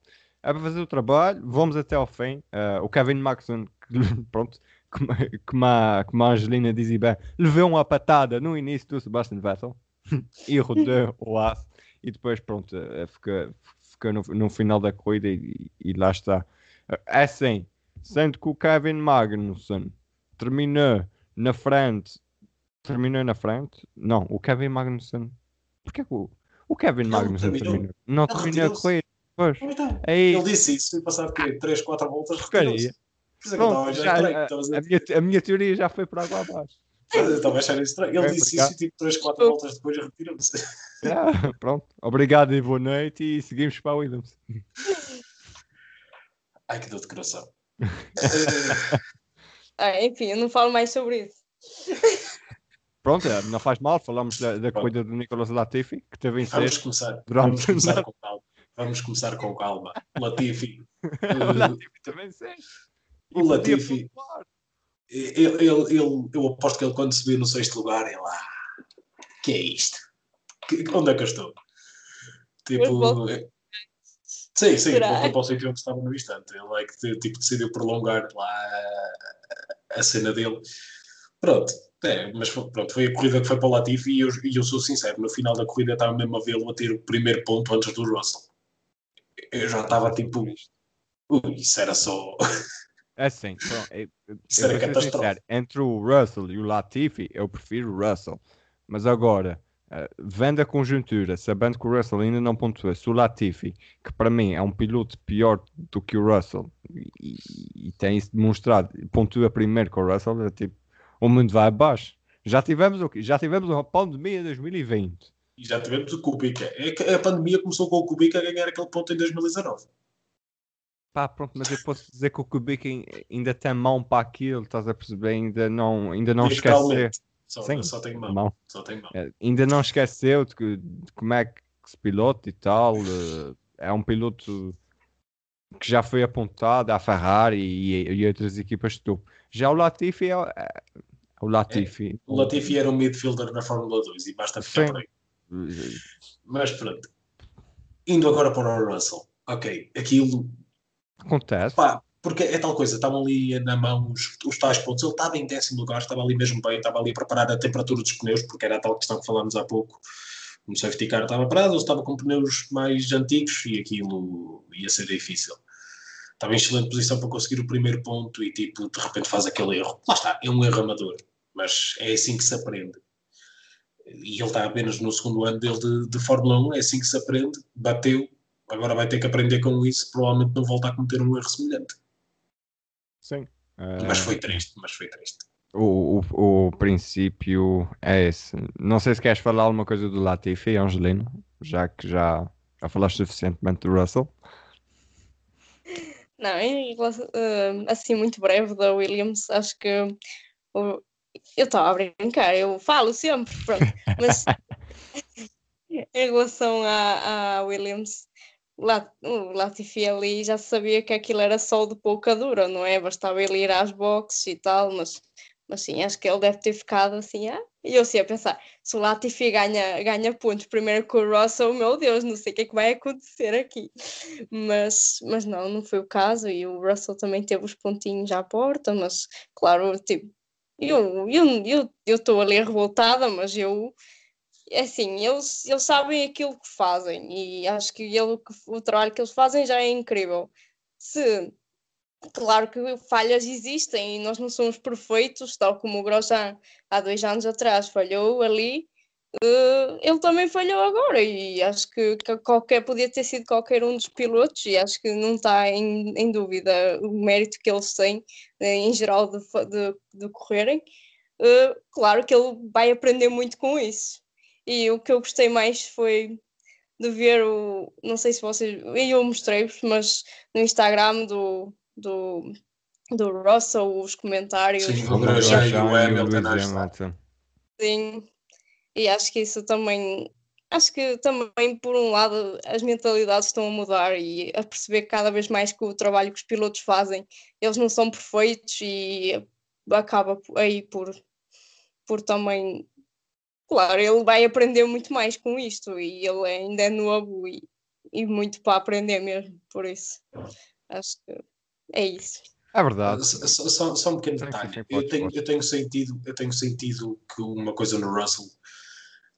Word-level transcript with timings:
é 0.47 0.53
para 0.53 0.61
fazer 0.61 0.79
o 0.79 0.87
trabalho, 0.87 1.41
vamos 1.43 1.75
até 1.75 1.95
ao 1.95 2.07
fim. 2.07 2.37
Uh, 2.53 2.81
o 2.81 2.87
Kevin 2.87 3.15
Magnussen, 3.15 3.67
pronto, 4.31 4.59
como, 4.89 5.09
como, 5.45 5.65
a, 5.65 6.05
como 6.05 6.23
a 6.23 6.31
Angelina 6.31 6.73
dizia 6.73 6.97
bem, 6.97 7.17
levou 7.37 7.67
uma 7.67 7.83
patada 7.83 8.39
no 8.39 8.57
início 8.57 8.87
do 8.87 9.01
Sebastian 9.01 9.41
Vettel 9.41 9.75
erro 10.47 10.73
de 10.73 11.13
Oath 11.19 11.65
e 12.01 12.11
depois 12.11 12.39
pronto, 12.39 12.77
eh, 12.77 13.07
fica, 13.07 13.53
fica 13.91 14.13
no, 14.13 14.21
no 14.29 14.49
final 14.49 14.79
da 14.79 14.93
corrida 14.93 15.27
e, 15.27 15.69
e, 15.83 15.91
lá 15.91 16.11
está. 16.11 16.45
É 17.05 17.23
assim, 17.23 17.65
sendo 18.01 18.39
que 18.39 18.47
o 18.47 18.55
Kevin 18.55 18.93
Magnussen 18.93 19.91
terminou 20.37 21.05
na 21.35 21.51
frente, 21.51 22.21
terminou 22.83 23.21
na 23.21 23.35
frente, 23.35 23.85
não, 23.93 24.25
o 24.29 24.39
Kevin 24.39 24.69
Magnussen, 24.69 25.29
porque 25.83 26.05
que 26.05 26.13
o, 26.13 26.29
o 26.69 26.75
Kevin 26.77 27.09
Magnussen 27.09 27.51
terminou? 27.51 27.73
terminou? 27.73 27.95
Não 28.07 28.27
terminou 28.27 28.67
a 28.67 28.81
corrida. 28.81 29.06
Pois. 29.37 29.55
Então, 29.61 30.01
Aí, 30.07 30.33
ele 30.33 30.43
disse 30.43 30.75
isso, 30.75 30.97
e 30.97 31.01
passar 31.03 31.31
3, 31.31 31.81
4 31.83 32.09
voltas, 32.09 32.41
retirou-se. 32.41 32.91
Já, 33.93 34.15
a, 34.15 34.47
a, 34.47 34.81
minha, 34.81 35.01
a 35.15 35.21
minha 35.21 35.39
teoria 35.39 35.75
já 35.75 35.87
foi 35.87 36.07
para 36.07 36.23
água 36.23 36.39
abaixo. 36.39 36.75
Estava 37.13 37.55
a 37.55 37.59
achar 37.59 37.79
estranho. 37.79 38.17
Ele 38.17 38.25
é, 38.25 38.31
disse 38.31 38.57
isso 38.57 38.73
e 38.73 38.75
tipo 38.75 38.97
3, 38.97 39.17
4 39.17 39.47
voltas 39.47 39.75
depois 39.75 39.97
retirou-se. 39.97 40.57
Ah, 41.05 41.53
pronto. 41.59 41.85
Obrigado 42.01 42.55
e 42.55 42.59
boa 42.59 42.79
noite 42.79 43.23
e 43.23 43.39
seguimos 43.43 43.79
para 43.79 43.93
o 43.93 43.99
Williams. 43.99 44.35
Ai, 46.67 46.79
que 46.79 46.89
dor 46.89 46.99
de 46.99 47.07
coração. 47.07 47.47
ah, 49.77 50.01
enfim, 50.01 50.31
eu 50.31 50.37
não 50.37 50.49
falo 50.49 50.73
mais 50.73 50.89
sobre 50.89 51.25
isso. 51.27 51.37
pronto, 53.03 53.27
é, 53.27 53.43
não 53.43 53.59
faz 53.59 53.77
mal, 53.77 53.99
falamos 53.99 54.39
da, 54.39 54.57
da 54.57 54.71
corrida 54.71 55.03
do 55.03 55.15
Nicolas 55.15 55.49
Latifi, 55.49 56.03
que 56.09 56.17
teve 56.17 56.41
em 56.41 56.45
Vamos 56.45 56.79
começar, 56.79 57.23
durante 57.27 57.45
vamos 57.45 57.65
começar 57.67 58.03
com 58.03 58.13
calma. 58.19 58.41
Vamos 58.77 59.01
começar 59.01 59.35
com 59.37 59.55
calma. 59.55 59.91
Latifi. 60.19 60.83
o 61.03 61.53
Latifi 61.57 62.01
também 62.03 62.31
sexto. 62.31 62.69
O 63.33 63.43
Latifi. 63.43 64.09
Ele, 65.09 65.45
ele, 65.45 65.69
ele- 65.69 66.29
eu 66.33 66.47
aposto 66.47 66.77
que 66.79 66.85
ele, 66.85 66.93
quando 66.93 67.13
se 67.13 67.25
viu 67.25 67.39
no 67.39 67.45
sexto 67.45 67.77
lugar, 67.77 68.05
ele 68.05 68.17
lá. 68.17 68.39
que 69.43 69.51
é 69.53 69.57
isto? 69.61 69.97
Que- 70.67 70.83
onde 70.93 71.11
é 71.11 71.15
que 71.15 71.21
eu 71.23 71.27
estou? 71.27 71.53
Tipo. 72.65 72.99
volta- 72.99 73.33
é- 73.33 73.47
Sim, 74.55 74.75
sim, 74.77 74.91
Será? 74.93 75.09
voltou 75.13 75.31
para 75.31 75.39
o 75.39 75.43
sítio 75.43 75.69
onde 75.69 75.79
estava 75.79 76.01
no 76.01 76.13
instante. 76.13 76.51
Ele 76.53 76.81
é 76.81 76.85
que 76.85 77.19
tipo, 77.19 77.37
decidiu 77.39 77.71
prolongar 77.71 78.27
lá 78.33 78.49
a, 79.95 80.01
cena 80.03 80.33
dele. 80.33 80.59
Pronto, 81.39 81.71
é, 82.03 82.33
mas 82.33 82.49
foi, 82.49 82.69
pronto, 82.71 82.91
foi 82.91 83.05
a 83.05 83.13
corrida 83.13 83.39
que 83.39 83.47
foi 83.47 83.59
para 83.59 83.67
o 83.67 83.71
Latifi 83.71 84.11
e 84.11 84.19
eu, 84.21 84.29
e 84.43 84.55
eu 84.57 84.63
sou 84.63 84.79
sincero, 84.79 85.21
no 85.21 85.29
final 85.29 85.53
da 85.53 85.63
corrida 85.65 85.93
estava 85.93 86.15
mesmo 86.17 86.35
a 86.37 86.43
vê-lo 86.43 86.69
a 86.71 86.73
ter 86.73 86.91
o 86.91 86.99
primeiro 86.99 87.43
ponto 87.43 87.73
antes 87.75 87.93
do 87.93 88.03
Russell. 88.03 88.41
Eu 89.51 89.67
já 89.69 89.81
estava 89.81 90.11
tipo, 90.11 90.45
ui, 91.29 91.55
isso 91.55 91.79
era 91.79 91.93
só. 91.93 92.35
É 93.15 93.25
assim, 93.25 93.55
então, 93.63 93.85
eu, 93.91 94.07
eu, 94.27 94.39
Isso 94.49 94.65
era 94.65 95.01
sincero, 95.01 95.41
entre 95.49 95.81
o 95.81 95.99
Russell 95.99 96.51
e 96.51 96.57
o 96.57 96.63
Latifi, 96.63 97.29
eu 97.33 97.47
prefiro 97.49 97.91
o 97.91 97.97
Russell. 97.97 98.39
Mas 98.87 99.05
agora, 99.05 99.59
eh, 99.91 100.09
vendo 100.19 100.61
a 100.61 100.65
conjuntura, 100.65 101.35
sabendo 101.35 101.79
que 101.79 101.87
o 101.87 101.95
Russell 101.95 102.21
ainda 102.21 102.39
não 102.39 102.55
pontuou, 102.55 102.93
se 102.93 103.09
o 103.09 103.13
Latifi, 103.13 103.73
que 104.03 104.13
para 104.13 104.29
mim 104.29 104.53
é 104.53 104.61
um 104.61 104.71
piloto 104.71 105.17
pior 105.19 105.61
do 105.75 106.01
que 106.01 106.17
o 106.17 106.25
Russell, 106.25 106.71
e, 107.19 107.37
e 107.75 107.91
tem 107.93 108.17
isso 108.17 108.33
demonstrado, 108.33 108.89
pontua 109.11 109.49
primeiro 109.49 109.91
que 109.91 109.99
o 109.99 110.05
Russell, 110.05 110.45
é 110.45 110.49
tipo, 110.49 110.75
o 111.19 111.27
mundo 111.27 111.51
vai 111.51 111.67
abaixo. 111.67 112.15
Já 112.45 112.61
tivemos 112.61 113.01
o 113.01 113.09
quê? 113.09 113.21
Já 113.21 113.37
tivemos 113.37 113.69
uma 113.69 113.83
pandemia 113.83 114.39
em 114.39 114.43
2020. 114.43 115.33
E 115.57 115.65
já 115.65 115.81
tivemos 115.81 116.13
o 116.13 116.21
Kubica. 116.21 116.65
É 116.75 116.91
que 116.91 117.03
a 117.03 117.17
pandemia 117.19 117.59
começou 117.61 117.89
com 117.89 117.97
o 117.97 118.05
Kubica 118.05 118.37
a 118.37 118.41
ganhar 118.43 118.67
aquele 118.67 118.87
ponto 118.87 119.11
em 119.11 119.17
2019. 119.17 119.87
Pá, 121.11 121.27
pronto, 121.27 121.53
mas 121.55 121.71
eu 121.71 121.79
posso 121.83 122.11
dizer 122.11 122.29
que 122.29 122.39
o 122.39 122.45
Kubica 122.45 122.87
ain- 122.87 123.03
ainda 123.31 123.53
tem 123.55 123.73
mão 123.73 124.03
para 124.03 124.21
aquilo, 124.21 124.61
estás 124.61 124.87
a 124.87 124.93
perceber? 124.93 125.29
Ainda 125.29 125.67
não, 125.67 126.11
ainda 126.11 126.33
não 126.35 126.47
esqueceu. 126.47 127.09
Só, 127.47 127.61
Sim, 127.63 127.81
só 127.81 127.99
tem 127.99 128.13
mão. 128.15 128.33
mão. 128.33 128.53
Só 128.67 128.83
tem 128.83 129.01
mão. 129.01 129.09
É, 129.15 129.31
ainda 129.41 129.65
não 129.65 129.81
esqueceu 129.81 130.45
de, 130.45 130.55
que- 130.55 130.77
de 130.77 131.11
como 131.13 131.33
é 131.33 131.45
que 131.45 131.61
se 131.85 131.97
pilota 131.97 132.49
e 132.49 132.51
tal. 132.53 132.95
eh, 132.97 133.55
É 133.79 133.91
um 133.93 134.03
piloto 134.03 134.75
que 135.79 135.89
já 135.89 136.03
foi 136.03 136.21
apontado 136.23 136.91
à 136.91 136.99
Ferrari 136.99 137.57
e, 137.59 138.09
e 138.11 138.27
outras 138.27 138.57
equipas 138.59 138.93
de 138.93 139.01
topo. 139.01 139.29
Já 139.49 139.69
o 139.69 139.73
Latifi 139.73 140.25
é, 140.25 140.33
é- 140.33 140.81
o 141.41 141.47
Latifi. 141.47 142.19
O 142.27 142.35
Latifi 142.35 142.77
era 142.77 142.89
um 142.89 142.95
midfielder 142.95 143.51
na 143.53 143.61
Fórmula 143.61 144.01
2 144.03 144.27
e 144.27 144.33
basta 144.35 144.61
ficar 144.61 144.85
Sim. 144.87 144.93
por 144.93 144.99
aí. 144.99 145.07
Mas 146.45 146.71
pronto. 146.71 147.09
Indo 148.05 148.29
agora 148.29 148.51
para 148.51 148.83
o 148.83 148.93
Russell. 148.93 149.27
Ok, 149.47 149.91
aquilo. 149.95 150.49
Acontece. 151.19 151.75
Pá, 151.75 152.01
porque 152.21 152.43
é 152.43 152.57
tal 152.57 152.75
coisa, 152.75 152.95
estavam 152.95 153.21
ali 153.21 153.59
na 153.61 153.75
mão 153.75 154.11
os, 154.11 154.37
os 154.45 154.57
tais 154.57 154.77
pontos. 154.79 155.03
Ele 155.03 155.11
estava 155.11 155.37
em 155.37 155.47
décimo 155.47 155.79
lugar, 155.79 155.99
estava 155.99 156.21
ali 156.21 156.35
mesmo 156.35 156.61
bem, 156.61 156.77
estava 156.77 156.99
ali 156.99 157.11
a 157.11 157.13
preparar 157.13 157.49
a 157.51 157.57
temperatura 157.57 158.01
dos 158.01 158.11
pneus, 158.13 158.41
porque 158.43 158.65
era 158.65 158.77
a 158.77 158.79
tal 158.79 158.97
questão 158.97 159.19
que 159.19 159.25
falámos 159.25 159.55
há 159.55 159.63
pouco. 159.63 159.99
O 160.67 160.75
safety 160.75 161.07
car 161.07 161.23
estava 161.23 161.47
parado, 161.47 161.73
ele 161.73 161.77
estava 161.77 162.03
com 162.03 162.17
pneus 162.17 162.67
mais 162.71 163.11
antigos 163.13 163.65
e 163.65 163.79
aquilo 163.79 164.65
ia 164.73 164.89
ser 164.89 165.05
difícil. 165.05 165.55
Estava 166.33 166.53
em 166.53 166.57
excelente 166.57 166.89
posição 166.89 167.19
para 167.19 167.29
conseguir 167.29 167.61
o 167.61 167.67
primeiro 167.67 168.03
ponto 168.03 168.43
e 168.43 168.51
tipo, 168.51 168.89
de 168.89 168.99
repente 168.99 169.29
faz 169.29 169.45
aquele 169.45 169.77
erro. 169.77 169.99
Lá 170.07 170.13
está, 170.13 170.39
é 170.43 170.49
um 170.49 170.63
erro 170.65 170.81
amador, 170.81 171.15
mas 171.55 171.95
é 171.99 172.11
assim 172.11 172.37
que 172.37 172.43
se 172.43 172.53
aprende. 172.53 172.99
E 174.09 174.35
ele 174.39 174.43
está 174.43 174.65
apenas 174.65 174.99
no 174.99 175.11
segundo 175.11 175.45
ano 175.45 175.59
dele 175.59 175.77
de, 175.79 176.09
de 176.09 176.19
Fórmula 176.19 176.59
1, 176.69 176.75
é 176.75 176.79
assim 176.79 176.99
que 176.99 177.05
se 177.05 177.17
aprende, 177.17 177.59
bateu, 177.75 178.27
agora 178.69 178.95
vai 178.95 179.07
ter 179.07 179.19
que 179.19 179.27
aprender 179.27 179.59
com 179.59 179.85
isso, 179.85 180.09
provavelmente 180.11 180.55
não 180.55 180.63
volta 180.63 180.89
a 180.89 180.95
cometer 180.95 181.21
um 181.21 181.35
erro 181.37 181.49
semelhante. 181.49 181.95
Sim. 183.21 183.47
Mas 184.07 184.19
Eh, 184.19 184.23
foi 184.23 184.39
triste, 184.39 184.73
mas 184.77 184.91
foi 184.91 185.07
triste. 185.09 185.37
o, 185.73 186.21
o, 186.31 186.67
o 186.67 186.71
princípio 186.71 187.87
é 188.01 188.27
esse. 188.27 188.55
Não 188.79 188.99
sei 188.99 189.13
se 189.15 189.21
queres 189.21 189.39
falar 189.39 189.63
alguma 189.63 189.85
coisa 189.85 190.09
do 190.09 190.19
Latifi, 190.19 190.77
Angelino, 190.77 191.25
já 191.61 191.87
que 191.87 192.07
já, 192.07 192.49
já 192.81 192.89
falaste 192.89 193.17
suficientemente 193.17 193.81
do 193.87 193.93
Russell. 193.93 194.27
Não, 196.39 196.57
em 196.59 196.95
relação- 196.95 197.27
eh, 197.33 197.85
assim, 197.87 198.15
muito 198.15 198.39
breve 198.39 198.75
da 198.75 198.93
Williams, 198.93 199.49
acho 199.49 199.77
que 199.79 199.89
eu 201.55 201.65
estava 201.65 201.89
a 201.89 201.93
brincar, 201.93 202.55
eu 202.55 202.79
falo 202.79 203.13
sempre, 203.13 203.53
pronto, 203.65 203.91
mas 204.17 204.45
em 205.89 206.25
relação 206.25 206.83
à, 206.83 207.57
à 207.59 207.63
Williams, 207.63 208.27
o 208.75 208.85
La- 208.85 209.11
o 209.23 209.51
Latifi 209.53 210.05
ali 210.05 210.43
já 210.43 210.57
sabia 210.57 211.01
que 211.01 211.13
aquilo 211.13 211.39
era 211.41 211.57
só 211.57 211.85
de 211.85 211.95
pouca 211.95 212.35
dura, 212.35 212.67
não 212.67 212.85
é? 212.85 212.99
Bastava 212.99 213.41
ele 213.41 213.59
ir 213.59 213.71
às 213.71 213.91
boxes 213.91 214.45
e 214.47 214.55
tal, 214.55 214.91
mas, 214.91 215.21
mas 215.67 215.81
sim, 215.81 216.03
acho 216.03 216.19
que 216.19 216.29
ele 216.29 216.39
deve 216.39 216.59
ter 216.59 216.73
ficado 216.73 217.15
assim, 217.15 217.49
ah, 217.49 217.59
e 217.83 217.95
eu 217.95 218.05
sim 218.05 218.19
a 218.19 218.25
pensar, 218.25 218.59
se 218.83 218.95
o 218.97 218.99
Latifi 218.99 219.49
ganha, 219.51 220.03
ganha 220.03 220.33
pontos 220.33 220.65
primeiro 220.67 221.07
que 221.07 221.17
o 221.17 221.29
Russell, 221.29 221.73
meu 221.73 221.97
Deus, 221.97 222.23
não 222.23 222.35
sei 222.35 222.51
o 222.53 222.55
que 222.55 222.61
é 222.63 222.65
que 222.65 222.75
vai 222.75 222.91
acontecer 222.93 223.53
aqui 223.55 223.91
mas, 224.51 225.19
mas 225.23 225.45
não, 225.45 225.69
não 225.69 225.81
foi 225.83 225.99
o 225.99 226.07
caso 226.07 226.49
e 226.49 226.65
o 226.65 226.79
Russell 226.81 227.15
também 227.17 227.43
teve 227.43 227.63
os 227.65 227.75
pontinhos 227.75 228.31
à 228.31 228.43
porta, 228.43 228.93
mas 228.93 229.27
claro, 229.55 229.97
tipo, 229.99 230.29
eu 230.79 231.29
eu 231.29 231.65
eu 231.65 231.89
eu 232.05 232.15
estou 232.15 232.41
ali 232.41 232.57
revoltada, 232.59 233.29
mas 233.29 233.55
eu 233.57 233.93
é 234.69 234.81
assim, 234.81 235.25
eles, 235.25 235.65
eles 235.65 235.83
sabem 235.83 236.25
aquilo 236.25 236.59
que 236.59 236.67
fazem 236.67 237.61
e 237.63 237.67
acho 237.67 237.93
que 237.93 238.03
ele, 238.03 238.37
o 238.67 238.81
trabalho 238.81 239.13
que 239.13 239.21
eles 239.21 239.31
fazem 239.31 239.65
já 239.65 239.81
é 239.81 239.89
incrível. 239.89 240.51
Se 240.97 241.53
claro 242.33 242.69
que 242.69 242.97
falhas 243.09 243.45
existem 243.45 244.17
e 244.17 244.19
nós 244.19 244.37
não 244.39 244.49
somos 244.49 244.77
perfeitos, 244.77 245.55
tal 245.57 245.79
como 245.79 245.99
o 245.99 246.03
Grosjean 246.03 246.57
há 246.89 247.01
dois 247.01 247.23
anos 247.23 247.45
atrás 247.45 247.89
falhou 247.89 248.41
ali, 248.41 248.89
eh, 249.43 249.99
ele 250.01 250.19
também 250.19 250.47
falhou 250.47 250.79
agora 250.81 251.21
e 251.21 251.61
acho 251.61 251.89
que, 251.91 252.17
que 252.17 252.37
qualquer 252.37 252.81
podia 252.81 253.09
ter 253.09 253.23
sido 253.23 253.45
qualquer 253.45 253.83
um 253.83 253.95
dos 253.95 254.07
pilotos 254.07 254.65
e 254.65 254.77
acho 254.77 255.01
que 255.01 255.13
não 255.13 255.35
está 255.35 255.69
em, 255.69 256.13
em 256.15 256.31
dúvida 256.31 256.99
o 257.01 257.23
mérito 257.23 257.57
que 257.61 257.69
eles 257.69 257.93
têm 257.93 258.23
eh, 258.59 258.75
em 258.75 258.93
geral 258.93 259.27
de, 259.29 259.39
de, 259.39 259.95
de 260.13 260.29
correrem. 260.29 260.81
Eh, 261.39 261.75
claro 261.91 262.25
que 262.25 262.33
ele 262.33 262.57
vai 262.73 262.91
aprender 262.91 263.29
muito 263.29 263.57
com 263.57 263.77
isso. 263.77 264.21
E 264.65 264.89
o 264.91 264.99
que 264.99 265.11
eu 265.11 265.19
gostei 265.19 265.49
mais 265.49 265.87
foi 265.87 266.39
de 266.99 267.09
ver 267.09 267.43
o. 267.43 267.93
Não 268.03 268.17
sei 268.17 268.33
se 268.33 268.41
vocês. 268.41 268.81
Eu 268.83 269.23
mostrei-vos, 269.23 269.79
mas 269.81 270.23
no 270.53 270.61
Instagram 270.61 271.25
do, 271.25 271.73
do, 271.95 272.51
do 273.11 273.43
Russell, 273.43 273.99
os 273.99 274.15
comentários. 274.15 274.83
Sim, 274.83 275.07
O 275.07 275.15
O 275.15 275.19
Grosjean 275.19 275.67
e 275.67 275.73
o 275.73 275.95
Hamilton. 275.95 277.13
Sim, 277.79 278.23
e 278.97 279.07
acho 279.07 279.31
que 279.31 279.41
isso 279.41 279.63
também, 279.63 280.29
acho 280.71 280.91
que 280.93 281.17
também, 281.19 281.77
por 281.79 281.95
um 281.95 282.09
lado, 282.11 282.59
as 282.65 282.81
mentalidades 282.81 283.47
estão 283.47 283.67
a 283.67 283.71
mudar 283.71 284.17
e 284.19 284.51
a 284.55 284.63
perceber 284.63 285.03
cada 285.03 285.29
vez 285.31 285.47
mais 285.47 285.71
que 285.71 285.83
o 285.85 285.93
trabalho 285.93 286.31
que 286.31 286.39
os 286.39 286.45
pilotos 286.45 286.81
fazem, 286.81 287.25
eles 287.61 287.77
não 287.77 287.87
são 287.89 288.09
perfeitos 288.11 288.79
e 288.81 289.47
acaba 289.91 290.39
aí 290.55 290.81
por, 290.81 291.09
por 292.05 292.21
também, 292.21 292.87
claro, 293.67 294.01
ele 294.01 294.23
vai 294.23 294.43
aprender 294.43 294.83
muito 294.85 295.13
mais 295.13 295.37
com 295.37 295.57
isto 295.59 295.99
e 295.99 296.25
ele 296.25 296.45
ainda 296.47 296.83
é 296.83 296.89
novo 296.89 297.47
e, 297.47 297.63
e 298.11 298.25
muito 298.25 298.61
para 298.61 298.77
aprender 298.77 299.19
mesmo, 299.19 299.59
por 299.71 299.85
isso, 299.85 300.19
acho 300.89 301.17
que 301.25 301.37
é 301.93 302.05
isso. 302.05 302.41
É 302.75 302.83
verdade. 302.83 303.25
Só, 303.25 303.67
só- 303.69 303.95
só 303.95 304.09
um 304.11 304.17
pequeno 304.19 304.37
detalhe. 304.37 304.85
eu, 304.89 305.07
tenho, 305.07 305.29
eu, 305.33 305.43
tenho 305.43 305.63
sentido, 305.63 306.21
eu 306.25 306.35
tenho 306.35 306.53
sentido 306.53 307.19
que 307.33 307.41
uma 307.41 307.73
coisa 307.73 307.97
no 307.97 308.13
Russell, 308.13 308.45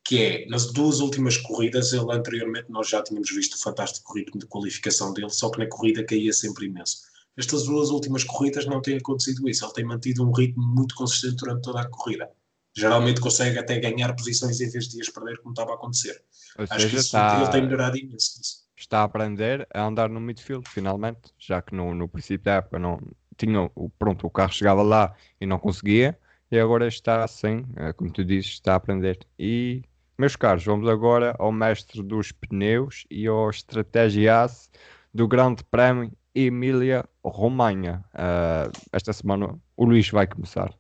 que 0.04 0.24
é, 0.24 0.46
nas 0.48 0.72
duas 0.72 1.00
últimas 1.00 1.38
corridas, 1.38 1.94
ele 1.94 2.12
anteriormente 2.12 2.70
nós 2.70 2.90
já 2.90 3.02
tínhamos 3.04 3.30
visto 3.30 3.54
o 3.54 3.60
fantástico 3.60 4.14
ritmo 4.14 4.40
de 4.40 4.48
qualificação 4.48 5.14
dele, 5.14 5.30
só 5.30 5.50
que 5.50 5.60
na 5.60 5.68
corrida 5.68 6.04
caía 6.04 6.34
sempre 6.34 6.66
imenso. 6.66 6.98
Estas 7.38 7.64
duas 7.64 7.90
últimas 7.90 8.24
corridas 8.24 8.66
não 8.66 8.82
tem 8.82 8.98
acontecido 8.98 9.48
isso. 9.48 9.64
Ele 9.64 9.74
tem 9.74 9.86
mantido 9.86 10.28
um 10.28 10.32
ritmo 10.32 10.62
muito 10.62 10.94
consistente 10.94 11.38
durante 11.38 11.62
toda 11.62 11.82
a 11.82 11.88
corrida. 11.88 12.30
Geralmente 12.76 13.22
consegue 13.22 13.58
até 13.58 13.80
ganhar 13.80 14.14
posições 14.14 14.60
em 14.60 14.70
vez 14.70 14.90
de 14.90 15.02
as 15.02 15.10
perder, 15.10 15.38
como 15.40 15.54
estava 15.54 15.72
a 15.72 15.76
acontecer. 15.76 16.22
Ou 16.58 16.64
Acho 16.64 16.74
que 16.74 16.82
seja, 16.82 16.98
isso, 16.98 17.06
está, 17.06 17.42
ele 17.42 17.52
tem 17.52 17.62
melhorado 17.62 17.98
imenso 17.98 18.38
nisso. 18.38 18.68
está 18.76 19.00
a 19.00 19.04
aprender 19.04 19.68
a 19.74 19.86
andar 19.86 20.10
no 20.10 20.20
midfield, 20.20 20.68
finalmente, 20.70 21.34
já 21.38 21.62
que 21.62 21.74
no, 21.74 21.96
no 21.96 22.08
princípio 22.08 22.44
da 22.44 22.56
época 22.56 22.78
não 22.78 23.00
tinha 23.38 23.72
o, 23.74 23.90
pronto, 23.90 24.28
o 24.28 24.30
carro 24.30 24.52
chegava 24.52 24.82
lá 24.82 25.16
e 25.40 25.46
não 25.46 25.58
conseguia, 25.60 26.20
e 26.52 26.60
agora 26.60 26.88
está 26.88 27.24
assim, 27.24 27.66
como 27.96 28.12
tu 28.12 28.24
dizes, 28.24 28.52
está 28.52 28.74
a 28.74 28.76
aprender. 28.76 29.20
E, 29.38 29.82
meus 30.20 30.36
caros, 30.36 30.66
vamos 30.66 30.90
agora 30.90 31.34
ao 31.40 31.50
mestre 31.50 32.04
dos 32.04 32.34
pneus 32.34 33.06
e 33.10 33.26
ao 33.26 33.50
estrategiasse 33.50 34.70
do 35.14 35.26
Grande 35.30 35.64
Prémio 35.64 36.12
Emília 36.36 37.08
Romanha. 37.24 38.04
Eh, 38.14 38.70
esta 38.92 39.14
semana 39.14 39.58
o 39.78 39.86
Luís 39.86 40.10
vai 40.10 40.28
começar. 40.28 40.78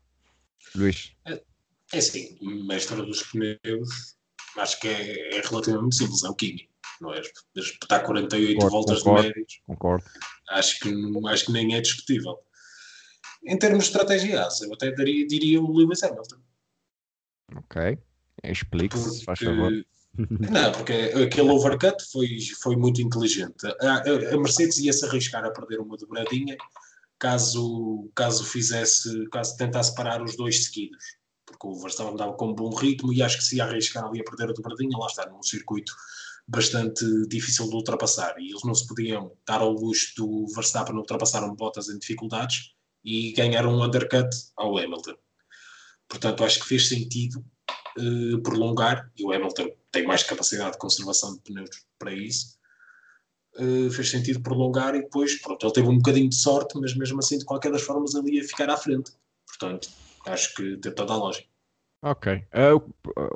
Luís, 0.75 1.13
É 1.25 1.97
assim, 1.97 2.37
mestre 2.67 2.97
dos 2.97 3.23
pneus, 3.23 4.17
acho 4.57 4.77
que 4.81 4.89
é, 4.89 5.37
é 5.37 5.41
relativamente 5.41 5.95
simples, 5.95 6.23
é 6.25 6.29
o 6.29 6.35
Kimi, 6.35 6.69
não 6.99 7.13
é? 7.13 7.21
Espetar 7.55 8.03
48 8.03 8.55
concordo, 8.55 8.75
voltas 8.75 9.01
concordo, 9.01 9.21
de 9.21 9.27
médios. 9.29 9.61
Concordo. 9.65 10.05
Acho 10.49 10.79
que, 10.79 10.93
acho 11.29 11.45
que 11.45 11.51
nem 11.53 11.75
é 11.75 11.81
discutível. 11.81 12.37
Em 13.45 13.57
termos 13.57 13.85
de 13.85 13.91
estratégia 13.91 14.45
eu 14.63 14.73
até 14.73 14.91
daria, 14.91 15.25
diria 15.25 15.61
o 15.61 15.71
Lewis 15.71 16.03
Hamilton. 16.03 16.41
Ok. 17.55 17.97
Explique-se, 18.43 19.23
faz 19.23 19.39
favor. 19.39 19.71
Não, 20.17 20.71
porque 20.71 20.93
aquele 20.93 21.49
overcut 21.49 22.03
foi, 22.11 22.27
foi 22.61 22.75
muito 22.75 23.01
inteligente. 23.01 23.65
A, 23.81 24.03
a 24.33 24.37
Mercedes 24.37 24.77
ia-se 24.79 25.05
arriscar 25.05 25.45
a 25.45 25.51
perder 25.51 25.79
uma 25.79 25.95
dobradinha 25.95 26.57
caso, 27.17 28.09
caso 28.15 28.43
fizesse, 28.43 29.27
caso 29.29 29.55
tentasse 29.57 29.93
parar 29.93 30.21
os 30.21 30.35
dois 30.35 30.65
seguidos. 30.65 31.17
Porque 31.45 31.67
o 31.67 31.75
Verstappen 31.75 32.13
andava 32.13 32.33
com 32.33 32.49
um 32.49 32.55
bom 32.55 32.73
ritmo 32.73 33.13
e 33.13 33.21
acho 33.21 33.37
que 33.37 33.43
se 33.43 33.57
ia 33.57 33.65
arriscar 33.65 34.05
ali 34.05 34.21
a 34.21 34.23
perder 34.23 34.49
a 34.49 34.53
dobradinha, 34.53 34.97
lá 34.97 35.07
está, 35.07 35.25
num 35.27 35.43
circuito 35.43 35.93
bastante 36.47 37.05
difícil 37.27 37.69
de 37.69 37.75
ultrapassar. 37.75 38.35
E 38.39 38.49
eles 38.49 38.63
não 38.63 38.73
se 38.73 38.87
podiam 38.87 39.31
dar 39.45 39.61
ao 39.61 39.71
luxo 39.71 40.13
do 40.17 40.47
Verstappen 40.55 40.95
ultrapassar 40.95 41.43
um 41.43 41.55
Bottas 41.55 41.89
em 41.89 41.99
dificuldades 41.99 42.73
e 43.03 43.31
ganhar 43.33 43.65
um 43.67 43.83
undercut 43.83 44.29
ao 44.57 44.77
Hamilton. 44.77 45.15
Portanto, 46.07 46.43
acho 46.43 46.59
que 46.59 46.67
fez 46.67 46.89
sentido 46.89 47.45
uh, 47.97 48.41
prolongar, 48.41 49.11
e 49.17 49.23
o 49.25 49.31
Hamilton 49.31 49.69
tem 49.91 50.05
mais 50.05 50.23
capacidade 50.23 50.73
de 50.73 50.77
conservação 50.77 51.35
de 51.35 51.41
pneus 51.41 51.69
para 51.97 52.13
isso, 52.13 52.57
uh, 53.57 53.89
fez 53.91 54.09
sentido 54.09 54.41
prolongar 54.41 54.95
e 54.95 55.01
depois, 55.01 55.41
pronto, 55.41 55.65
ele 55.65 55.73
teve 55.73 55.87
um 55.87 55.97
bocadinho 55.97 56.29
de 56.29 56.35
sorte, 56.35 56.79
mas 56.79 56.95
mesmo 56.95 57.19
assim, 57.19 57.37
de 57.37 57.45
qualquer 57.45 57.71
das 57.71 57.81
formas, 57.81 58.13
ele 58.13 58.37
ia 58.37 58.43
ficar 58.43 58.69
à 58.69 58.77
frente. 58.77 59.11
Portanto, 59.47 59.89
acho 60.27 60.53
que 60.55 60.77
tem 60.77 60.93
toda 60.93 61.13
a 61.13 61.17
lógica. 61.17 61.47
Ok. 62.01 62.45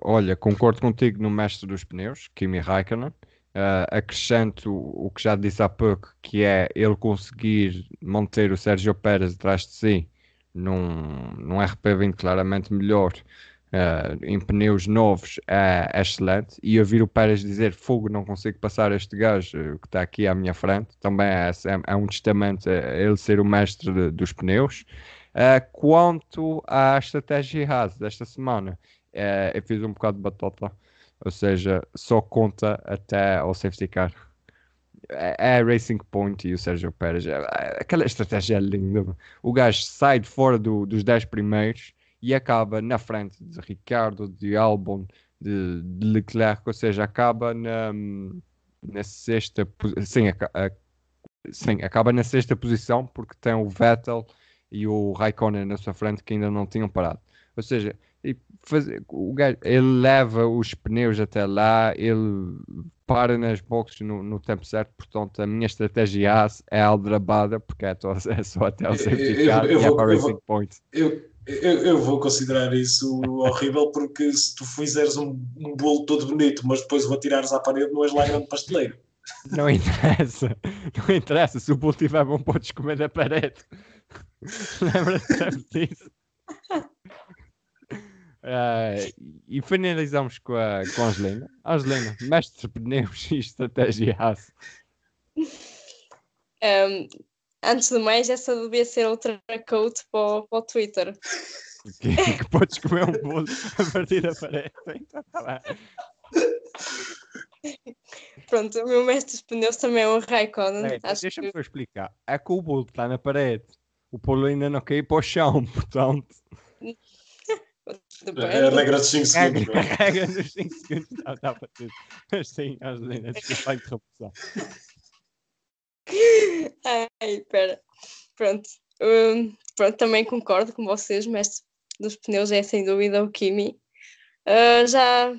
Olha, 0.04 0.36
concordo 0.38 0.80
contigo 0.80 1.22
no 1.22 1.30
mestre 1.30 1.68
dos 1.68 1.84
pneus, 1.84 2.30
Kimi 2.34 2.60
Raikkonen. 2.60 3.12
Uh, 3.56 3.86
acrescento 3.92 4.74
o 4.74 5.12
que 5.12 5.22
já 5.22 5.36
disse 5.36 5.62
há 5.62 5.70
pouco, 5.70 6.12
que 6.24 6.44
é 6.44 6.68
ele 6.74 6.96
conseguir 6.96 7.88
manter 8.02 8.52
o 8.52 8.58
Sérgio 8.58 8.96
Pérez 8.96 9.36
atrás 9.36 9.62
de 9.62 9.74
si 9.74 10.10
num, 10.54 11.34
num 11.38 11.58
RP20 11.58 12.16
claramente 12.16 12.74
melhor 12.74 13.14
uh, 13.74 14.24
em 14.24 14.40
pneus 14.40 14.88
novos 14.88 15.40
é, 15.48 15.90
é, 15.94 16.02
excelente. 16.02 16.58
E 16.64 16.80
ouvir 16.80 17.02
o 17.02 17.08
Pérez 17.08 17.42
dizer 17.42 17.74
fogo, 17.74 18.08
não 18.10 18.24
consigo 18.24 18.60
passar 18.60 18.92
este 18.92 19.18
gajo 19.18 19.80
que 19.80 19.88
está 19.88 20.02
aqui 20.02 20.28
à 20.28 20.36
minha 20.36 20.54
frente, 20.54 20.98
também 21.00 21.28
é, 21.28 21.50
é, 21.50 21.82
é 21.88 21.96
um 21.96 22.08
testamento 22.08 22.70
a 22.70 22.96
ele 22.96 23.18
ser 23.18 23.40
o 23.40 23.46
mestre 23.46 23.92
de, 23.92 24.12
dos 24.12 24.32
pneus. 24.32 24.86
Uh, 25.34 25.66
quanto 25.72 26.64
à 26.68 26.98
estratégia 26.98 27.68
Haas 27.68 27.98
desta 27.98 28.24
semana, 28.24 28.78
eu 29.54 29.62
fiz 29.62 29.84
um 29.84 29.94
bocado 29.94 30.18
de 30.18 30.24
batota 30.24 30.72
ou 31.24 31.32
seja, 31.32 31.82
só 31.96 32.22
conta 32.22 32.82
até 32.84 33.38
ao 33.38 33.54
safety 33.54 33.88
car. 33.88 34.14
É, 35.10 35.36
é 35.40 35.60
a 35.60 35.64
Racing 35.64 36.00
Point 36.12 36.48
e 36.48 36.54
o 36.54 36.58
Sérgio 36.58 36.92
Pérez. 36.92 37.26
É, 37.26 37.32
é, 37.32 37.78
aquela 37.80 38.06
estratégia 38.06 38.58
é 38.58 38.60
linda. 38.60 39.16
O 39.42 39.54
gajo 39.54 39.82
sai 39.84 40.20
de 40.20 40.28
fora 40.28 40.60
do, 40.60 40.86
dos 40.86 41.04
10 41.04 41.26
primeiros 41.26 41.94
e 42.24 42.34
acaba 42.34 42.82
na 42.82 42.98
frente 42.98 43.44
de 43.44 43.60
Ricardo, 43.60 44.30
de 44.30 44.56
Albon, 44.56 45.06
de, 45.42 45.82
de 45.84 46.08
Leclerc, 46.08 46.64
ou 46.66 46.74
seja, 46.74 47.04
acaba 47.04 47.54
na, 47.54 47.92
na 48.82 49.04
sexta 49.04 49.68
sim, 50.06 50.30
a, 50.30 50.36
a, 50.54 50.72
sim, 51.52 51.82
acaba 51.82 52.14
na 52.14 52.24
sexta 52.24 52.56
posição 52.56 53.06
porque 53.06 53.36
tem 53.42 53.54
o 53.54 53.68
Vettel 53.68 54.26
e 54.72 54.88
o 54.88 55.12
Raikkonen 55.12 55.66
na 55.66 55.76
sua 55.76 55.94
frente 55.94 56.24
que 56.24 56.34
ainda 56.34 56.50
não 56.50 56.66
tinham 56.66 56.88
parado. 56.88 57.20
Ou 57.58 57.62
seja, 57.62 57.94
e 58.24 58.38
fazer, 58.62 59.04
o 59.10 59.34
gajo, 59.34 59.58
ele 59.62 60.00
leva 60.00 60.48
os 60.48 60.74
pneus 60.74 61.20
até 61.20 61.46
lá, 61.46 61.94
ele 61.98 62.58
para 63.06 63.38
nas 63.38 63.60
boxes 63.60 64.00
no, 64.00 64.24
no 64.24 64.40
tempo 64.40 64.66
certo, 64.66 64.94
portanto 64.96 65.42
a 65.42 65.46
minha 65.46 65.66
estratégia 65.66 66.48
é 66.72 66.82
aldrabada, 66.82 67.60
porque 67.60 67.86
é, 67.86 67.98
é 68.30 68.44
só 68.44 68.68
até 68.68 68.90
o 68.90 68.96
safety 68.96 69.46
car 69.46 69.66
e 69.66 69.76
é 69.76 69.92
para 69.94 70.08
o 70.08 70.16
Racing 70.16 70.38
Point. 70.48 70.78
Eu, 70.94 71.33
eu, 71.46 71.86
eu, 71.86 71.98
vou 71.98 72.20
considerar 72.20 72.74
isso 72.74 73.22
horrível 73.26 73.92
porque 73.92 74.32
se 74.34 74.56
tu 74.56 74.66
fizeres 74.66 75.18
um, 75.18 75.40
um 75.58 75.76
bolo 75.76 76.06
todo 76.06 76.28
bonito, 76.28 76.66
mas 76.66 76.82
depois 76.82 77.06
o 77.06 77.14
atirares 77.14 77.52
à 77.52 77.60
parede, 77.60 77.92
não 77.92 78.04
és 78.04 78.14
lá 78.14 78.26
grande 78.26 78.48
pasteleiro. 78.48 78.98
Não 79.52 79.70
interessa, 79.70 80.58
não 80.98 81.16
interessa. 81.16 81.60
Se 81.60 81.72
o 81.72 81.78
bolo 81.78 81.92
estiver 81.92 82.24
bom, 82.26 82.40
podes 82.40 82.72
comer 82.72 82.98
da 82.98 83.10
parede. 83.10 83.62
Lembra-te 84.82 85.88
disso? 85.88 86.12
Uh, 88.44 89.00
e 89.48 89.62
finalizamos 89.62 90.38
com 90.40 90.56
a, 90.56 90.82
com 90.96 91.04
a 91.04 91.06
Angelina. 91.08 91.50
Angelina, 91.66 92.18
mestre 92.22 92.68
pneus 92.68 93.32
e 93.32 93.38
estratégia 93.38 94.16
aço. 94.20 94.52
Um, 95.38 97.08
antes 97.64 97.90
de 97.90 98.00
mais, 98.00 98.30
essa 98.30 98.56
devia 98.56 98.86
ser 98.86 99.08
outra 99.08 99.42
quote 99.68 100.04
para, 100.12 100.44
para 100.44 100.60
o 100.60 100.62
Twitter. 100.62 101.18
Que, 102.00 102.16
que 102.38 102.50
podes 102.50 102.78
comer 102.80 103.04
um 103.04 103.12
bolo 103.22 103.46
a 103.78 103.92
partir 103.92 104.22
da 104.22 104.34
parede. 104.36 104.72
Então, 104.96 105.24
tá 105.32 105.62
Pronto, 108.50 108.80
o 108.80 108.88
meu 108.88 109.06
mestre 109.06 109.38
de 109.38 109.44
pneus 109.46 109.78
também 109.78 110.04
é 110.04 110.08
um 110.08 110.20
Raikkonen. 110.20 110.86
É, 110.86 111.00
Deixa-me 111.00 111.52
que... 111.52 111.60
explicar. 111.60 112.14
É 112.28 112.38
que 112.38 112.52
o 112.52 112.62
bolo 112.62 112.86
está 112.88 113.08
na 113.08 113.18
parede. 113.18 113.66
O 114.12 114.20
polo 114.20 114.46
ainda 114.46 114.70
não 114.70 114.82
caiu 114.82 115.06
para 115.06 115.18
o 115.18 115.22
chão, 115.22 115.66
portanto. 115.74 116.28
É 118.38 118.68
a 118.68 118.70
regra 118.70 118.98
dos 118.98 119.08
5 119.08 119.26
segundos. 119.26 119.76
A 119.76 119.82
regra 119.82 120.28
dos 120.28 120.52
5 120.52 120.74
segundos 120.76 121.10
não 121.26 121.36
dá 121.42 121.54
para 121.56 121.70
tudo. 121.74 121.92
Mas 122.32 122.50
sim, 122.50 122.78
Angelina, 122.82 123.32
desculpa 123.32 123.72
a 123.72 123.76
interrupção. 123.76 124.32
Ai, 126.86 127.08
espera. 127.22 127.82
Pronto. 128.36 128.70
Um, 129.02 129.56
pronto, 129.76 129.98
também 129.98 130.24
concordo 130.24 130.74
com 130.74 130.86
vocês, 130.86 131.26
mestre 131.26 131.64
dos 132.00 132.16
pneus 132.16 132.52
é 132.52 132.64
sem 132.64 132.86
dúvida 132.86 133.24
o 133.24 133.32
Kimi. 133.32 133.80
Uh, 134.48 134.86
já 134.88 135.34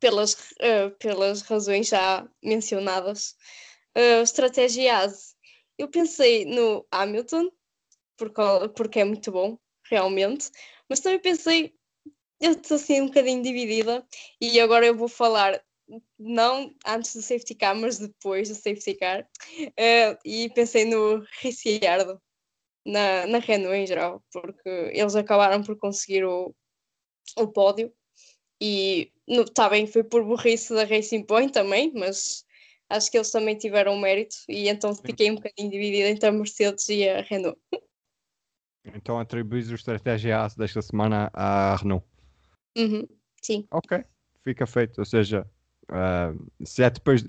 pelas, 0.00 0.34
uh, 0.34 0.90
pelas 0.98 1.42
razões 1.42 1.88
já 1.88 2.28
mencionadas, 2.42 3.36
uh, 3.96 4.22
estratégia 4.22 4.98
ASE. 4.98 5.34
Eu 5.78 5.88
pensei 5.88 6.44
no 6.44 6.86
Hamilton, 6.90 7.50
porque, 8.16 8.42
porque 8.74 9.00
é 9.00 9.04
muito 9.04 9.30
bom, 9.30 9.58
realmente, 9.88 10.50
mas 10.88 11.00
também 11.00 11.20
pensei, 11.20 11.74
eu 12.40 12.52
estou 12.52 12.76
assim 12.76 13.00
um 13.00 13.06
bocadinho 13.06 13.42
dividida 13.42 14.04
e 14.40 14.60
agora 14.60 14.86
eu 14.86 14.96
vou 14.96 15.08
falar 15.08 15.60
não 16.18 16.74
antes 16.86 17.14
do 17.14 17.22
safety 17.22 17.54
car, 17.54 17.74
mas 17.74 17.98
depois 17.98 18.48
do 18.48 18.54
safety 18.54 18.94
car. 18.94 19.28
Uh, 19.60 20.18
e 20.24 20.50
pensei 20.50 20.84
no 20.84 21.24
Ricciardo, 21.40 22.20
na, 22.84 23.26
na 23.26 23.38
Renault 23.38 23.76
em 23.76 23.86
geral, 23.86 24.22
porque 24.32 24.68
eles 24.92 25.14
acabaram 25.14 25.62
por 25.62 25.76
conseguir 25.76 26.24
o, 26.24 26.54
o 27.36 27.48
pódio. 27.48 27.92
E 28.60 29.12
está 29.28 29.68
bem, 29.68 29.86
foi 29.86 30.02
por 30.02 30.24
burrice 30.24 30.74
da 30.74 30.84
Racing 30.84 31.24
Point 31.24 31.52
também, 31.52 31.92
mas 31.94 32.44
acho 32.90 33.10
que 33.10 33.16
eles 33.16 33.30
também 33.30 33.56
tiveram 33.56 33.98
mérito. 33.98 34.36
E 34.48 34.68
então 34.68 34.94
fiquei 34.94 35.30
um 35.30 35.36
bocadinho 35.36 35.70
dividida 35.70 36.08
entre 36.08 36.28
a 36.28 36.32
Mercedes 36.32 36.88
e 36.88 37.08
a 37.08 37.22
Renault. 37.22 37.58
Então 38.94 39.18
atribuis 39.18 39.70
o 39.70 39.74
estratégia 39.74 40.44
A 40.44 40.48
desta 40.48 40.82
semana 40.82 41.30
à 41.32 41.76
Renault. 41.76 42.04
Uhum, 42.76 43.06
sim. 43.42 43.66
Ok, 43.70 44.02
fica 44.42 44.66
feito. 44.66 44.98
Ou 44.98 45.04
seja, 45.04 45.48
uh, 45.90 46.64
se, 46.64 46.82
é 46.82 46.90
depois, 46.90 47.24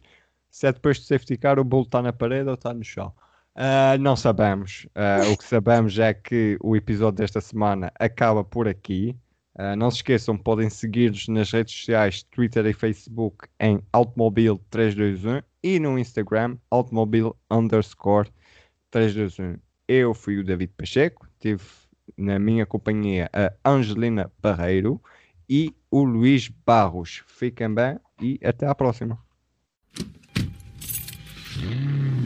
se 0.50 0.68
é 0.68 0.74
depois 0.74 0.98
de 0.98 1.06
safety 1.06 1.38
car, 1.38 1.60
o 1.60 1.64
bolo 1.64 1.84
está 1.84 2.02
na 2.02 2.14
parede 2.14 2.50
ou 2.50 2.56
está 2.56 2.74
no 2.74 2.84
chão. 2.84 3.14
Uh, 3.56 4.00
não 4.00 4.16
sabemos. 4.16 4.88
Uh, 4.96 5.34
o 5.34 5.38
que 5.38 5.44
sabemos 5.44 6.00
é 6.00 6.14
que 6.14 6.58
o 6.62 6.76
episódio 6.76 7.18
desta 7.18 7.42
semana 7.42 7.92
acaba 8.00 8.44
por 8.44 8.68
aqui. 8.68 9.16
Uh, 9.56 9.76
não 9.76 9.92
se 9.92 9.98
esqueçam, 9.98 10.38
podem 10.38 10.70
seguir-nos 10.70 11.28
nas 11.28 11.52
redes 11.52 11.76
sociais, 11.76 12.24
Twitter 12.24 12.66
e 12.66 12.74
Facebook 12.74 13.48
em 13.60 13.82
Automobil321 13.92 15.44
e 15.62 15.80
no 15.80 16.00
Instagram, 16.00 16.58
Automobil 16.72 17.36
underscore 17.52 18.30
321. 18.92 19.60
Eu 19.88 20.14
fui 20.14 20.38
o 20.38 20.44
David 20.44 20.72
Pacheco, 20.78 21.28
tive 21.40 21.64
na 22.18 22.40
minha 22.40 22.66
companhia 22.66 23.30
a 23.34 23.70
Angelina 23.70 24.32
Barreiro 24.42 25.02
e 25.50 25.76
o 25.92 26.04
Luís 26.04 26.48
Barros. 26.48 27.24
Fiquem 27.28 27.74
bem 27.74 28.00
e 28.22 28.40
até 28.44 28.68
a 28.68 28.76
próxima. 28.76 29.18
Hum. 31.62 32.19